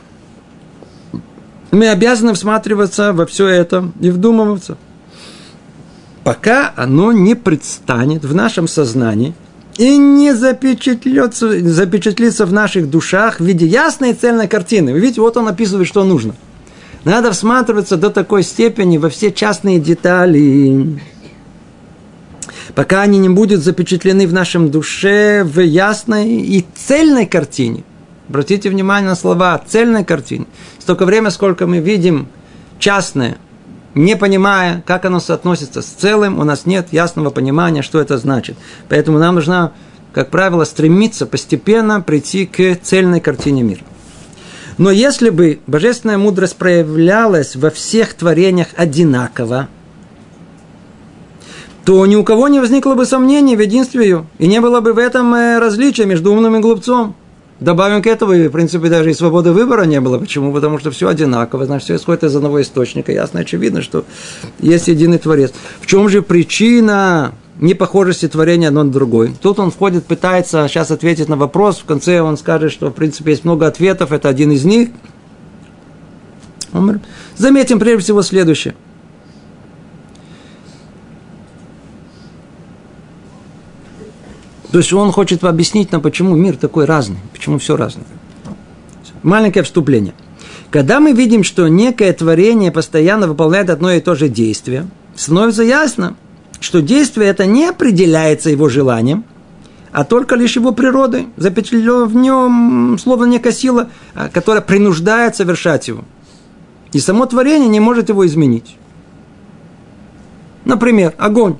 мы 1.71 1.89
обязаны 1.89 2.33
всматриваться 2.33 3.13
во 3.13 3.25
все 3.25 3.47
это 3.47 3.91
и 3.99 4.11
вдумываться, 4.11 4.77
пока 6.23 6.71
оно 6.75 7.11
не 7.11 7.35
предстанет 7.35 8.23
в 8.25 8.35
нашем 8.35 8.67
сознании 8.67 9.33
и 9.77 9.97
не 9.97 10.35
запечатлется, 10.35 11.59
запечатлится 11.67 12.45
в 12.45 12.53
наших 12.53 12.89
душах 12.91 13.39
в 13.39 13.43
виде 13.45 13.65
ясной 13.65 14.13
цельной 14.13 14.47
картины. 14.47 14.91
Видите, 14.91 15.21
вот 15.21 15.35
он 15.35 15.47
описывает, 15.47 15.87
что 15.87 16.03
нужно– 16.03 16.35
надо 17.03 17.31
всматриваться 17.31 17.97
до 17.97 18.09
такой 18.09 18.43
степени 18.43 18.97
во 18.97 19.09
все 19.09 19.31
частные 19.31 19.79
детали, 19.79 20.99
пока 22.75 23.01
они 23.01 23.19
не 23.19 23.29
будут 23.29 23.61
запечатлены 23.61 24.27
в 24.27 24.33
нашем 24.33 24.71
душе 24.71 25.43
в 25.43 25.59
ясной 25.59 26.29
и 26.29 26.65
цельной 26.75 27.25
картине. 27.25 27.83
Обратите 28.29 28.69
внимание 28.69 29.09
на 29.09 29.15
слова 29.15 29.61
«цельной 29.67 30.05
картине». 30.05 30.45
Столько 30.79 31.05
времени, 31.05 31.29
сколько 31.29 31.67
мы 31.67 31.79
видим 31.79 32.27
частное, 32.79 33.37
не 33.95 34.15
понимая, 34.15 34.81
как 34.87 35.05
оно 35.05 35.19
соотносится 35.19 35.81
с 35.81 35.85
целым, 35.85 36.39
у 36.39 36.43
нас 36.43 36.65
нет 36.65 36.87
ясного 36.91 37.29
понимания, 37.29 37.81
что 37.81 37.99
это 37.99 38.17
значит. 38.17 38.57
Поэтому 38.87 39.19
нам 39.19 39.35
нужна 39.35 39.73
как 40.13 40.29
правило, 40.29 40.63
стремится 40.63 41.25
постепенно 41.25 41.99
прийти 41.99 42.45
к 42.45 42.75
цельной 42.81 43.19
картине 43.19 43.63
мира. 43.63 43.81
Но 44.77 44.91
если 44.91 45.29
бы 45.29 45.59
божественная 45.67 46.17
мудрость 46.17 46.55
проявлялась 46.57 47.55
во 47.55 47.69
всех 47.69 48.13
творениях 48.13 48.67
одинаково, 48.75 49.67
то 51.85 52.05
ни 52.05 52.15
у 52.15 52.23
кого 52.23 52.47
не 52.47 52.59
возникло 52.59 52.95
бы 52.95 53.05
сомнений 53.05 53.55
в 53.55 53.59
единстве 53.59 54.03
ее, 54.03 54.25
и 54.39 54.47
не 54.47 54.61
было 54.61 54.79
бы 54.79 54.93
в 54.93 54.97
этом 54.97 55.33
э, 55.35 55.59
различия 55.59 56.05
между 56.05 56.31
умным 56.31 56.55
и 56.55 56.59
глупцом. 56.59 57.15
Добавим 57.59 58.01
к 58.01 58.07
этому, 58.07 58.33
в 58.33 58.49
принципе, 58.49 58.89
даже 58.89 59.11
и 59.11 59.13
свободы 59.13 59.51
выбора 59.51 59.83
не 59.83 60.01
было. 60.01 60.17
Почему? 60.17 60.51
Потому 60.51 60.79
что 60.79 60.91
все 60.91 61.07
одинаково, 61.07 61.65
значит, 61.65 61.85
все 61.85 61.95
исходит 61.95 62.23
из 62.23 62.35
одного 62.35 62.61
источника. 62.61 63.11
Ясно, 63.11 63.41
очевидно, 63.41 63.81
что 63.81 64.05
есть 64.59 64.87
единый 64.87 65.17
Творец. 65.17 65.53
В 65.79 65.85
чем 65.85 66.09
же 66.09 66.21
причина 66.21 67.33
непохожести 67.59 68.27
творения 68.27 68.69
одно 68.69 68.83
на 68.83 68.91
другое? 68.91 69.33
Тут 69.41 69.59
он 69.59 69.71
входит, 69.71 70.05
пытается 70.05 70.67
сейчас 70.67 70.91
ответить 70.91 71.29
на 71.29 71.35
вопрос. 71.35 71.79
В 71.79 71.85
конце 71.85 72.21
он 72.21 72.37
скажет, 72.37 72.71
что, 72.71 72.89
в 72.89 72.93
принципе, 72.93 73.31
есть 73.31 73.45
много 73.45 73.67
ответов, 73.67 74.11
это 74.11 74.29
один 74.29 74.51
из 74.51 74.65
них. 74.65 74.89
Заметим 77.37 77.79
прежде 77.79 78.03
всего 78.03 78.21
следующее– 78.21 78.75
То 84.73 84.79
есть 84.79 84.91
он 84.91 85.11
хочет 85.11 85.43
объяснить 85.43 85.91
нам, 85.91 86.01
почему 86.01 86.35
мир 86.35 86.57
такой 86.57 86.85
разный, 86.85 87.19
почему 87.31 87.59
все 87.59 87.77
разное. 87.77 88.07
Маленькое 89.21 89.63
вступление. 89.63 90.15
Когда 90.71 90.99
мы 90.99 91.11
видим, 91.11 91.43
что 91.43 91.67
некое 91.67 92.11
творение 92.11 92.71
постоянно 92.71 93.27
выполняет 93.27 93.69
одно 93.69 93.91
и 93.91 93.99
то 93.99 94.15
же 94.15 94.29
действие, 94.29 94.87
становится 95.15 95.61
ясно, 95.61 96.15
что 96.63 96.81
действие 96.81 97.29
это 97.29 97.45
не 97.45 97.65
определяется 97.65 98.49
его 98.49 98.69
желанием, 98.69 99.25
а 99.91 100.05
только 100.05 100.35
лишь 100.35 100.55
его 100.55 100.71
природой, 100.71 101.27
запечатлено 101.35 102.05
в 102.05 102.15
нем 102.15 102.97
словно 102.97 103.25
некая 103.25 103.51
сила, 103.51 103.89
а, 104.15 104.29
которая 104.29 104.61
принуждает 104.61 105.35
совершать 105.35 105.89
его. 105.89 106.05
И 106.93 106.99
само 106.99 107.25
творение 107.25 107.67
не 107.67 107.81
может 107.81 108.07
его 108.07 108.25
изменить. 108.25 108.77
Например, 110.63 111.13
огонь. 111.17 111.57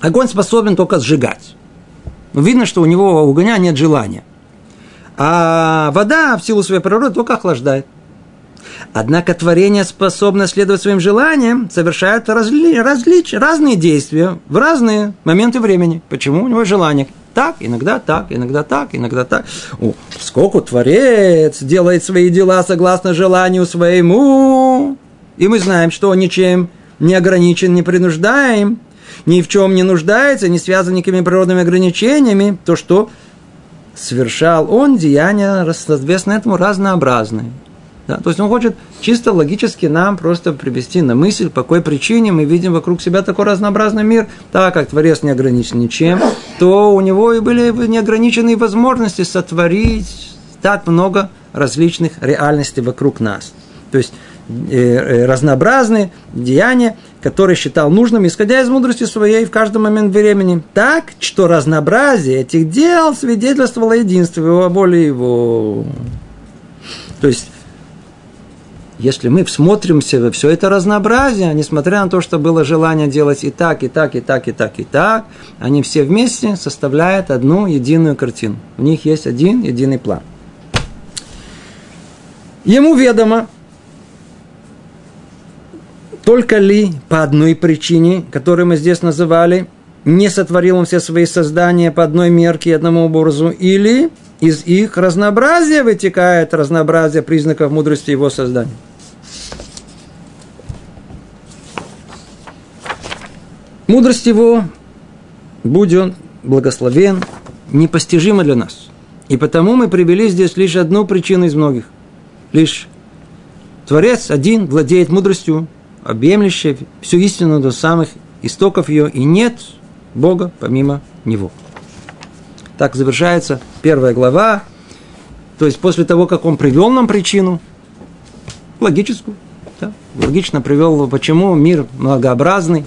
Огонь 0.00 0.28
способен 0.28 0.76
только 0.76 1.00
сжигать. 1.00 1.56
Но 2.32 2.42
видно, 2.42 2.66
что 2.66 2.80
у 2.80 2.86
него 2.86 3.26
у 3.26 3.36
огня 3.36 3.58
нет 3.58 3.76
желания. 3.76 4.22
А 5.16 5.90
вода 5.90 6.36
в 6.36 6.44
силу 6.44 6.62
своей 6.62 6.80
природы 6.80 7.12
только 7.12 7.34
охлаждает. 7.34 7.86
Однако 8.92 9.34
творение, 9.34 9.84
способное 9.84 10.46
следовать 10.46 10.82
своим 10.82 11.00
желаниям, 11.00 11.68
совершает 11.70 12.28
разли, 12.28 12.78
различ, 12.78 13.32
разные 13.32 13.76
действия 13.76 14.38
в 14.48 14.56
разные 14.56 15.14
моменты 15.24 15.60
времени. 15.60 16.02
Почему? 16.08 16.44
У 16.44 16.48
него 16.48 16.64
желание. 16.64 17.08
Так, 17.34 17.56
иногда 17.60 17.98
так, 17.98 18.26
иногда 18.30 18.62
так, 18.62 18.90
иногда 18.92 19.24
так. 19.24 19.44
О, 19.80 19.92
сколько 20.20 20.60
Творец 20.60 21.62
делает 21.62 22.04
свои 22.04 22.30
дела 22.30 22.62
согласно 22.62 23.14
желанию 23.14 23.66
своему. 23.66 24.96
И 25.36 25.48
мы 25.48 25.58
знаем, 25.58 25.90
что 25.90 26.10
он 26.10 26.18
ничем 26.18 26.68
не 27.00 27.14
ограничен, 27.14 27.74
не 27.74 27.82
принуждаем 27.82 28.78
ни 29.26 29.42
в 29.42 29.48
чем 29.48 29.74
не 29.74 29.82
нуждается, 29.82 30.48
не 30.48 30.58
связан 30.58 30.94
никакими 30.94 31.22
природными 31.22 31.62
ограничениями, 31.62 32.58
то 32.64 32.76
что 32.76 33.10
совершал 33.94 34.72
он 34.72 34.96
деяния, 34.96 35.70
соответственно, 35.72 36.34
этому 36.34 36.56
разнообразные. 36.56 37.50
Да? 38.06 38.18
То 38.18 38.30
есть 38.30 38.40
он 38.40 38.48
хочет 38.48 38.76
чисто 39.00 39.32
логически 39.32 39.86
нам 39.86 40.16
просто 40.16 40.52
привести 40.52 41.00
на 41.02 41.14
мысль, 41.14 41.48
по 41.48 41.62
какой 41.62 41.80
причине 41.80 42.32
мы 42.32 42.44
видим 42.44 42.72
вокруг 42.72 43.00
себя 43.00 43.22
такой 43.22 43.46
разнообразный 43.46 44.04
мир, 44.04 44.28
так 44.52 44.74
как 44.74 44.88
Творец 44.88 45.22
не 45.22 45.30
ограничен 45.30 45.78
ничем, 45.78 46.20
то 46.58 46.94
у 46.94 47.00
него 47.00 47.32
и 47.32 47.40
были 47.40 47.70
неограниченные 47.86 48.56
возможности 48.56 49.22
сотворить 49.22 50.32
так 50.60 50.86
много 50.86 51.30
различных 51.52 52.12
реальностей 52.20 52.80
вокруг 52.80 53.20
нас. 53.20 53.52
То 53.90 53.98
есть 53.98 54.12
э, 54.48 54.76
э, 54.76 55.26
разнообразные 55.26 56.10
деяния, 56.32 56.96
который 57.22 57.54
считал 57.54 57.90
нужным, 57.90 58.26
исходя 58.26 58.60
из 58.60 58.68
мудрости 58.68 59.04
своей 59.04 59.44
в 59.44 59.50
каждый 59.50 59.78
момент 59.78 60.12
времени. 60.12 60.62
Так, 60.74 61.12
что 61.20 61.48
разнообразие 61.48 62.40
этих 62.40 62.70
дел 62.70 63.14
свидетельствовало 63.14 63.92
единство 63.92 64.44
его, 64.44 64.68
воли 64.68 64.96
его. 64.96 65.84
То 67.20 67.28
есть, 67.28 67.50
если 68.98 69.28
мы 69.28 69.44
всмотримся 69.44 70.20
во 70.20 70.30
все 70.30 70.50
это 70.50 70.68
разнообразие, 70.68 71.52
несмотря 71.52 72.04
на 72.04 72.10
то, 72.10 72.20
что 72.20 72.38
было 72.38 72.64
желание 72.64 73.08
делать 73.08 73.44
и 73.44 73.50
так, 73.50 73.82
и 73.82 73.88
так, 73.88 74.14
и 74.14 74.20
так, 74.20 74.48
и 74.48 74.52
так, 74.52 74.78
и 74.78 74.84
так, 74.84 75.24
они 75.58 75.82
все 75.82 76.04
вместе 76.04 76.56
составляют 76.56 77.30
одну 77.30 77.66
единую 77.66 78.14
картину. 78.16 78.56
У 78.78 78.82
них 78.82 79.04
есть 79.04 79.26
один 79.26 79.62
единый 79.62 79.98
план. 79.98 80.20
Ему 82.64 82.94
ведомо, 82.94 83.48
только 86.24 86.58
ли 86.58 86.92
по 87.08 87.22
одной 87.22 87.54
причине, 87.54 88.24
которую 88.30 88.66
мы 88.66 88.76
здесь 88.76 89.02
называли, 89.02 89.66
не 90.04 90.28
сотворил 90.28 90.78
он 90.78 90.86
все 90.86 91.00
свои 91.00 91.26
создания 91.26 91.90
по 91.90 92.04
одной 92.04 92.30
мерке 92.30 92.70
и 92.70 92.72
одному 92.74 93.04
образу, 93.04 93.50
или 93.50 94.10
из 94.44 94.66
их 94.66 94.96
разнообразия 94.96 95.82
вытекает 95.82 96.54
разнообразие 96.54 97.22
признаков 97.22 97.72
мудрости 97.72 98.10
его 98.10 98.30
создания. 98.30 98.72
Мудрость 103.86 104.26
его, 104.26 104.64
будь 105.62 105.94
он 105.94 106.14
благословен, 106.42 107.22
непостижима 107.72 108.44
для 108.44 108.54
нас. 108.54 108.88
И 109.28 109.36
потому 109.36 109.76
мы 109.76 109.88
привели 109.88 110.28
здесь 110.28 110.56
лишь 110.56 110.76
одну 110.76 111.06
причину 111.06 111.46
из 111.46 111.54
многих. 111.54 111.84
Лишь 112.52 112.88
Творец 113.86 114.30
один 114.30 114.66
владеет 114.66 115.10
мудростью, 115.10 115.66
объемлющее 116.02 116.76
всю 117.00 117.18
истину 117.18 117.60
до 117.60 117.70
самых 117.70 118.08
истоков 118.42 118.88
ее, 118.88 119.10
и 119.10 119.24
нет 119.24 119.54
Бога 120.14 120.50
помимо 120.60 121.00
Него. 121.24 121.50
Так 122.78 122.96
завершается 122.96 123.60
первая 123.82 124.14
глава. 124.14 124.64
То 125.58 125.66
есть 125.66 125.78
после 125.78 126.04
того, 126.04 126.26
как 126.26 126.44
он 126.44 126.56
привел 126.56 126.90
нам 126.90 127.06
причину, 127.06 127.60
логическую, 128.80 129.36
да, 129.80 129.92
логично 130.16 130.60
привел, 130.60 131.08
почему 131.08 131.54
мир 131.54 131.86
многообразный, 131.96 132.84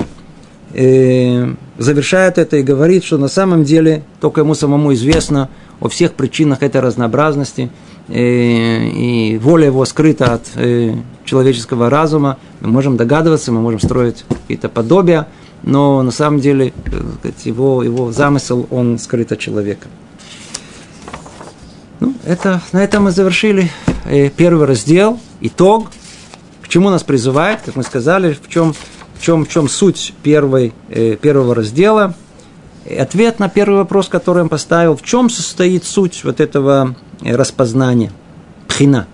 э, 0.73 1.53
завершает 1.77 2.37
это 2.37 2.57
и 2.57 2.63
говорит, 2.63 3.05
что 3.05 3.17
на 3.17 3.29
самом 3.29 3.63
деле 3.63 4.03
только 4.19 4.41
ему 4.41 4.53
самому 4.53 4.93
известно 4.93 5.49
о 5.79 5.87
всех 5.87 6.13
причинах 6.13 6.63
этой 6.63 6.81
разнообразности– 6.81 7.69
и 8.09 9.39
воля 9.41 9.65
его 9.65 9.83
скрыта 9.85 10.33
от 10.35 10.43
э, 10.55 10.93
человеческого 11.25 11.89
разума. 11.89 12.37
Мы 12.61 12.69
можем 12.69 12.95
догадываться, 12.95 13.51
мы 13.51 13.61
можем 13.61 13.79
строить 13.79 14.23
какие-то 14.29 14.69
подобия, 14.69 15.27
но 15.63 16.01
на 16.01 16.11
самом 16.11 16.39
деле 16.39 16.73
э, 16.85 17.31
его, 17.43 17.83
его 17.83 18.11
замысел, 18.11 18.67
он 18.71 18.99
скрыт 18.99 19.31
от 19.31 19.39
человека. 19.39 19.87
Ну, 21.99 22.13
это, 22.25 22.61
на 22.71 22.83
этом 22.83 23.05
мы 23.05 23.11
завершили 23.11 23.71
э, 24.05 24.29
первый 24.29 24.67
раздел, 24.67 25.19
итог, 25.41 25.91
к 26.61 26.67
чему 26.67 26.89
нас 26.89 27.03
призывает, 27.03 27.61
как 27.65 27.75
мы 27.75 27.83
сказали, 27.83 28.33
в 28.33 28.49
чем, 28.49 28.73
в 28.73 29.21
чем, 29.21 29.45
в 29.45 29.49
чем 29.49 29.69
суть 29.69 30.13
первой, 30.21 30.73
первого 31.21 31.55
раздела. 31.55 32.13
Ответ 32.85 33.39
на 33.39 33.47
первый 33.47 33.77
вопрос, 33.77 34.09
который 34.09 34.43
он 34.43 34.49
поставил, 34.49 34.95
в 34.97 35.01
чем 35.01 35.29
состоит 35.29 35.85
суть 35.85 36.23
вот 36.23 36.41
этого 36.41 36.95
распознание, 37.21 38.11
пхина. 38.67 39.07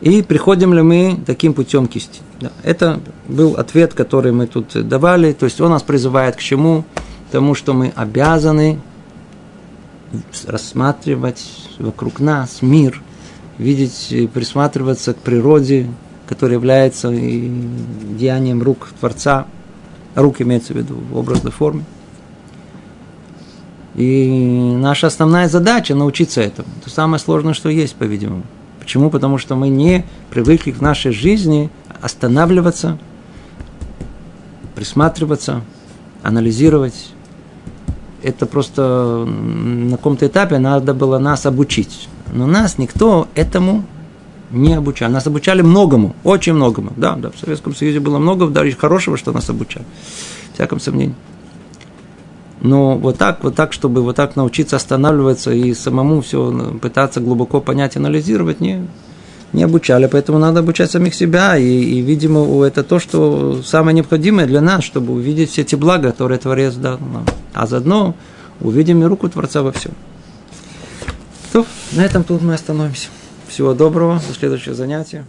И 0.00 0.22
приходим 0.22 0.74
ли 0.74 0.82
мы 0.82 1.20
таким 1.26 1.54
путем 1.54 1.88
к 1.88 1.96
истине? 1.96 2.27
Да. 2.40 2.52
Это 2.62 3.00
был 3.26 3.54
ответ, 3.54 3.94
который 3.94 4.32
мы 4.32 4.46
тут 4.46 4.88
давали. 4.88 5.32
То 5.32 5.44
есть 5.44 5.60
он 5.60 5.70
нас 5.70 5.82
призывает 5.82 6.36
к 6.36 6.40
чему? 6.40 6.84
К 7.28 7.32
тому, 7.32 7.54
что 7.54 7.74
мы 7.74 7.92
обязаны 7.94 8.80
рассматривать 10.46 11.44
вокруг 11.78 12.20
нас 12.20 12.62
мир, 12.62 13.02
видеть, 13.58 14.30
присматриваться 14.32 15.14
к 15.14 15.18
природе, 15.18 15.88
которая 16.26 16.58
является 16.58 17.10
деянием 17.10 18.62
рук 18.62 18.88
Творца. 19.00 19.46
Рук 20.14 20.40
имеется 20.40 20.72
в 20.72 20.76
виду 20.76 20.94
в 20.94 21.16
образной 21.16 21.52
форме. 21.52 21.84
И 23.94 24.74
наша 24.76 25.08
основная 25.08 25.48
задача 25.48 25.94
научиться 25.94 26.40
этому. 26.40 26.68
Это 26.80 26.88
самое 26.88 27.18
сложное, 27.18 27.52
что 27.52 27.68
есть, 27.68 27.96
по-видимому. 27.96 28.44
Почему? 28.88 29.10
Потому 29.10 29.36
что 29.36 29.54
мы 29.54 29.68
не 29.68 30.06
привыкли 30.30 30.72
в 30.72 30.80
нашей 30.80 31.12
жизни 31.12 31.68
останавливаться, 32.00 32.96
присматриваться, 34.74 35.60
анализировать. 36.22 37.10
Это 38.22 38.46
просто 38.46 39.26
на 39.26 39.98
каком-то 39.98 40.26
этапе 40.26 40.56
надо 40.58 40.94
было 40.94 41.18
нас 41.18 41.44
обучить. 41.44 42.08
Но 42.32 42.46
нас 42.46 42.78
никто 42.78 43.28
этому 43.34 43.84
не 44.50 44.72
обучал. 44.72 45.10
Нас 45.10 45.26
обучали 45.26 45.60
многому, 45.60 46.16
очень 46.24 46.54
многому. 46.54 46.94
Да, 46.96 47.14
да, 47.16 47.30
в 47.30 47.38
Советском 47.38 47.74
Союзе 47.74 48.00
было 48.00 48.16
много 48.16 48.46
даже 48.46 48.72
хорошего, 48.72 49.18
что 49.18 49.32
нас 49.32 49.50
обучали. 49.50 49.84
В 50.52 50.54
всяком 50.54 50.80
сомнении. 50.80 51.14
Но 52.60 52.96
вот 52.96 53.18
так, 53.18 53.44
вот 53.44 53.54
так, 53.54 53.72
чтобы 53.72 54.02
вот 54.02 54.16
так 54.16 54.36
научиться 54.36 54.76
останавливаться 54.76 55.52
и 55.52 55.74
самому 55.74 56.20
все 56.22 56.76
пытаться 56.80 57.20
глубоко 57.20 57.60
понять, 57.60 57.96
анализировать, 57.96 58.60
не, 58.60 58.86
не 59.52 59.62
обучали. 59.62 60.06
Поэтому 60.06 60.38
надо 60.38 60.60
обучать 60.60 60.90
самих 60.90 61.14
себя. 61.14 61.56
И, 61.56 61.64
и, 61.64 62.00
видимо, 62.00 62.64
это 62.64 62.82
то, 62.82 62.98
что 62.98 63.62
самое 63.62 63.94
необходимое 63.94 64.46
для 64.46 64.60
нас, 64.60 64.82
чтобы 64.82 65.12
увидеть 65.12 65.50
все 65.50 65.62
эти 65.62 65.76
блага, 65.76 66.10
которые 66.10 66.38
Творец 66.38 66.74
дал 66.74 66.98
нам. 66.98 67.24
А 67.54 67.66
заодно 67.66 68.14
увидим 68.60 69.02
и 69.02 69.06
руку 69.06 69.28
Творца 69.28 69.62
во 69.62 69.72
всем. 69.72 69.92
То, 71.52 71.64
на 71.92 72.04
этом 72.04 72.24
тут 72.24 72.42
мы 72.42 72.54
остановимся. 72.54 73.08
Всего 73.46 73.72
доброго, 73.72 74.20
до 74.28 74.34
следующего 74.34 74.74
занятия. 74.74 75.24